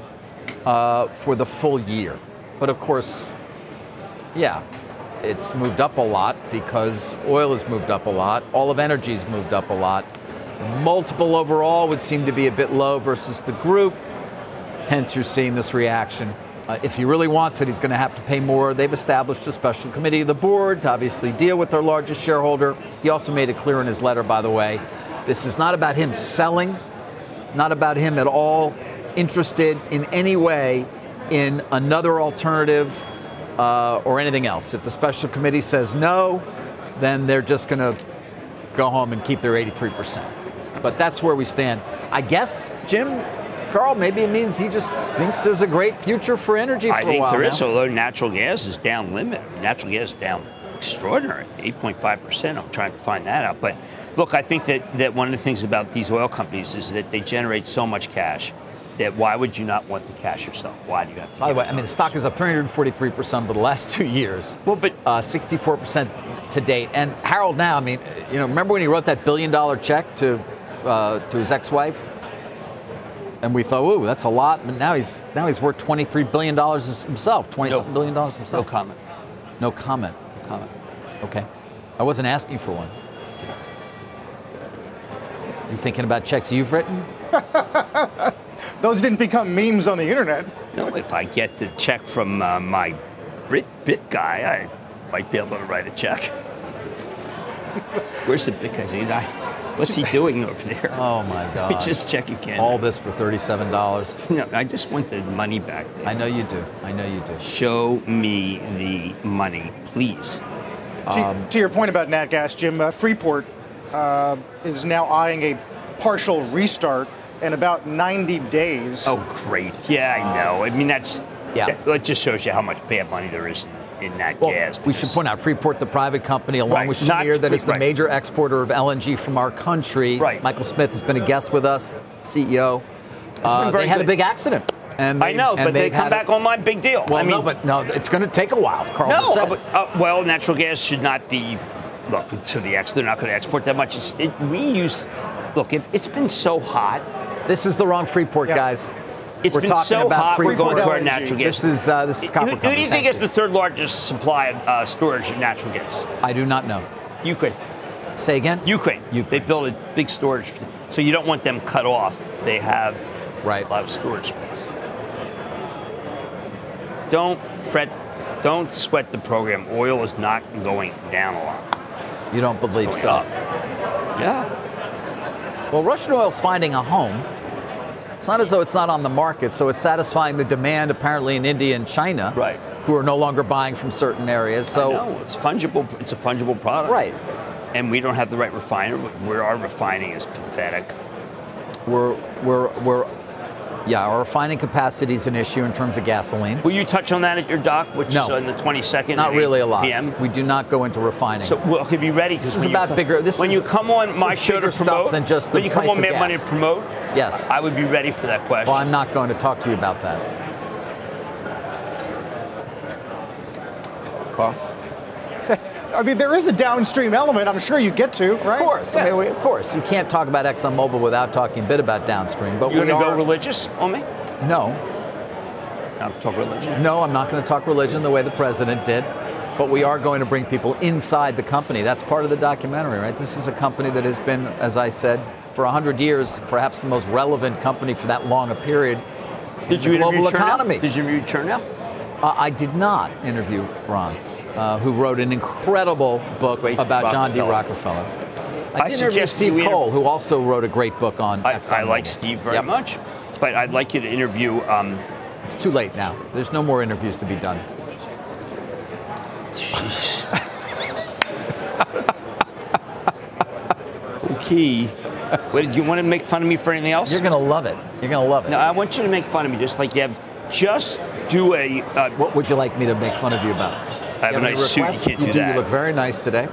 uh, 0.65 1.07
for 1.07 1.35
the 1.35 1.45
full 1.45 1.79
year. 1.81 2.17
But 2.59 2.71
of 2.71 2.79
course, 2.79 3.31
yeah, 4.35 4.63
it's 5.21 5.53
moved 5.53 5.81
up 5.81 5.97
a 5.97 6.01
lot 6.01 6.35
because 6.51 7.15
oil 7.27 7.51
has 7.51 7.67
moved 7.67 7.91
up 7.91 8.07
a 8.07 8.09
lot. 8.09 8.43
All 8.53 8.71
of 8.71 8.79
energy's 8.79 9.27
moved 9.27 9.53
up 9.53 9.69
a 9.69 9.73
lot. 9.73 10.03
Multiple 10.81 11.35
overall 11.35 11.87
would 11.89 12.01
seem 12.01 12.25
to 12.25 12.31
be 12.31 12.47
a 12.47 12.51
bit 12.51 12.71
low 12.71 12.97
versus 12.97 13.41
the 13.41 13.51
group. 13.51 13.93
Hence, 14.87 15.13
you're 15.13 15.23
seeing 15.23 15.53
this 15.53 15.75
reaction. 15.75 16.33
Uh, 16.67 16.79
if 16.81 16.95
he 16.95 17.05
really 17.05 17.27
wants 17.27 17.61
it, 17.61 17.67
he's 17.67 17.77
going 17.77 17.91
to 17.91 17.97
have 17.97 18.15
to 18.15 18.21
pay 18.23 18.39
more. 18.39 18.73
They've 18.73 18.91
established 18.91 19.45
a 19.45 19.53
special 19.53 19.91
committee 19.91 20.21
of 20.21 20.27
the 20.27 20.33
board 20.33 20.81
to 20.81 20.89
obviously 20.89 21.31
deal 21.31 21.57
with 21.57 21.69
their 21.69 21.83
largest 21.83 22.23
shareholder. 22.23 22.75
He 23.03 23.09
also 23.09 23.31
made 23.31 23.49
it 23.49 23.57
clear 23.57 23.79
in 23.81 23.87
his 23.87 24.01
letter, 24.01 24.23
by 24.23 24.41
the 24.41 24.49
way, 24.49 24.79
this 25.25 25.45
is 25.45 25.57
not 25.57 25.73
about 25.73 25.95
him 25.95 26.13
selling, 26.13 26.75
not 27.55 27.71
about 27.71 27.97
him 27.97 28.19
at 28.19 28.27
all 28.27 28.75
interested 29.15 29.79
in 29.89 30.05
any 30.05 30.35
way 30.35 30.85
in 31.31 31.63
another 31.71 32.21
alternative 32.21 33.03
uh, 33.57 33.97
or 34.05 34.19
anything 34.19 34.45
else. 34.45 34.73
If 34.73 34.83
the 34.83 34.91
special 34.91 35.29
committee 35.29 35.61
says 35.61 35.95
no, 35.95 36.43
then 36.99 37.25
they're 37.25 37.41
just 37.41 37.69
going 37.69 37.79
to 37.79 37.97
go 38.75 38.89
home 38.89 39.13
and 39.13 39.23
keep 39.23 39.41
their 39.41 39.53
83%. 39.53 40.23
But 40.81 40.97
that's 40.97 41.23
where 41.23 41.35
we 41.35 41.45
stand. 41.45 41.81
I 42.11 42.21
guess, 42.21 42.69
Jim, 42.85 43.07
Carl, 43.75 43.93
maybe 43.93 44.21
it 44.21 44.29
means 44.29 44.57
he 44.57 44.69
just 44.69 45.13
thinks 45.15 45.43
there's 45.43 45.61
a 45.61 45.67
great 45.67 46.01
future 46.01 46.37
for 46.37 46.55
energy 46.55 46.87
for 46.87 46.95
I 46.95 47.01
think 47.01 47.29
there 47.29 47.41
now. 47.41 47.47
is, 47.49 47.61
although 47.61 47.89
natural 47.89 48.31
gas 48.31 48.67
is 48.67 48.77
down 48.77 49.13
limit. 49.13 49.41
Natural 49.61 49.91
gas 49.91 50.07
is 50.07 50.13
down 50.13 50.45
extraordinary, 50.77 51.43
8.5%. 51.57 52.57
I'm 52.57 52.69
trying 52.69 52.93
to 52.93 52.97
find 52.97 53.25
that 53.25 53.43
out. 53.43 53.59
But 53.59 53.75
look, 54.15 54.33
I 54.33 54.43
think 54.43 54.63
that, 54.67 54.97
that 54.97 55.13
one 55.13 55.27
of 55.27 55.33
the 55.33 55.37
things 55.37 55.65
about 55.65 55.91
these 55.91 56.09
oil 56.09 56.29
companies 56.29 56.73
is 56.75 56.93
that 56.93 57.11
they 57.11 57.19
generate 57.19 57.65
so 57.65 57.85
much 57.85 58.07
cash 58.11 58.53
that 58.97 59.13
why 59.17 59.35
would 59.35 59.57
you 59.57 59.65
not 59.65 59.85
want 59.89 60.07
the 60.07 60.13
cash 60.13 60.47
yourself? 60.47 60.77
Why 60.87 61.03
do 61.03 61.11
you 61.11 61.19
have 61.19 61.33
to? 61.33 61.39
By 61.41 61.51
the 61.51 61.59
way, 61.59 61.65
I 61.65 61.73
mean, 61.73 61.81
the 61.81 61.89
stock 61.89 62.15
is 62.15 62.23
up 62.23 62.37
343% 62.37 63.43
over 63.43 63.51
the 63.51 63.59
last 63.59 63.89
two 63.93 64.05
years. 64.05 64.57
Well, 64.65 64.77
but 64.77 64.93
uh, 65.05 65.19
64% 65.19 66.49
to 66.51 66.61
date. 66.61 66.91
And 66.93 67.11
Harold 67.15 67.57
now, 67.57 67.75
I 67.75 67.81
mean, 67.81 67.99
you 68.31 68.37
know, 68.37 68.47
remember 68.47 68.71
when 68.71 68.81
he 68.81 68.87
wrote 68.87 69.07
that 69.07 69.25
billion 69.25 69.51
dollar 69.51 69.75
check 69.75 70.15
to 70.15 70.39
uh, 70.85 71.19
to 71.29 71.37
his 71.39 71.51
ex-wife? 71.51 72.14
And 73.45 73.53
we 73.53 73.61
thought, 73.61 73.83
ooh, 73.83 74.03
that's 74.03 74.23
a 74.23 74.29
lot. 74.29 74.65
But 74.65 74.75
now 74.79 74.95
he's 74.95 75.23
now 75.35 75.45
he's 75.45 75.61
worth 75.61 75.77
23 75.77 76.23
billion 76.23 76.55
dollars 76.55 77.03
himself, 77.03 77.47
20 77.51 77.69
No. 77.69 77.77
something 77.77 77.93
billion 77.93 78.13
dollars 78.15 78.39
no 78.51 78.63
comment. 78.63 78.97
No 79.61 79.69
comment. 79.69 80.15
No 80.41 80.47
comment. 80.47 80.71
Okay. 81.25 81.45
I 81.99 82.03
wasn't 82.03 82.27
asking 82.27 82.57
for 82.57 82.71
one. 82.71 82.89
You 85.69 85.77
thinking 85.77 86.05
about 86.05 86.25
checks 86.25 86.51
you've 86.51 86.71
written? 86.73 87.05
Those 88.81 89.03
didn't 89.03 89.19
become 89.19 89.53
memes 89.53 89.87
on 89.87 89.99
the 89.99 90.09
internet. 90.09 90.47
No, 90.75 90.95
if 90.95 91.13
I 91.13 91.25
get 91.25 91.57
the 91.57 91.67
check 91.77 92.01
from 92.01 92.41
uh, 92.41 92.59
my 92.59 92.95
Brit 93.47 93.67
Bit 93.85 94.09
guy, 94.09 94.67
I 95.07 95.11
might 95.11 95.31
be 95.31 95.37
able 95.37 95.55
to 95.57 95.63
write 95.65 95.85
a 95.85 95.91
check. 95.91 96.31
Where's 98.25 98.45
the 98.45 98.51
Bit 98.53 98.73
guy? 98.73 98.85
He- 98.87 99.01
I- 99.11 99.51
What's 99.75 99.93
he 99.93 100.03
doing 100.03 100.45
over 100.45 100.69
there? 100.69 100.89
Oh 100.97 101.21
my 101.23 101.43
Let 101.53 101.67
me 101.69 101.75
God! 101.75 101.81
just 101.81 102.07
check 102.09 102.29
again. 102.29 102.61
All 102.61 102.77
this 102.77 102.97
for 102.97 103.11
thirty-seven 103.11 103.71
dollars. 103.71 104.15
No, 104.29 104.47
I 104.53 104.63
just 104.63 104.89
want 104.89 105.09
the 105.09 105.21
money 105.23 105.59
back. 105.59 105.85
Dave. 105.97 106.07
I 106.07 106.13
know 106.13 106.25
you 106.25 106.43
do. 106.43 106.63
I 106.81 106.93
know 106.93 107.05
you 107.05 107.19
do. 107.21 107.37
Show 107.39 107.97
me 108.07 108.59
the 108.77 109.27
money, 109.27 109.73
please. 109.87 110.39
To, 111.11 111.19
Um, 111.21 111.49
to 111.49 111.59
your 111.59 111.67
point 111.69 111.89
about 111.89 112.07
nat 112.09 112.27
gas, 112.29 112.55
Jim, 112.55 112.79
uh, 112.79 112.89
Freeport 112.91 113.45
uh, 113.91 114.37
is 114.63 114.85
now 114.85 115.05
eyeing 115.07 115.43
a 115.43 115.57
partial 115.99 116.41
restart 116.47 117.09
in 117.41 117.51
about 117.51 117.85
90 117.85 118.39
days. 118.49 119.05
Oh, 119.07 119.17
great. 119.45 119.73
Yeah, 119.89 120.15
I 120.15 120.35
know. 120.45 120.63
I 120.63 120.69
mean, 120.69 120.87
that's 120.87 121.21
Yeah. 121.53 121.67
That, 121.67 121.85
that 121.85 122.03
just 122.05 122.21
shows 122.21 122.45
you 122.45 122.53
how 122.53 122.61
much 122.61 122.77
bad 122.87 123.09
money 123.11 123.27
there 123.27 123.47
is 123.47 123.67
in, 123.99 124.11
in 124.11 124.17
that 124.17 124.39
Well, 124.41 124.51
gas. 124.51 124.79
we 124.85 124.93
should 124.93 125.09
point 125.09 125.27
out 125.27 125.39
Freeport, 125.39 125.79
the 125.79 125.85
private 125.85 126.23
company, 126.23 126.59
along 126.59 126.73
Right, 126.73 126.87
with 126.87 127.05
not 127.07 127.23
Cheniere, 127.23 127.37
that 127.39 127.47
Free- 127.49 127.55
is 127.57 127.63
the 127.65 127.71
right. 127.71 127.79
major 127.79 128.07
exporter 128.09 128.61
of 128.61 128.69
LNG 128.69 129.17
from 129.17 129.37
our 129.37 129.51
country. 129.51 130.17
Right. 130.17 130.41
Michael 130.43 130.63
Smith 130.63 130.91
has 130.91 131.01
been 131.01 131.17
a 131.17 131.25
guest 131.25 131.53
with 131.53 131.65
us, 131.65 132.01
CEO. 132.23 132.81
Uh, 133.43 133.71
they 133.71 133.87
had 133.87 134.01
a 134.01 134.05
big 134.05 134.19
accident. 134.19 134.71
And 134.97 135.21
I 135.21 135.33
know, 135.33 135.55
and 135.55 135.65
but 135.65 135.73
they 135.73 135.89
come 135.89 136.03
had 136.03 136.07
a- 136.07 136.09
back 136.11 136.29
online, 136.29 136.63
big 136.63 136.79
deal. 136.81 137.03
Well, 137.09 137.17
I 137.17 137.23
mean, 137.23 137.31
no, 137.31 137.41
but 137.41 137.65
no, 137.65 137.81
it's 137.81 138.07
going 138.07 138.21
to 138.23 138.29
take 138.29 138.53
a 138.53 138.55
while. 138.59 138.85
Carl 138.85 139.09
No, 139.09 139.33
said. 139.33 139.49
but, 139.49 139.59
uh, 139.73 139.87
well, 139.99 140.23
natural 140.23 140.55
gas 140.55 140.79
should 140.79 141.01
not 141.01 141.27
be. 141.29 141.57
Look, 142.09 142.29
to 142.45 142.59
the 142.61 142.77
ex, 142.77 142.93
they're 142.93 143.03
not 143.03 143.17
going 143.17 143.27
to 143.27 143.33
export 143.33 143.65
that 143.65 143.75
much. 143.75 143.95
It's, 143.97 144.15
it, 144.19 144.31
we 144.43 144.59
use. 144.59 145.05
Look, 145.55 145.73
if 145.73 145.87
it's 145.91 146.07
been 146.07 146.29
so 146.29 146.59
hot, 146.59 147.01
this 147.47 147.65
is 147.65 147.75
the 147.77 147.85
wrong 147.87 148.05
Freeport, 148.05 148.47
Yeah. 148.49 148.55
guys. 148.55 148.93
It's 149.45 149.53
We're 149.55 149.61
been 149.61 149.69
talking 149.69 149.83
so 149.85 150.07
about 150.07 150.23
hot. 150.23 150.39
We're 150.39 150.55
going 150.55 150.75
to 150.77 150.89
our 150.89 150.99
natural 150.99 151.37
gas. 151.39 151.61
This 151.61 151.81
is 151.81 151.89
uh, 151.89 152.05
this 152.05 152.23
is 152.23 152.29
who, 152.29 152.33
copper 152.33 152.55
who 152.55 152.75
do 152.75 152.81
you 152.81 152.89
think 152.89 153.05
is 153.07 153.19
the 153.19 153.27
third 153.29 153.51
largest 153.51 154.07
supply 154.07 154.47
of 154.47 154.55
uh, 154.67 154.85
storage 154.85 155.29
of 155.29 155.37
natural 155.37 155.73
gas? 155.73 156.03
I 156.23 156.33
do 156.33 156.45
not 156.45 156.65
know. 156.65 156.85
Ukraine. 157.23 157.53
Say 158.15 158.37
again. 158.37 158.61
Ukraine. 158.65 159.01
Ukraine. 159.11 159.29
They 159.29 159.39
built 159.39 159.67
a 159.67 159.75
big 159.95 160.09
storage, 160.09 160.51
so 160.89 161.01
you 161.01 161.11
don't 161.11 161.27
want 161.27 161.43
them 161.43 161.61
cut 161.61 161.85
off. 161.85 162.19
They 162.43 162.59
have 162.59 162.95
Right. 163.43 163.65
a 163.65 163.69
lot 163.69 163.83
of 163.83 163.91
storage 163.91 164.29
space. 164.29 164.63
Don't 167.11 167.39
fret 167.45 167.89
don't 168.41 168.71
sweat 168.71 169.11
the 169.11 169.17
program. 169.17 169.67
Oil 169.71 170.03
is 170.03 170.17
not 170.17 170.41
going 170.63 170.93
down 171.11 171.35
a 171.35 171.43
lot. 171.43 172.33
You 172.33 172.41
don't 172.41 172.59
believe 172.59 172.93
so? 172.93 173.09
up. 173.09 173.25
Yeah. 174.19 175.71
Well, 175.71 175.83
Russian 175.83 176.13
oil 176.13 176.27
is 176.27 176.39
finding 176.39 176.73
a 176.73 176.81
home. 176.81 177.23
It's 178.25 178.27
not 178.27 178.41
as 178.41 178.49
though 178.49 178.61
it's 178.61 178.73
not 178.73 178.89
on 178.89 179.03
the 179.03 179.09
market, 179.09 179.53
so 179.53 179.69
it's 179.69 179.77
satisfying 179.77 180.35
the 180.35 180.43
demand 180.43 180.89
apparently 180.89 181.35
in 181.35 181.45
India 181.45 181.75
and 181.75 181.87
China, 181.87 182.33
Right. 182.35 182.59
Who 182.87 182.95
are 182.95 183.03
no 183.03 183.17
longer 183.17 183.43
buying 183.43 183.75
from 183.75 183.91
certain 183.91 184.27
areas. 184.27 184.67
So 184.67 184.93
no, 184.93 185.19
it's 185.19 185.35
fungible. 185.35 185.85
It's 186.01 186.11
a 186.11 186.15
fungible 186.15 186.59
product. 186.59 186.91
Right. 186.91 187.13
And 187.75 187.91
we 187.91 187.99
don't 187.99 188.15
have 188.15 188.31
the 188.31 188.35
right 188.35 188.51
refiner. 188.51 188.97
Where 188.97 189.43
our 189.43 189.57
refining 189.57 190.13
is 190.13 190.25
pathetic. 190.25 190.91
we're 191.85 192.15
we're 192.41 192.73
we're 192.81 193.05
yeah, 193.87 194.01
our 194.05 194.19
refining 194.19 194.57
capacity 194.57 195.13
is 195.13 195.27
an 195.27 195.35
issue 195.35 195.63
in 195.63 195.71
terms 195.73 195.97
of 195.97 196.05
gasoline. 196.05 196.61
Will 196.63 196.71
you 196.71 196.83
touch 196.85 197.11
on 197.11 197.21
that 197.21 197.37
at 197.37 197.47
your 197.47 197.57
dock, 197.59 197.87
which 197.95 198.13
No. 198.13 198.23
is 198.23 198.29
on 198.31 198.45
the 198.45 198.53
22nd? 198.53 199.15
Not 199.15 199.33
really 199.33 199.59
a 199.59 199.65
lot. 199.65 199.83
PM? 199.83 200.13
We 200.19 200.27
do 200.27 200.41
not 200.43 200.69
go 200.69 200.83
into 200.85 200.99
refining. 200.99 201.45
So 201.47 201.55
well, 201.57 201.81
okay, 201.81 201.97
be 201.97 202.11
ready. 202.11 202.37
This 202.37 202.55
is 202.55 202.63
about 202.65 202.87
come- 202.89 202.95
bigger- 202.97 203.21
this 203.21 203.39
when 203.39 203.49
is- 203.49 203.55
you 203.55 203.61
come 203.61 203.91
on 203.91 204.17
my 204.19 204.35
show 204.35 204.59
to 204.59 204.71
stuff 204.71 204.87
promote, 204.87 205.11
than 205.11 205.25
just 205.25 205.51
the 205.51 205.55
when 205.55 205.63
you 205.63 205.69
come 205.69 205.89
on 205.89 206.01
Mad 206.01 206.19
Money 206.19 206.37
to 206.37 206.45
promote, 206.45 206.83
yes. 207.15 207.45
I 207.49 207.59
would 207.59 207.75
be 207.75 207.83
ready 207.83 208.11
for 208.11 208.27
that 208.27 208.45
question. 208.47 208.71
well, 208.73 208.81
I'm 208.81 208.91
not 208.91 209.13
going 209.13 209.29
to 209.29 209.35
talk 209.35 209.59
to 209.61 209.69
you 209.69 209.75
about 209.75 210.01
that. 210.01 210.19
Carl? 214.33 214.55
I 215.95 216.03
mean, 216.03 216.17
there 216.17 216.35
is 216.35 216.45
a 216.47 216.51
downstream 216.53 217.13
element. 217.13 217.47
I'm 217.47 217.59
sure 217.59 217.79
you 217.79 217.91
get 217.91 218.13
to, 218.13 218.35
right? 218.37 218.61
Of 218.61 218.67
course. 218.67 218.95
I 218.95 219.05
mean, 219.05 219.17
we- 219.17 219.27
of 219.27 219.37
course. 219.37 219.73
You 219.75 219.81
can't 219.81 220.09
talk 220.09 220.27
about 220.27 220.45
ExxonMobil 220.45 220.99
without 220.99 221.31
talking 221.33 221.63
a 221.63 221.67
bit 221.67 221.79
about 221.79 222.05
downstream. 222.05 222.59
But 222.59 222.71
You're 222.73 222.85
going 222.85 222.99
to 222.99 223.05
go 223.05 223.15
religious 223.15 223.67
on 223.79 223.91
me? 223.93 224.01
No. 224.43 224.73
I'm 226.01 226.13
talk 226.19 226.35
religion. 226.37 226.83
No, 226.83 227.01
I'm 227.01 227.13
not 227.13 227.29
going 227.31 227.41
to 227.41 227.47
talk 227.47 227.65
religion 227.67 228.03
the 228.03 228.11
way 228.11 228.21
the 228.21 228.31
president 228.31 228.83
did. 228.85 229.03
But 229.57 229.69
we 229.69 229.83
are 229.85 229.97
going 229.97 230.19
to 230.19 230.25
bring 230.25 230.43
people 230.45 230.73
inside 230.75 231.37
the 231.37 231.43
company. 231.43 231.81
That's 231.81 232.03
part 232.03 232.25
of 232.25 232.29
the 232.29 232.35
documentary, 232.35 232.99
right? 232.99 233.15
This 233.17 233.37
is 233.37 233.47
a 233.47 233.53
company 233.53 233.89
that 233.91 234.03
has 234.03 234.19
been, 234.19 234.47
as 234.59 234.75
I 234.75 234.89
said, 234.89 235.21
for 235.53 235.63
100 235.63 235.97
years, 236.01 236.39
perhaps 236.49 236.81
the 236.81 236.87
most 236.87 237.07
relevant 237.07 237.61
company 237.61 237.93
for 237.93 238.07
that 238.07 238.25
long 238.27 238.51
a 238.51 238.55
period. 238.55 238.99
Did 239.69 239.71
in 239.85 239.93
you 239.93 239.99
the 239.99 240.05
interview 240.05 240.11
global 240.21 240.23
Chernow? 240.31 240.35
economy? 240.35 240.79
Did 240.79 240.93
you 240.95 241.03
interview 241.07 241.21
Chernow? 241.25 241.61
Uh, 242.21 242.33
I 242.37 242.49
did 242.49 242.75
not 242.75 243.11
interview 243.23 243.61
Ron, 243.87 244.15
uh, 244.55 244.77
who 244.79 244.93
wrote 244.93 245.19
an 245.19 245.31
incredible 245.31 246.21
book 246.39 246.61
Great 246.61 246.79
about 246.79 247.11
John 247.11 247.33
D. 247.33 247.39
Rockefeller. 247.41 248.05
I, 248.75 248.85
I 248.85 248.89
suggest 248.93 249.35
Steve 249.37 249.53
Coll, 249.65 249.91
who 249.91 250.03
also 250.03 250.41
wrote 250.41 250.63
a 250.63 250.67
great 250.67 250.97
book 250.99 251.19
on 251.19 251.45
I, 251.45 251.59
I 251.71 251.83
like 251.83 252.05
Steve 252.05 252.39
very 252.39 252.55
Yep. 252.55 252.65
much, 252.65 252.97
but 253.39 253.55
I'd 253.55 253.71
like 253.71 253.93
you 253.93 254.01
to 254.01 254.07
interview. 254.09 254.61
Um, 254.63 254.99
It's 255.45 255.55
too 255.55 255.71
late 255.71 255.95
now. 255.95 256.15
There's 256.33 256.51
no 256.51 256.61
more 256.63 256.81
interviews 256.83 257.15
to 257.17 257.25
be 257.25 257.35
done. 257.35 257.59
okay. 264.31 264.85
What, 265.51 265.63
did 265.63 265.75
you 265.75 265.83
want 265.83 265.99
to 265.99 266.03
make 266.03 266.23
fun 266.23 266.41
of 266.43 266.47
me 266.47 266.55
for 266.55 266.71
anything 266.71 266.91
else? 266.91 267.11
You're 267.11 267.21
going 267.21 267.31
to 267.31 267.37
love 267.37 267.65
it. 267.65 267.75
You're 268.01 268.11
going 268.11 268.25
to 268.25 268.29
love 268.29 268.45
it. 268.45 268.49
no, 268.51 268.57
I 268.59 268.71
want 268.71 268.97
you 268.97 269.03
to 269.03 269.09
make 269.09 269.25
fun 269.25 269.45
of 269.45 269.51
me, 269.51 269.57
just 269.57 269.79
like 269.79 269.95
you 269.95 270.01
have. 270.01 270.19
Just 270.51 271.01
do 271.29 271.55
a. 271.55 271.81
Uh, 271.81 272.09
What 272.11 272.35
would 272.35 272.49
you 272.49 272.55
like 272.55 272.77
me 272.77 272.85
to 272.85 272.95
make 272.95 273.13
fun 273.15 273.33
of 273.33 273.43
you 273.43 273.51
about? 273.51 273.73
I 274.25 274.31
have 274.31 274.41
You 274.41 274.47
a 274.47 274.49
any 274.49 274.55
nice 274.55 274.71
suit. 275.03 275.11
You 275.11 275.17
can't 275.17 275.19
do 275.19 275.33
do. 275.33 275.39
that. 275.39 275.55
You 275.55 275.61
look 275.61 275.69
very 275.69 275.93
nice 275.93 276.17
today. 276.17 276.47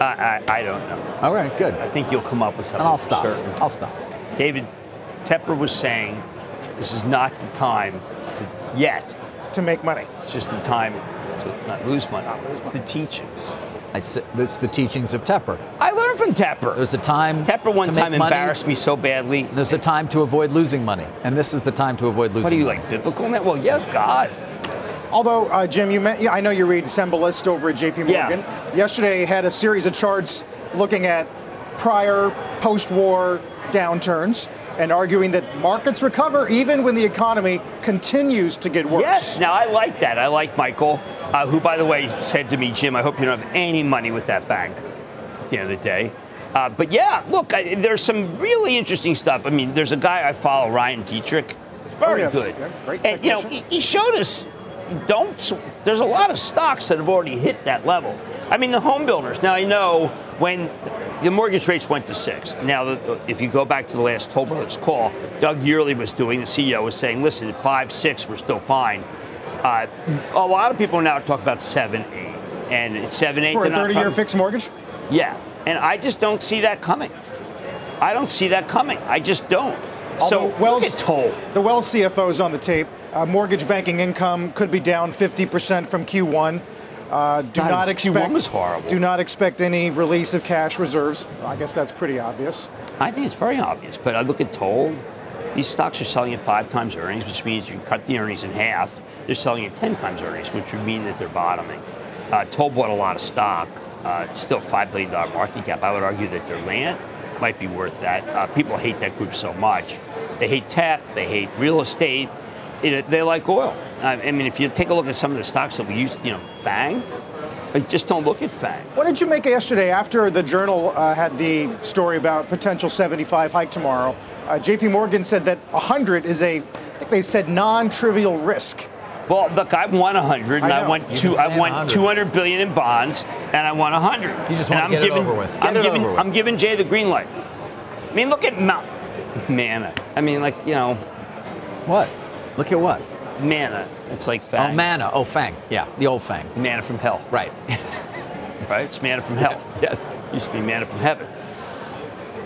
I, 0.00 0.04
I, 0.04 0.42
I 0.48 0.62
don't 0.62 0.88
know. 0.88 1.18
All 1.22 1.32
right, 1.32 1.56
good. 1.56 1.74
I 1.74 1.88
think 1.88 2.10
you'll 2.10 2.22
come 2.22 2.42
up 2.42 2.56
with 2.56 2.66
something. 2.66 2.80
And 2.80 2.88
I'll 2.88 2.98
stop. 2.98 3.22
Certain. 3.22 3.50
I'll 3.62 3.68
stop. 3.68 3.94
David 4.36 4.66
Tepper 5.24 5.56
was 5.56 5.70
saying, 5.70 6.20
this 6.76 6.92
is 6.92 7.04
not 7.04 7.36
the 7.38 7.46
time 7.48 8.00
to, 8.38 8.74
yet. 8.76 9.14
To 9.52 9.62
make 9.62 9.84
money. 9.84 10.06
It's 10.22 10.32
just 10.32 10.50
the 10.50 10.60
time 10.62 10.94
to 10.94 11.66
not 11.68 11.86
lose 11.86 12.10
money. 12.10 12.26
it's 12.48 12.72
the 12.72 12.80
teachings. 12.80 13.54
I 13.94 14.00
said, 14.00 14.24
that's 14.34 14.56
the 14.56 14.68
teachings 14.68 15.12
of 15.12 15.22
Tepper. 15.22 15.58
I 15.78 15.90
learned 15.90 16.18
from 16.18 16.32
Tepper. 16.32 16.74
There's 16.74 16.94
a 16.94 16.98
time. 16.98 17.44
Tepper 17.44 17.72
one 17.72 17.88
to 17.88 17.94
make 17.94 18.02
time 18.02 18.12
money, 18.12 18.34
embarrassed 18.34 18.66
me 18.66 18.74
so 18.74 18.96
badly. 18.96 19.42
There's 19.44 19.74
a 19.74 19.78
time 19.78 20.08
to 20.08 20.22
avoid 20.22 20.50
losing 20.50 20.84
money, 20.84 21.06
and 21.22 21.36
this 21.36 21.52
is 21.52 21.62
the 21.62 21.70
time 21.70 21.96
to 21.98 22.06
avoid 22.06 22.32
losing. 22.32 22.44
What 22.44 22.52
are 22.52 22.56
you 22.56 22.64
money. 22.64 22.78
like 22.78 22.90
biblical 22.90 23.26
in? 23.26 23.44
Well, 23.44 23.58
yes, 23.58 23.86
God. 23.92 24.30
Although, 25.12 25.46
uh, 25.48 25.66
Jim, 25.66 25.90
you 25.90 26.00
yeah, 26.00 26.32
I 26.32 26.40
know 26.40 26.50
you 26.50 26.64
read 26.66 26.84
Cembalest 26.84 27.46
over 27.46 27.68
at 27.68 27.76
JP 27.76 27.98
Morgan. 27.98 28.40
Yeah. 28.40 28.74
Yesterday 28.74 29.24
had 29.26 29.44
a 29.44 29.50
series 29.50 29.84
of 29.84 29.92
charts 29.92 30.42
looking 30.74 31.04
at 31.06 31.28
prior 31.76 32.30
post-war 32.62 33.38
downturns 33.72 34.48
and 34.78 34.90
arguing 34.90 35.30
that 35.32 35.58
markets 35.58 36.02
recover 36.02 36.48
even 36.48 36.82
when 36.82 36.94
the 36.94 37.04
economy 37.04 37.60
continues 37.82 38.56
to 38.56 38.70
get 38.70 38.86
worse. 38.86 39.02
Yes. 39.02 39.38
Now 39.38 39.52
I 39.52 39.66
like 39.66 40.00
that. 40.00 40.18
I 40.18 40.28
like 40.28 40.56
Michael, 40.56 40.98
uh, 41.24 41.46
who, 41.46 41.60
by 41.60 41.76
the 41.76 41.84
way, 41.84 42.08
said 42.20 42.48
to 42.50 42.56
me, 42.56 42.72
Jim, 42.72 42.96
I 42.96 43.02
hope 43.02 43.18
you 43.18 43.26
don't 43.26 43.38
have 43.38 43.54
any 43.54 43.82
money 43.82 44.10
with 44.10 44.26
that 44.26 44.48
bank 44.48 44.74
at 44.76 45.50
the 45.50 45.58
end 45.58 45.70
of 45.70 45.78
the 45.78 45.84
day. 45.84 46.10
Uh, 46.54 46.70
but 46.70 46.90
yeah, 46.90 47.22
look, 47.30 47.52
I, 47.52 47.74
there's 47.74 48.02
some 48.02 48.38
really 48.38 48.76
interesting 48.78 49.14
stuff. 49.14 49.44
I 49.46 49.50
mean, 49.50 49.74
there's 49.74 49.92
a 49.92 49.96
guy 49.96 50.26
I 50.26 50.32
follow, 50.32 50.70
Ryan 50.70 51.04
Detrick. 51.04 51.52
Very 51.98 52.22
Oh, 52.22 52.24
yes. 52.24 52.34
good. 52.34 52.54
Yeah, 52.58 52.70
great 52.86 53.06
and 53.06 53.24
you 53.24 53.32
know, 53.32 53.40
he, 53.42 53.60
he 53.68 53.80
showed 53.80 54.14
us. 54.14 54.46
Don't. 55.06 55.52
There's 55.84 56.00
a 56.00 56.04
lot 56.04 56.30
of 56.30 56.38
stocks 56.38 56.88
that 56.88 56.98
have 56.98 57.08
already 57.08 57.38
hit 57.38 57.64
that 57.64 57.86
level. 57.86 58.18
I 58.50 58.56
mean, 58.56 58.70
the 58.70 58.80
home 58.80 59.06
builders. 59.06 59.42
Now 59.42 59.54
I 59.54 59.64
know 59.64 60.08
when 60.38 60.70
the 61.22 61.30
mortgage 61.30 61.68
rates 61.68 61.88
went 61.88 62.06
to 62.06 62.14
six. 62.14 62.56
Now, 62.62 62.98
if 63.26 63.40
you 63.40 63.48
go 63.48 63.64
back 63.64 63.86
to 63.88 63.96
the 63.96 64.02
last 64.02 64.30
Toll 64.30 64.46
Brothers 64.46 64.76
call, 64.76 65.12
Doug 65.40 65.60
Yearley 65.60 65.96
was 65.96 66.12
doing. 66.12 66.40
The 66.40 66.46
CEO 66.46 66.82
was 66.82 66.94
saying, 66.94 67.22
"Listen, 67.22 67.48
at 67.48 67.62
five, 67.62 67.92
six, 67.92 68.28
we're 68.28 68.36
still 68.36 68.58
fine." 68.60 69.04
Uh, 69.62 69.86
a 70.34 70.38
lot 70.38 70.70
of 70.70 70.78
people 70.78 71.00
now 71.00 71.18
talk 71.20 71.40
about 71.40 71.62
seven, 71.62 72.04
eight, 72.12 72.34
and 72.70 73.08
seven, 73.08 73.44
eight. 73.44 73.54
For 73.54 73.66
a 73.66 73.70
30-year 73.70 74.10
fixed 74.10 74.36
mortgage? 74.36 74.70
Yeah, 75.10 75.38
and 75.66 75.78
I 75.78 75.96
just 75.96 76.18
don't 76.18 76.42
see 76.42 76.62
that 76.62 76.80
coming. 76.80 77.12
I 78.00 78.12
don't 78.12 78.28
see 78.28 78.48
that 78.48 78.66
coming. 78.66 78.98
I 79.06 79.20
just 79.20 79.48
don't. 79.48 79.80
so 80.18 80.46
Wells, 80.58 80.82
look 80.82 80.92
at 80.92 80.98
Toll. 80.98 81.34
The 81.54 81.60
Wells 81.60 81.92
CFO 81.92 82.28
is 82.28 82.40
on 82.40 82.50
the 82.50 82.58
tape. 82.58 82.88
Uh, 83.12 83.26
mortgage 83.26 83.68
banking 83.68 84.00
income 84.00 84.52
could 84.52 84.70
be 84.70 84.80
down 84.80 85.12
50% 85.12 85.86
from 85.86 86.06
Q1. 86.06 86.62
Uh, 87.10 87.42
do 87.42 87.60
God, 87.60 87.70
not 87.70 87.88
Q1 87.88 87.90
expect 87.90 88.32
was 88.32 88.46
horrible. 88.46 88.88
do 88.88 88.98
not 88.98 89.20
expect 89.20 89.60
any 89.60 89.90
release 89.90 90.32
of 90.32 90.42
cash 90.44 90.78
reserves. 90.78 91.26
I 91.44 91.56
guess 91.56 91.74
that's 91.74 91.92
pretty 91.92 92.18
obvious. 92.18 92.70
I 92.98 93.10
think 93.10 93.26
it's 93.26 93.34
very 93.34 93.58
obvious, 93.58 93.98
but 93.98 94.14
I 94.16 94.22
look 94.22 94.40
at 94.40 94.50
Toll. 94.50 94.96
These 95.54 95.66
stocks 95.66 96.00
are 96.00 96.04
selling 96.04 96.32
at 96.32 96.40
five 96.40 96.70
times 96.70 96.96
earnings, 96.96 97.26
which 97.26 97.44
means 97.44 97.68
you 97.68 97.74
can 97.74 97.84
cut 97.84 98.06
the 98.06 98.18
earnings 98.18 98.44
in 98.44 98.52
half. 98.52 99.02
They're 99.26 99.34
selling 99.34 99.66
at 99.66 99.76
10 99.76 99.96
times 99.96 100.22
earnings, 100.22 100.48
which 100.54 100.72
would 100.72 100.84
mean 100.86 101.04
that 101.04 101.18
they're 101.18 101.28
bottoming. 101.28 101.82
Uh, 102.30 102.46
Toll 102.46 102.70
bought 102.70 102.88
a 102.88 102.94
lot 102.94 103.14
of 103.14 103.20
stock. 103.20 103.68
Uh, 104.04 104.26
it's 104.30 104.40
still 104.40 104.60
$5 104.60 104.90
billion 104.90 105.10
market 105.10 105.66
cap. 105.66 105.82
I 105.82 105.92
would 105.92 106.02
argue 106.02 106.28
that 106.28 106.46
their 106.46 106.60
land 106.62 106.98
might 107.42 107.58
be 107.58 107.66
worth 107.66 108.00
that. 108.00 108.26
Uh, 108.30 108.46
people 108.54 108.78
hate 108.78 108.98
that 109.00 109.18
group 109.18 109.34
so 109.34 109.52
much. 109.54 109.98
They 110.38 110.48
hate 110.48 110.70
tech, 110.70 111.04
they 111.14 111.26
hate 111.26 111.50
real 111.58 111.82
estate, 111.82 112.30
it, 112.82 113.10
they 113.10 113.22
like 113.22 113.48
oil. 113.48 113.74
I 114.02 114.12
I 114.14 114.30
mean, 114.32 114.46
if 114.46 114.58
you 114.60 114.68
take 114.68 114.90
a 114.90 114.94
look 114.94 115.06
at 115.06 115.16
some 115.16 115.30
of 115.32 115.36
the 115.38 115.44
stocks 115.44 115.76
that 115.76 115.86
we 115.88 115.94
use, 115.94 116.18
you 116.24 116.32
know, 116.32 116.40
FANG, 116.62 117.02
I 117.74 117.80
just 117.80 118.06
don't 118.06 118.24
look 118.24 118.42
at 118.42 118.50
FANG. 118.50 118.84
What 118.94 119.06
did 119.06 119.20
you 119.20 119.26
make 119.26 119.44
yesterday 119.44 119.90
after 119.90 120.28
the 120.30 120.42
Journal 120.42 120.90
uh, 120.96 121.14
had 121.14 121.38
the 121.38 121.70
story 121.82 122.16
about 122.16 122.48
potential 122.48 122.90
75 122.90 123.52
hike 123.52 123.70
tomorrow? 123.70 124.14
Uh, 124.46 124.58
J.P. 124.58 124.88
Morgan 124.88 125.24
said 125.24 125.44
that 125.46 125.58
100 125.72 126.24
is 126.24 126.42
a, 126.42 126.56
I 126.58 126.60
think 126.60 127.10
they 127.10 127.22
said 127.22 127.48
non-trivial 127.48 128.38
risk. 128.38 128.88
Well, 129.28 129.48
look, 129.54 129.72
I 129.72 129.86
won 129.86 130.16
100, 130.16 130.64
and 130.64 130.72
I 130.72 130.78
I, 130.78 130.82
know. 130.82 130.88
want 130.88 131.14
two. 131.14 131.36
I 131.36 131.46
saying 131.46 131.58
want 131.58 131.88
200 131.88 132.32
billion 132.32 132.60
in 132.60 132.74
bonds, 132.74 133.24
and 133.52 133.66
I 133.66 133.70
want 133.72 133.92
100. 133.94 134.50
You 134.50 134.56
just 134.56 134.70
and 134.70 134.80
wanna 134.80 134.84
I'm 134.84 134.90
get 134.90 135.02
it 135.04 135.08
giving, 135.08 135.22
over 135.26 135.34
with. 135.34 135.52
Get 135.52 135.62
I'm 135.62 135.76
it 135.76 135.82
giving. 135.82 136.02
over 136.02 136.10
with. 136.10 136.20
I'm 136.20 136.32
giving 136.32 136.58
Jay 136.58 136.74
the 136.74 136.84
green 136.84 137.08
light. 137.08 137.28
I 138.10 138.14
mean, 138.14 138.28
look 138.30 138.44
at 138.44 138.60
Mount 138.60 138.84
Mana. 139.48 139.94
I 140.16 140.20
mean, 140.20 140.42
like 140.42 140.56
you 140.66 140.74
know, 140.74 140.94
What? 141.86 142.06
Look 142.56 142.72
at 142.72 142.80
what? 142.80 143.00
Mana. 143.40 143.88
It's 144.10 144.26
like 144.26 144.42
Fang. 144.42 144.60
Oh, 144.60 144.66
fang. 144.66 144.76
Mana. 144.76 145.10
Oh, 145.12 145.24
Fang. 145.24 145.56
Yeah, 145.70 145.86
the 145.98 146.06
old 146.06 146.22
Fang. 146.22 146.48
Mana 146.56 146.82
from 146.82 146.98
hell. 146.98 147.24
Right. 147.30 147.52
Right. 148.70 148.86
It's 148.86 149.02
Mana 149.02 149.20
from 149.20 149.36
hell. 149.36 149.60
yes. 149.82 150.22
Used 150.32 150.46
to 150.46 150.52
be 150.52 150.60
Mana 150.60 150.86
from 150.86 151.00
heaven. 151.00 151.26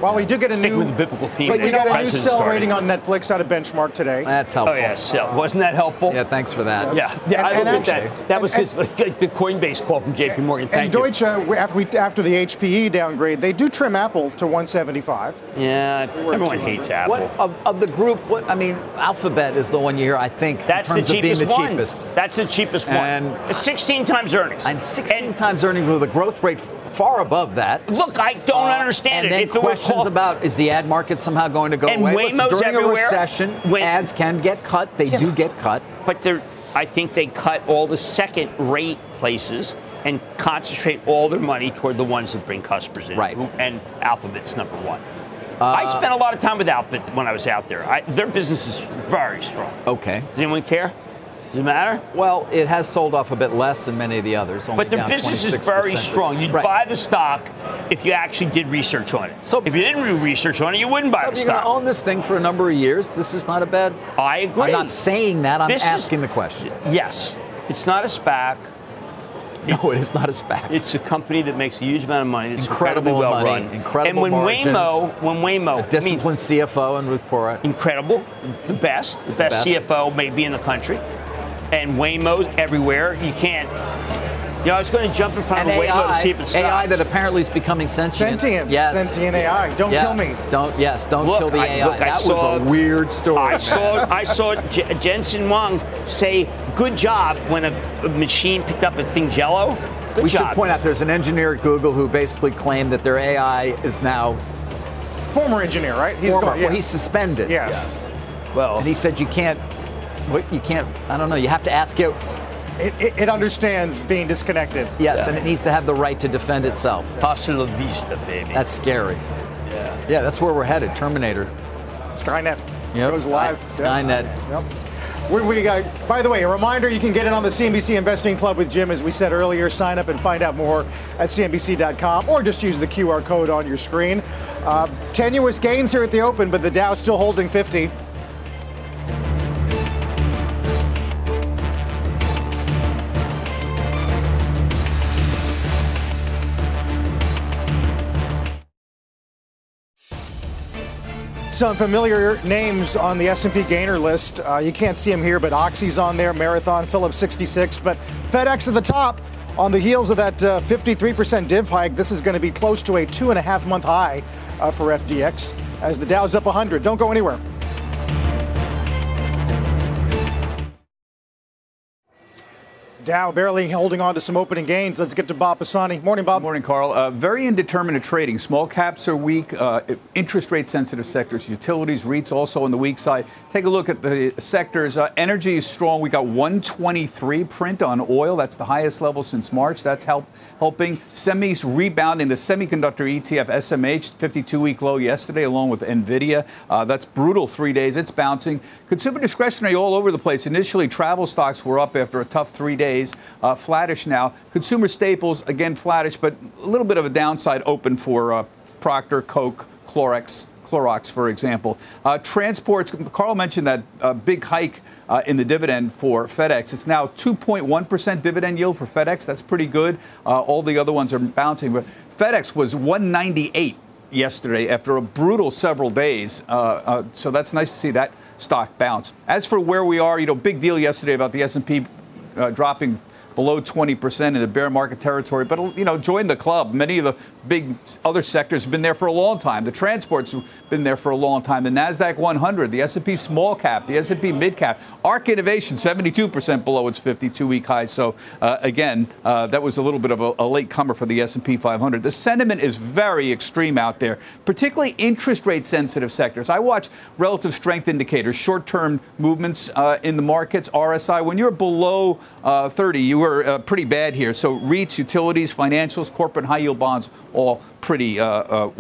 Well, 0.01 0.15
we 0.15 0.27
do 0.27 0.37
get 0.37 0.51
a 0.51 0.57
Stick 0.57 0.73
new, 0.73 0.79
with 0.79 0.89
the 0.89 0.95
biblical 0.95 1.27
theme. 1.29 1.49
but 1.49 1.59
we 1.61 1.69
eh? 1.69 1.71
got 1.71 1.87
a 1.87 1.91
new 1.91 1.95
president 1.97 2.23
sell 2.23 2.37
started. 2.39 2.51
rating 2.55 2.73
on 2.73 2.85
Netflix 2.85 3.31
out 3.31 3.41
of 3.41 3.49
Benchmark 3.49 3.93
today. 3.93 4.25
That's 4.25 4.53
helpful. 4.53 4.75
Oh 4.75 4.79
yeah, 4.79 4.95
so 4.95 5.35
wasn't 5.35 5.61
that 5.61 5.75
helpful? 5.75 6.13
Yeah, 6.13 6.25
thanks 6.25 6.53
for 6.53 6.65
that. 6.65 6.95
Yeah, 6.95 7.19
yeah. 7.29 7.47
I 7.47 7.53
And- 7.53 7.59
looked 7.71 7.89
and 7.89 7.97
at 7.99 8.03
actually- 8.05 8.17
that. 8.17 8.29
That 8.29 8.43
was 8.43 8.53
and- 8.55 8.61
his, 8.61 8.77
like, 8.77 9.19
the 9.19 9.29
Coinbase 9.29 9.85
call 9.87 10.01
from 10.01 10.15
J.P. 10.15 10.43
Morgan. 10.43 10.69
Thank 10.69 10.93
you. 10.95 11.03
and 11.05 11.15
you. 11.15 11.23
Deutsche, 11.23 11.23
after, 11.57 11.77
we, 11.77 11.85
after 11.87 12.23
the 12.23 12.35
HPE 12.35 12.91
downgrade, 12.93 13.41
they 13.41 13.53
do 13.53 13.69
trim 13.69 13.97
Apple 13.97 14.31
to 14.33 14.47
175. 14.47 15.41
Yeah, 15.57 16.07
everyone 16.17 16.59
hates 16.59 16.91
Apple. 16.91 17.13
What 17.13 17.23
of, 17.39 17.57
of 17.67 17.81
the 17.81 17.87
group? 17.87 18.19
What 18.29 18.49
I 18.51 18.55
mean, 18.55 18.75
Alphabet 18.97 19.57
is 19.57 19.71
the 19.71 19.79
one 19.79 19.97
you 19.97 20.05
hear. 20.05 20.17
I 20.17 20.29
think 20.29 20.67
That's 20.67 20.91
in 20.91 20.97
the 20.97 21.01
terms 21.03 21.11
of 21.11 21.23
being 21.23 21.35
cheapest 21.35 21.41
the 21.41 21.47
one. 21.63 21.71
cheapest. 21.71 22.15
That's 22.15 22.37
the 22.37 22.45
cheapest 22.45 22.87
one. 22.87 22.97
And- 22.97 23.57
16 23.57 24.05
times 24.05 24.35
earnings. 24.35 24.63
And 24.67 24.79
16 24.79 25.25
And 25.25 25.37
times 25.37 25.65
earnings 25.65 25.89
with 25.89 26.03
a 26.03 26.07
growth 26.07 26.43
rate 26.43 26.61
far 26.97 27.21
above 27.21 27.55
that. 27.57 27.89
Look, 27.91 28.19
I 28.19 28.33
don't 28.35 28.71
Uh, 28.71 28.75
understand 28.81 29.27
and 29.27 29.27
it. 29.27 29.31
then 29.31 29.43
If 29.43 29.51
questions 29.53 29.93
called- 29.95 30.07
about 30.07 30.43
is 30.45 30.57
the 30.57 30.71
ad 30.71 30.89
market 30.89 31.21
somehow 31.21 31.49
going 31.49 31.71
to 31.71 31.77
go 31.77 31.89
And 31.89 32.01
away? 32.03 32.15
Listen, 32.15 32.39
Waymo's 32.39 32.61
during 32.61 32.75
everywhere. 32.75 33.03
a 33.03 33.11
recession, 33.11 33.51
When- 33.65 33.83
ads 33.83 34.13
can 34.13 34.41
get 34.41 34.65
cut. 34.65 34.89
They 34.99 35.11
do 35.11 35.31
get 35.31 35.59
cut. 35.61 35.83
but 36.07 36.23
they're. 36.23 36.43
I 36.75 36.85
think 36.85 37.13
they 37.15 37.27
cut 37.27 37.63
all 37.69 37.87
the 37.87 37.97
second 37.97 38.51
rate 38.59 38.99
places 39.19 39.75
and 40.05 40.21
concentrate 40.37 41.01
all 41.07 41.29
their 41.31 41.41
money 41.41 41.71
toward 41.71 41.97
the 41.97 42.05
ones 42.05 42.33
that 42.35 42.45
bring 42.47 42.61
customers 42.63 43.09
in. 43.09 43.17
Right. 43.17 43.37
And 43.59 43.81
Alphabet's 44.03 44.57
number 44.57 44.77
one. 44.77 45.01
Uh, 45.59 45.65
I 45.65 45.87
spent 45.87 46.13
a 46.13 46.17
lot 46.17 46.35
of 46.35 46.41
time 46.41 46.59
with 46.59 46.69
Alphabet 46.69 47.15
when 47.15 47.27
I 47.27 47.33
was 47.33 47.47
out 47.47 47.67
there. 47.67 47.83
I, 47.89 48.03
their 48.03 48.27
business 48.27 48.67
is 48.67 48.79
very 49.09 49.43
strong. 49.43 49.73
Okay. 49.87 50.23
Does 50.31 50.39
anyone 50.39 50.61
care? 50.63 50.93
Does 51.57 51.63
it 51.63 51.65
matter? 51.65 52.07
Well, 52.15 52.47
it 52.53 52.69
has 52.69 52.87
sold 52.87 53.15
off 53.15 53.31
a 53.31 53.37
bit 53.37 53.55
less 53.55 53.87
than 53.87 53.97
many 53.97 54.19
of 54.19 54.25
the 54.25 54.37
others. 54.37 54.67
But 54.69 54.91
their 54.91 55.09
business 55.09 55.43
is 55.43 55.55
very 55.65 55.97
strong. 55.97 56.39
You'd 56.39 56.51
right. 56.51 56.63
buy 56.63 56.85
the 56.85 56.99
stock 56.99 57.51
if 57.91 58.05
you 58.05 58.13
actually 58.13 58.51
did 58.51 58.67
research 58.67 59.15
on 59.15 59.31
it. 59.31 59.47
So 59.47 59.63
if 59.65 59.75
you 59.75 59.81
didn't 59.81 60.05
do 60.05 60.19
research 60.19 60.61
on 60.61 60.75
it, 60.75 60.79
you 60.79 60.87
wouldn't 60.87 61.15
buy 61.15 61.23
so 61.25 61.31
the 61.31 61.37
stock. 61.37 61.47
you're 61.47 61.55
going 61.55 61.65
to 61.65 61.69
own 61.69 61.85
this 61.87 62.03
thing 62.03 62.21
for 62.21 62.37
a 62.37 62.41
number 62.41 62.69
of 62.69 62.77
years, 62.77 63.15
this 63.15 63.33
is 63.33 63.47
not 63.47 63.63
a 63.63 63.67
bad. 63.67 63.95
I 64.19 64.41
agree. 64.41 64.65
I'm 64.65 64.73
not 64.73 64.91
saying 64.91 65.43
that. 65.43 65.63
I'm 65.63 65.69
This 65.71 65.83
is- 65.83 65.89
asking 65.89 66.21
the 66.21 66.29
question. 66.29 66.71
Yes, 66.91 67.35
it's 67.71 67.87
not 67.87 68.05
a 68.05 68.09
SPAC. 68.09 68.59
No, 69.67 69.91
it 69.91 69.99
is 69.99 70.15
not 70.15 70.29
a 70.29 70.33
SPAC. 70.33 70.71
It's 70.71 70.95
a 70.95 70.99
company 71.01 71.43
that 71.43 71.57
makes 71.57 71.81
a 71.81 71.85
huge 71.85 72.05
amount 72.05 72.23
of 72.23 72.29
money. 72.29 72.51
Incredible 72.51 72.71
incredibly 72.77 73.13
well 73.15 73.31
money, 73.33 73.45
run. 73.67 73.75
incredible 73.75 74.09
And 74.11 74.21
when 74.21 74.31
margins. 74.31 74.67
Waymo, 74.67 75.23
when 75.23 75.37
Waymo, 75.39 75.73
I 75.73 75.81
mean, 75.81 75.89
Disciplined 75.89 76.39
CFO 76.39 77.01
and 77.01 77.09
Ruth 77.09 77.29
Porat. 77.29 77.65
incredible, 77.65 78.25
the 78.69 78.75
best, 78.75 79.19
the 79.27 79.33
best, 79.33 79.67
best. 79.67 79.67
CFO 79.67 80.15
maybe 80.15 80.45
in 80.45 80.53
the 80.53 80.61
country, 80.61 81.01
and 81.73 81.93
Waymo's 81.95 82.47
everywhere. 82.59 83.15
You 83.15 83.33
can't. 83.33 83.69
You 84.61 84.73
know, 84.73 84.77
I 84.77 84.79
was 84.81 84.91
going 84.91 85.09
to 85.09 85.17
jump 85.17 85.37
in 85.37 85.45
front 85.45 85.69
And 85.69 85.71
of 85.71 85.77
a 85.77 85.87
Waymo 85.87 86.09
to 86.09 86.15
see 86.15 86.31
if 86.31 86.41
it's 86.41 86.55
AI 86.57 86.87
that 86.89 87.01
apparently 87.01 87.41
is 87.41 87.49
becoming 87.49 87.87
sentient. 87.87 88.41
Sentient. 88.41 88.69
Yes. 88.69 88.95
Sentient 88.95 89.37
AI. 89.37 89.73
Don't 89.77 89.93
Yeah. 89.93 90.03
kill 90.05 90.15
me. 90.15 90.35
Don't. 90.51 90.77
Yes. 90.79 91.05
Don't 91.07 91.27
Look, 91.27 91.39
kill 91.39 91.51
the 91.51 91.59
I- 91.61 91.67
AI. 91.67 91.85
look, 91.85 91.95
I 91.95 91.99
that 91.99 92.15
was 92.15 92.25
saw- 92.25 92.57
a 92.57 92.59
weird 92.65 93.13
story. 93.13 93.39
I 93.39 93.59
saw 93.59 94.07
I 94.11 94.25
saw 94.25 94.57
J- 94.63 94.93
Jensen 94.99 95.47
Huang 95.47 95.81
say 96.07 96.49
"good 96.75 96.97
job" 96.97 97.37
when 97.49 97.65
a, 97.67 97.71
a 98.05 98.09
machine 98.09 98.65
picked 98.65 98.83
up 98.83 98.99
a 98.99 99.05
thing 99.05 99.31
Jello. 99.31 99.77
Good 100.17 100.25
we 100.25 100.31
job. 100.31 100.49
should 100.49 100.57
point 100.57 100.73
out 100.73 100.83
there's 100.83 101.03
an 101.03 101.11
engineer 101.11 101.55
at 101.55 101.63
Google 101.63 101.93
who 101.93 102.09
basically 102.09 102.51
claimed 102.51 102.91
that 102.93 103.05
their 103.05 103.19
AI 103.19 103.67
is 103.85 104.03
now 104.03 104.37
Former 105.33 105.61
engineer, 105.61 105.95
right? 105.95 106.17
He's 106.17 106.33
former. 106.33 106.49
gone. 106.53 106.61
Well, 106.63 106.71
he's 106.71 106.87
suspended. 106.87 107.51
Yes. 107.51 108.01
well, 108.55 108.79
And 108.79 108.87
he 108.89 108.95
said 108.95 109.21
you 109.21 109.27
can't. 109.27 109.61
What 110.29 110.51
you 110.53 110.61
can't. 110.61 110.87
I 111.09 111.17
don't 111.17 111.29
know. 111.29 111.37
You 111.37 111.49
have 111.49 111.63
to 111.65 111.73
ask 111.73 111.99
it. 112.01 112.11
It, 112.79 112.93
it, 113.01 113.19
it 113.23 113.29
understands 113.29 113.99
being 113.99 114.27
disconnected. 114.29 114.87
Yes, 114.99 115.29
and 115.29 115.37
it 115.37 115.45
needs 115.45 115.63
to 115.63 115.73
have 115.73 115.87
the 115.87 115.95
right 115.95 116.19
to 116.21 116.29
defend 116.29 116.67
itself. 116.67 117.07
hasta 117.21 117.53
la 117.55 117.65
vista, 117.79 118.17
baby. 118.27 118.53
That's 118.53 118.73
scary. 118.73 119.15
yeah. 119.15 120.07
Yeah, 120.09 120.23
that's 120.23 120.41
where 120.41 120.53
we're 120.53 120.65
headed. 120.65 120.95
Terminator. 120.95 121.47
Skynet 122.13 122.59
Yep. 122.95 123.11
goes 123.13 123.27
live. 123.27 123.59
Sky- 123.71 124.03
Skynet. 124.03 124.25
Yep. 124.51 125.31
We, 125.31 125.41
we 125.43 125.63
got, 125.63 125.85
by 126.07 126.23
the 126.23 126.29
way, 126.31 126.43
a 126.45 126.49
reminder 126.49 126.89
you 126.89 127.01
can 127.01 127.13
get 127.13 127.27
in 127.27 127.33
on 127.33 127.43
the 127.43 127.49
CNBC 127.49 127.97
Investing 127.97 128.37
Club 128.37 128.57
with 128.57 128.71
Jim, 128.71 128.91
as 128.93 129.03
we 129.03 129.11
said 129.11 129.33
earlier. 129.33 129.69
Sign 129.69 129.99
up 129.99 130.07
and 130.09 130.21
find 130.21 130.43
out 130.43 130.55
more 130.55 130.87
at 131.19 131.31
CNBC.com 131.31 132.29
or 132.29 132.43
just 132.43 132.63
use 132.63 132.79
the 132.79 132.87
QR 132.87 133.25
code 133.25 133.51
on 133.51 133.67
your 133.67 133.77
screen. 133.77 134.21
Uh, 134.65 134.87
tenuous 135.15 135.59
gains 135.59 135.91
here 135.93 136.05
at 136.05 136.11
the 136.13 136.21
open, 136.21 136.49
but 136.51 136.63
the 136.63 136.71
Dow 136.71 136.95
still 136.95 137.17
holding 137.17 137.49
50. 137.49 137.91
Some 151.57 151.75
familiar 151.75 152.39
names 152.43 152.97
on 152.97 153.17
the 153.17 153.29
S&P 153.29 153.63
gainer 153.63 153.99
list. 153.99 154.41
Uh, 154.41 154.59
you 154.59 154.71
can't 154.71 154.95
see 154.95 155.11
them 155.11 155.23
here, 155.23 155.41
but 155.41 155.55
Oxy's 155.55 155.97
on 155.99 156.19
there, 156.19 156.35
Marathon, 156.35 156.85
Phillips 156.85 157.17
66, 157.17 157.79
but 157.79 157.97
FedEx 158.27 158.69
at 158.69 158.75
the 158.75 158.81
top. 158.83 159.23
On 159.57 159.73
the 159.73 159.79
heels 159.79 160.11
of 160.11 160.19
that 160.19 160.45
uh, 160.45 160.61
53% 160.61 161.49
div 161.49 161.67
hike, 161.67 161.95
this 161.95 162.11
is 162.11 162.21
going 162.21 162.35
to 162.35 162.41
be 162.41 162.51
close 162.51 162.83
to 162.83 162.97
a 162.97 163.07
two 163.07 163.31
and 163.31 163.39
a 163.39 163.43
half 163.43 163.67
month 163.67 163.85
high 163.85 164.23
uh, 164.61 164.71
for 164.71 164.89
FDX 164.89 165.55
as 165.81 165.99
the 165.99 166.05
Dow's 166.05 166.35
up 166.35 166.45
100. 166.45 166.83
Don't 166.83 166.99
go 166.99 167.11
anywhere. 167.11 167.41
Dow 173.07 173.31
barely 173.31 173.71
holding 173.71 174.01
on 174.01 174.17
to 174.17 174.21
some 174.21 174.37
opening 174.37 174.67
gains. 174.67 174.99
Let's 174.99 175.15
get 175.15 175.29
to 175.29 175.35
Bob 175.35 175.61
Pisani. 175.61 176.01
Morning, 176.01 176.25
Bob. 176.25 176.43
Morning, 176.43 176.61
Carl. 176.61 176.93
Uh, 176.93 177.09
very 177.13 177.47
indeterminate 177.47 178.03
trading. 178.03 178.37
Small 178.37 178.67
caps 178.67 179.07
are 179.07 179.15
weak. 179.15 179.53
Uh, 179.53 179.83
interest 180.17 180.51
rate 180.51 180.69
sensitive 180.69 181.07
sectors, 181.07 181.49
utilities, 181.49 182.03
REITs 182.03 182.33
also 182.33 182.65
on 182.65 182.73
the 182.73 182.77
weak 182.77 182.99
side. 182.99 183.25
Take 183.49 183.65
a 183.65 183.69
look 183.69 183.89
at 183.89 184.03
the 184.03 184.35
sectors. 184.39 184.97
Uh, 184.97 185.13
energy 185.17 185.55
is 185.55 185.65
strong. 185.65 186.01
We 186.01 186.11
got 186.11 186.27
123 186.27 187.45
print 187.45 187.81
on 187.81 188.05
oil. 188.11 188.35
That's 188.35 188.57
the 188.57 188.65
highest 188.65 189.01
level 189.01 189.23
since 189.23 189.53
March. 189.53 189.85
That's 189.85 190.05
help, 190.05 190.27
helping. 190.59 190.97
Semis 191.13 191.65
rebounding. 191.67 192.29
The 192.29 192.35
semiconductor 192.35 193.07
ETF 193.07 193.47
SMH 193.47 194.15
52 194.15 194.61
week 194.61 194.83
low 194.83 194.97
yesterday, 194.97 195.45
along 195.45 195.71
with 195.71 195.81
Nvidia. 195.81 196.47
Uh, 196.69 196.85
that's 196.85 197.05
brutal 197.05 197.47
three 197.47 197.73
days. 197.73 197.97
It's 197.97 198.11
bouncing. 198.11 198.61
Consumer 198.89 199.21
discretionary 199.21 199.75
all 199.75 199.95
over 199.95 200.11
the 200.11 200.19
place. 200.19 200.47
Initially, 200.47 200.89
travel 200.89 201.27
stocks 201.27 201.65
were 201.65 201.79
up 201.79 201.97
after 201.97 202.21
a 202.21 202.25
tough 202.25 202.51
three 202.51 202.77
days. 202.77 203.15
Uh, 203.43 203.55
flattish 203.55 204.07
now. 204.07 204.35
Consumer 204.53 204.89
staples 204.89 205.43
again 205.49 205.75
flattish, 205.75 206.17
but 206.17 206.35
a 206.63 206.67
little 206.67 206.87
bit 206.87 206.97
of 206.97 207.05
a 207.05 207.11
downside 207.11 207.63
open 207.67 207.97
for 207.97 208.33
uh, 208.33 208.45
Procter, 208.81 209.23
Coke, 209.23 209.67
Clorox. 209.87 210.47
Clorox, 210.67 211.11
for 211.11 211.29
example. 211.29 211.79
Uh, 212.05 212.19
transports, 212.19 212.95
Carl 213.13 213.35
mentioned 213.35 213.67
that 213.67 213.83
uh, 214.01 214.13
big 214.13 214.45
hike 214.45 214.83
uh, 215.09 215.23
in 215.27 215.37
the 215.37 215.45
dividend 215.45 215.93
for 215.93 216.27
FedEx. 216.27 216.73
It's 216.73 216.87
now 216.87 217.07
2.1% 217.09 218.23
dividend 218.23 218.59
yield 218.59 218.77
for 218.77 218.87
FedEx. 218.87 219.25
That's 219.25 219.43
pretty 219.43 219.67
good. 219.67 219.99
Uh, 220.25 220.43
all 220.43 220.63
the 220.63 220.77
other 220.79 220.93
ones 220.93 221.13
are 221.13 221.19
bouncing, 221.19 221.73
but 221.73 221.85
FedEx 222.17 222.55
was 222.55 222.75
198 222.75 223.77
yesterday 224.11 224.69
after 224.69 224.97
a 224.97 225.03
brutal 225.03 225.51
several 225.51 225.91
days. 225.91 226.43
Uh, 226.49 226.53
uh, 226.53 227.05
so 227.13 227.31
that's 227.31 227.53
nice 227.53 227.71
to 227.71 227.77
see 227.77 227.91
that 227.93 228.13
stock 228.39 228.77
bounce. 228.79 229.13
As 229.29 229.47
for 229.47 229.61
where 229.61 229.85
we 229.85 229.99
are, 229.99 230.19
you 230.19 230.27
know, 230.27 230.35
big 230.35 230.61
deal 230.61 230.79
yesterday 230.79 231.15
about 231.15 231.33
the 231.33 231.43
S&P 231.43 231.87
dropping 232.53 233.01
below 233.37 233.61
20% 233.61 234.27
in 234.27 234.35
the 234.35 234.47
bear 234.47 234.69
market 234.69 234.99
territory. 234.99 235.45
But, 235.45 235.77
you 235.77 235.85
know, 235.85 235.97
join 235.97 236.27
the 236.27 236.35
club. 236.35 236.75
Many 236.75 236.99
of 236.99 237.05
the 237.05 237.15
big 237.49 237.75
other 238.05 238.23
sectors 238.23 238.65
have 238.65 238.71
been 238.71 238.83
there 238.83 238.95
for 238.95 239.07
a 239.07 239.13
long 239.13 239.39
time. 239.39 239.65
The 239.65 239.73
transports 239.73 240.33
have 240.33 240.45
been 240.71 240.85
there 240.85 240.97
for 240.97 241.11
a 241.11 241.17
long 241.17 241.43
time. 241.43 241.65
The 241.65 241.71
NASDAQ 241.71 242.17
100, 242.17 242.71
the 242.71 242.83
S&P 242.83 243.17
small 243.17 243.55
cap, 243.55 243.87
the 243.87 243.97
S&P 243.99 244.33
mid 244.33 244.57
cap. 244.57 244.81
ARK 245.05 245.29
Innovation, 245.29 245.77
72% 245.77 246.65
below 246.65 246.89
its 246.89 246.99
52-week 247.01 247.67
high. 247.67 247.85
So, 247.85 248.15
uh, 248.41 248.59
again, 248.61 249.09
uh, 249.25 249.47
that 249.49 249.63
was 249.63 249.77
a 249.77 249.83
little 249.83 250.01
bit 250.01 250.11
of 250.11 250.21
a, 250.21 250.35
a 250.39 250.47
late 250.47 250.71
comer 250.71 250.95
for 250.95 251.07
the 251.07 251.21
S&P 251.21 251.57
500. 251.57 252.03
The 252.03 252.11
sentiment 252.11 252.61
is 252.61 252.77
very 252.77 253.31
extreme 253.31 253.79
out 253.79 254.01
there, 254.01 254.19
particularly 254.45 254.95
interest 254.99 255.47
rate 255.47 255.67
sensitive 255.67 256.11
sectors. 256.11 256.51
I 256.51 256.59
watch 256.59 256.89
relative 257.19 257.55
strength 257.55 257.89
indicators, 257.89 258.37
short-term 258.37 259.01
movements 259.19 259.71
uh, 259.75 259.99
in 260.03 260.17
the 260.17 260.23
markets, 260.23 260.69
RSI. 260.71 261.25
When 261.25 261.39
you're 261.39 261.51
below 261.51 262.19
uh, 262.43 262.69
30, 262.69 263.01
you 263.01 263.23
are 263.23 263.45
uh, 263.45 263.59
pretty 263.59 263.85
bad 263.85 264.15
here. 264.15 264.35
So 264.35 264.59
REITs, 264.59 264.99
utilities, 264.99 265.55
financials, 265.55 266.13
corporate 266.13 266.47
high 266.47 266.59
yield 266.59 266.79
bonds, 266.79 267.11
all 267.37 267.61
pretty 267.81 268.19
uh, 268.19 268.27
uh, 268.27 268.71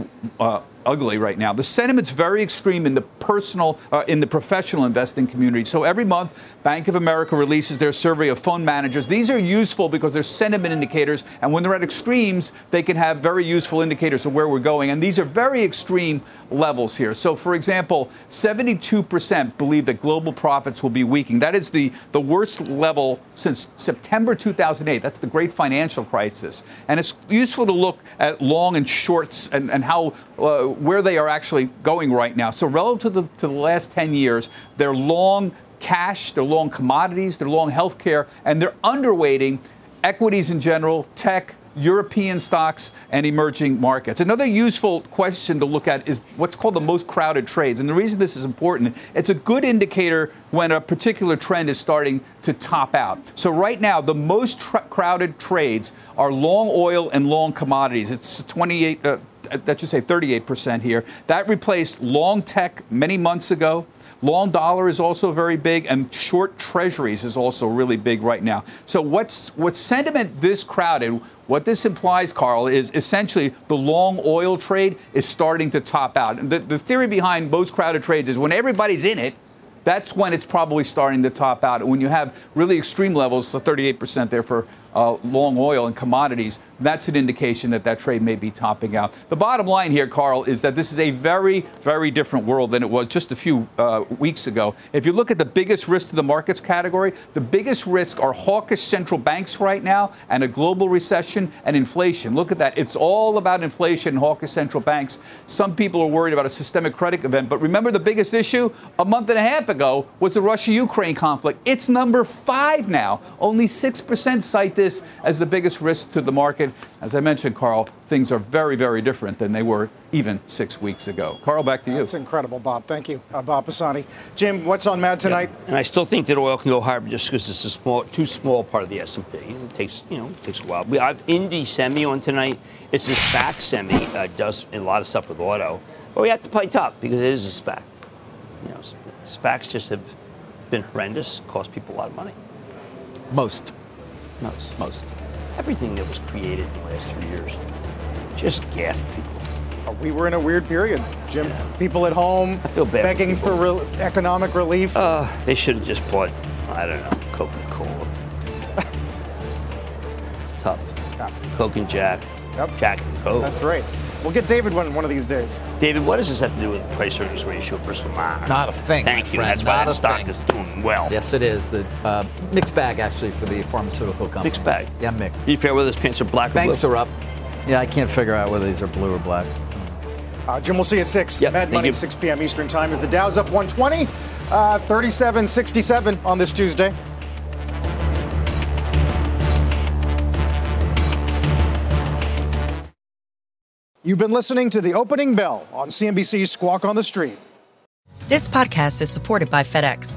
uh, 0.40 0.62
ugly 0.86 1.18
right 1.18 1.36
now. 1.36 1.52
The 1.52 1.64
sentiment's 1.64 2.12
very 2.12 2.42
extreme 2.42 2.86
in 2.86 2.94
the 2.94 3.02
personal, 3.02 3.78
uh, 3.92 4.04
in 4.08 4.20
the 4.20 4.26
professional 4.26 4.84
investing 4.84 5.26
community. 5.26 5.64
So 5.64 5.82
every 5.82 6.04
month, 6.04 6.32
Bank 6.62 6.88
of 6.88 6.94
America 6.94 7.36
releases 7.36 7.76
their 7.78 7.92
survey 7.92 8.28
of 8.28 8.38
fund 8.38 8.64
managers. 8.64 9.06
These 9.06 9.28
are 9.28 9.38
useful 9.38 9.88
because 9.88 10.12
they're 10.12 10.22
sentiment 10.22 10.72
indicators, 10.72 11.24
and 11.42 11.52
when 11.52 11.62
they're 11.62 11.74
at 11.74 11.82
extremes, 11.82 12.52
they 12.70 12.82
can 12.82 12.96
have 12.96 13.18
very 13.18 13.44
useful 13.44 13.82
indicators 13.82 14.24
of 14.24 14.34
where 14.34 14.48
we're 14.48 14.58
going. 14.60 14.90
And 14.90 15.02
these 15.02 15.18
are 15.18 15.24
very 15.24 15.62
extreme 15.62 16.22
levels 16.50 16.96
here. 16.96 17.14
So, 17.14 17.34
for 17.34 17.54
example, 17.54 18.10
72% 18.30 19.58
believe 19.58 19.86
that 19.86 20.00
global 20.00 20.32
profits 20.32 20.82
will 20.82 20.90
be 20.90 21.04
weakening. 21.04 21.40
That 21.40 21.54
is 21.54 21.70
the, 21.70 21.92
the 22.12 22.20
worst 22.20 22.68
level 22.68 23.20
since 23.34 23.68
September 23.76 24.34
2008. 24.34 25.02
That's 25.02 25.18
the 25.18 25.26
great 25.26 25.52
financial 25.52 26.04
crisis. 26.04 26.62
And 26.86 27.00
it's 27.00 27.16
useful 27.28 27.66
to 27.66 27.72
look 27.72 27.98
at 28.18 28.40
long 28.40 28.76
and 28.76 28.85
shorts 28.88 29.48
and, 29.52 29.70
and 29.70 29.84
how 29.84 30.14
uh, 30.38 30.64
where 30.64 31.02
they 31.02 31.18
are 31.18 31.28
actually 31.28 31.70
going 31.82 32.12
right 32.12 32.36
now. 32.36 32.50
So, 32.50 32.66
relative 32.66 33.12
to 33.12 33.20
the, 33.22 33.28
to 33.38 33.48
the 33.48 33.54
last 33.54 33.92
10 33.92 34.14
years, 34.14 34.48
they're 34.76 34.94
long 34.94 35.52
cash, 35.80 36.32
they're 36.32 36.44
long 36.44 36.70
commodities, 36.70 37.36
they're 37.36 37.48
long 37.48 37.70
healthcare, 37.70 38.26
and 38.44 38.60
they're 38.60 38.74
underweighting 38.82 39.58
equities 40.02 40.50
in 40.50 40.60
general, 40.60 41.06
tech, 41.16 41.54
European 41.76 42.38
stocks, 42.38 42.90
and 43.10 43.26
emerging 43.26 43.80
markets. 43.80 44.20
Another 44.20 44.46
useful 44.46 45.02
question 45.02 45.60
to 45.60 45.66
look 45.66 45.86
at 45.86 46.08
is 46.08 46.22
what's 46.36 46.56
called 46.56 46.74
the 46.74 46.80
most 46.80 47.06
crowded 47.06 47.46
trades. 47.46 47.80
And 47.80 47.88
the 47.88 47.94
reason 47.94 48.18
this 48.18 48.34
is 48.34 48.44
important, 48.44 48.96
it's 49.14 49.28
a 49.28 49.34
good 49.34 49.62
indicator 49.62 50.32
when 50.50 50.72
a 50.72 50.80
particular 50.80 51.36
trend 51.36 51.68
is 51.68 51.78
starting 51.78 52.22
to 52.42 52.54
top 52.54 52.94
out. 52.94 53.18
So, 53.34 53.50
right 53.50 53.80
now, 53.80 54.00
the 54.00 54.14
most 54.14 54.60
crowded 54.60 55.38
trades 55.38 55.92
are 56.16 56.32
long 56.32 56.70
oil 56.72 57.10
and 57.10 57.26
long 57.26 57.52
commodities. 57.52 58.10
It's 58.10 58.42
28. 58.44 59.04
Uh, 59.04 59.18
that 59.64 59.78
should 59.78 59.88
say 59.88 60.00
38% 60.00 60.82
here. 60.82 61.04
That 61.28 61.48
replaced 61.48 62.00
long 62.00 62.42
tech 62.42 62.82
many 62.90 63.16
months 63.16 63.50
ago. 63.50 63.86
Long 64.22 64.50
dollar 64.50 64.88
is 64.88 64.98
also 64.98 65.30
very 65.30 65.56
big, 65.56 65.86
and 65.86 66.12
short 66.12 66.58
treasuries 66.58 67.22
is 67.22 67.36
also 67.36 67.66
really 67.66 67.96
big 67.96 68.22
right 68.22 68.42
now. 68.42 68.64
So, 68.86 69.02
what's 69.02 69.48
what 69.56 69.76
sentiment 69.76 70.40
this 70.40 70.64
crowded? 70.64 71.20
What 71.46 71.64
this 71.64 71.84
implies, 71.84 72.32
Carl, 72.32 72.66
is 72.66 72.90
essentially 72.94 73.54
the 73.68 73.76
long 73.76 74.20
oil 74.24 74.56
trade 74.56 74.98
is 75.12 75.26
starting 75.26 75.70
to 75.70 75.80
top 75.80 76.16
out. 76.16 76.48
The, 76.48 76.58
the 76.58 76.78
theory 76.78 77.06
behind 77.06 77.50
most 77.50 77.72
crowded 77.72 78.02
trades 78.02 78.28
is 78.28 78.38
when 78.38 78.52
everybody's 78.52 79.04
in 79.04 79.18
it, 79.18 79.34
that's 79.84 80.16
when 80.16 80.32
it's 80.32 80.44
probably 80.44 80.82
starting 80.82 81.22
to 81.22 81.30
top 81.30 81.62
out. 81.62 81.86
When 81.86 82.00
you 82.00 82.08
have 82.08 82.34
really 82.56 82.76
extreme 82.76 83.14
levels, 83.14 83.46
so 83.46 83.60
38% 83.60 84.30
there 84.30 84.42
for 84.42 84.66
uh, 84.96 85.18
long 85.22 85.58
oil 85.58 85.86
and 85.86 85.94
commodities, 85.94 86.58
that's 86.80 87.06
an 87.08 87.16
indication 87.16 87.70
that 87.70 87.84
that 87.84 87.98
trade 87.98 88.22
may 88.22 88.34
be 88.34 88.50
topping 88.50 88.96
out. 88.96 89.12
The 89.28 89.36
bottom 89.36 89.66
line 89.66 89.90
here, 89.90 90.06
Carl, 90.06 90.44
is 90.44 90.62
that 90.62 90.74
this 90.74 90.90
is 90.90 90.98
a 90.98 91.10
very, 91.10 91.60
very 91.82 92.10
different 92.10 92.46
world 92.46 92.70
than 92.70 92.82
it 92.82 92.88
was 92.88 93.06
just 93.08 93.30
a 93.30 93.36
few 93.36 93.68
uh, 93.78 94.04
weeks 94.18 94.46
ago. 94.46 94.74
If 94.94 95.04
you 95.04 95.12
look 95.12 95.30
at 95.30 95.38
the 95.38 95.44
biggest 95.44 95.86
risk 95.86 96.10
to 96.10 96.16
the 96.16 96.22
markets 96.22 96.60
category, 96.60 97.12
the 97.34 97.40
biggest 97.40 97.86
risk 97.86 98.20
are 98.20 98.32
hawkish 98.32 98.80
central 98.80 99.18
banks 99.18 99.60
right 99.60 99.84
now 99.84 100.12
and 100.30 100.42
a 100.42 100.48
global 100.48 100.88
recession 100.88 101.52
and 101.64 101.76
inflation. 101.76 102.34
Look 102.34 102.50
at 102.50 102.58
that. 102.58 102.76
It's 102.78 102.96
all 102.96 103.36
about 103.36 103.62
inflation 103.62 104.10
and 104.10 104.18
hawkish 104.18 104.50
central 104.50 104.80
banks. 104.80 105.18
Some 105.46 105.76
people 105.76 106.00
are 106.00 106.06
worried 106.06 106.32
about 106.32 106.46
a 106.46 106.50
systemic 106.50 106.94
credit 106.94 107.22
event, 107.24 107.50
but 107.50 107.58
remember 107.58 107.90
the 107.90 108.00
biggest 108.00 108.32
issue 108.32 108.72
a 108.98 109.04
month 109.04 109.28
and 109.28 109.38
a 109.38 109.42
half 109.42 109.68
ago 109.68 110.06
was 110.20 110.32
the 110.32 110.40
Russia 110.40 110.72
Ukraine 110.72 111.14
conflict. 111.14 111.60
It's 111.66 111.88
number 111.88 112.24
five 112.24 112.88
now. 112.88 113.20
Only 113.38 113.66
6% 113.66 114.42
cite 114.42 114.74
this 114.74 114.85
this 114.86 115.02
as 115.24 115.38
the 115.38 115.46
biggest 115.46 115.80
risk 115.80 116.12
to 116.12 116.20
the 116.20 116.30
market. 116.32 116.72
As 117.00 117.14
I 117.14 117.20
mentioned, 117.20 117.56
Carl, 117.56 117.88
things 118.06 118.30
are 118.30 118.38
very, 118.38 118.76
very 118.76 119.02
different 119.02 119.38
than 119.38 119.50
they 119.52 119.62
were 119.62 119.90
even 120.12 120.38
six 120.46 120.80
weeks 120.80 121.08
ago. 121.08 121.36
Carl, 121.42 121.64
back 121.64 121.82
to 121.84 121.90
you. 121.90 121.98
That's 121.98 122.14
incredible, 122.14 122.60
Bob. 122.60 122.84
Thank 122.84 123.08
you, 123.08 123.20
uh, 123.34 123.42
Bob 123.42 123.66
Pisani. 123.66 124.04
Jim, 124.36 124.64
what's 124.64 124.86
on 124.86 125.00
Mad 125.00 125.18
tonight? 125.18 125.50
Yeah. 125.50 125.66
And 125.68 125.76
I 125.76 125.82
still 125.82 126.04
think 126.04 126.26
that 126.28 126.38
oil 126.38 126.56
can 126.56 126.70
go 126.70 126.80
higher 126.80 127.00
just 127.00 127.26
because 127.26 127.48
it's 127.48 127.64
a 127.64 127.70
small, 127.70 128.04
too 128.04 128.24
small 128.24 128.62
part 128.62 128.84
of 128.84 128.88
the 128.88 129.00
S&P. 129.00 129.38
It 129.38 129.74
takes, 129.74 130.04
you 130.08 130.18
know, 130.18 130.26
it 130.26 130.42
takes 130.44 130.60
a 130.60 130.66
while. 130.66 130.84
We 130.84 130.98
have 130.98 131.24
Indie 131.26 131.66
Semi 131.66 132.04
on 132.04 132.20
tonight. 132.20 132.58
It's 132.92 133.08
a 133.08 133.12
SPAC 133.14 133.60
Semi. 133.60 134.06
Uh, 134.06 134.28
does 134.36 134.66
a 134.72 134.78
lot 134.78 135.00
of 135.00 135.06
stuff 135.08 135.28
with 135.28 135.40
auto, 135.40 135.80
but 136.14 136.22
we 136.22 136.28
have 136.28 136.42
to 136.42 136.48
play 136.48 136.66
tough 136.66 136.94
because 137.00 137.20
it 137.20 137.32
is 137.32 137.44
a 137.44 137.62
SPAC. 137.62 137.82
You 138.62 138.68
know, 138.70 138.80
SPACs 139.24 139.68
just 139.68 139.88
have 139.88 140.00
been 140.70 140.82
horrendous, 140.82 141.42
cost 141.48 141.72
people 141.72 141.96
a 141.96 141.98
lot 141.98 142.08
of 142.08 142.14
money. 142.14 142.32
Most. 143.32 143.72
Most. 144.40 144.78
Most. 144.78 145.06
Everything 145.58 145.94
that 145.94 146.06
was 146.08 146.18
created 146.20 146.66
in 146.66 146.72
the 146.74 146.80
last 146.90 147.12
three 147.12 147.26
years 147.28 147.56
just 148.36 148.68
gaffed 148.70 149.02
people. 149.14 149.32
Uh, 149.86 149.92
we 149.92 150.10
were 150.10 150.26
in 150.26 150.34
a 150.34 150.40
weird 150.40 150.66
period, 150.66 151.02
Jim. 151.28 151.46
Yeah. 151.46 151.76
People 151.78 152.06
at 152.06 152.12
home 152.12 152.60
I 152.64 152.68
feel 152.68 152.84
bad 152.84 153.02
begging 153.02 153.34
for, 153.36 153.56
for 153.56 153.80
re- 153.80 154.00
economic 154.00 154.54
relief. 154.54 154.96
Uh, 154.96 155.26
they 155.44 155.54
should 155.54 155.76
have 155.76 155.84
just 155.84 156.06
bought, 156.10 156.30
I 156.70 156.86
don't 156.86 157.00
know, 157.02 157.32
Coca 157.32 157.58
Cola. 157.70 158.08
it's 160.40 160.52
tough. 160.62 160.80
Yeah. 161.16 161.30
Coke 161.56 161.76
and 161.76 161.88
Jack. 161.88 162.22
Yep. 162.56 162.70
Jack 162.78 163.00
and 163.00 163.16
Coke. 163.18 163.42
That's 163.42 163.62
right. 163.62 163.84
We'll 164.22 164.32
get 164.32 164.48
David 164.48 164.74
one 164.74 164.92
one 164.94 165.04
of 165.04 165.10
these 165.10 165.24
days. 165.24 165.62
David, 165.78 166.04
what 166.04 166.16
does 166.16 166.28
this 166.28 166.40
have 166.40 166.52
to 166.54 166.60
do 166.60 166.70
with 166.70 166.90
price 166.92 167.18
earnings 167.20 167.44
ratio 167.44 167.78
Bristol 167.78 168.10
Myers? 168.10 168.48
Not 168.48 168.68
a 168.68 168.72
thing. 168.72 169.04
Thank 169.04 169.26
you. 169.26 169.38
Friend. 169.38 169.48
That's 169.50 169.64
why 169.64 169.76
Not 169.76 169.86
that 169.86 169.92
stock 169.94 170.16
thing. 170.18 170.28
is 170.28 170.38
doing 170.40 170.65
well. 170.82 171.08
Yes, 171.10 171.32
it 171.32 171.42
is. 171.42 171.70
The 171.70 171.86
uh, 172.04 172.26
mixed 172.52 172.74
bag 172.74 172.98
actually 172.98 173.30
for 173.30 173.46
the 173.46 173.62
pharmaceutical 173.62 174.26
company. 174.26 174.44
Mixed 174.44 174.64
bag. 174.64 174.88
Yeah, 175.00 175.10
mixed. 175.10 175.44
Do 175.44 175.50
you 175.52 175.56
fair 175.58 175.74
whether 175.74 175.86
his 175.86 175.96
pants 175.96 176.20
are 176.20 176.24
black 176.24 176.52
Banks 176.52 176.84
or 176.84 176.88
blue? 176.88 176.96
are 176.96 176.98
up. 176.98 177.08
Yeah, 177.66 177.80
I 177.80 177.86
can't 177.86 178.10
figure 178.10 178.34
out 178.34 178.50
whether 178.50 178.66
these 178.66 178.82
are 178.82 178.86
blue 178.86 179.14
or 179.14 179.18
black. 179.18 179.46
Uh, 180.46 180.60
Jim, 180.60 180.76
we'll 180.76 180.84
see 180.84 180.96
you 180.96 181.02
at 181.02 181.08
6. 181.08 181.42
Yep, 181.42 181.52
Mad 181.52 181.72
Money, 181.72 181.88
you. 181.88 181.92
6 181.92 182.14
p.m. 182.16 182.40
Eastern 182.40 182.68
Time. 182.68 182.92
Is 182.92 183.00
the 183.00 183.08
Dow's 183.08 183.36
up 183.36 183.46
120, 183.50 184.04
uh, 184.52 184.78
37.67 184.86 186.24
on 186.24 186.38
this 186.38 186.52
Tuesday. 186.52 186.94
You've 194.02 194.18
been 194.18 194.30
listening 194.30 194.70
to 194.70 194.80
the 194.80 194.94
opening 194.94 195.34
bell 195.34 195.66
on 195.72 195.88
CNBC's 195.88 196.52
Squawk 196.52 196.84
on 196.84 196.94
the 196.94 197.02
Street. 197.02 197.36
This 198.28 198.48
podcast 198.48 199.02
is 199.02 199.10
supported 199.10 199.50
by 199.50 199.64
FedEx. 199.64 200.16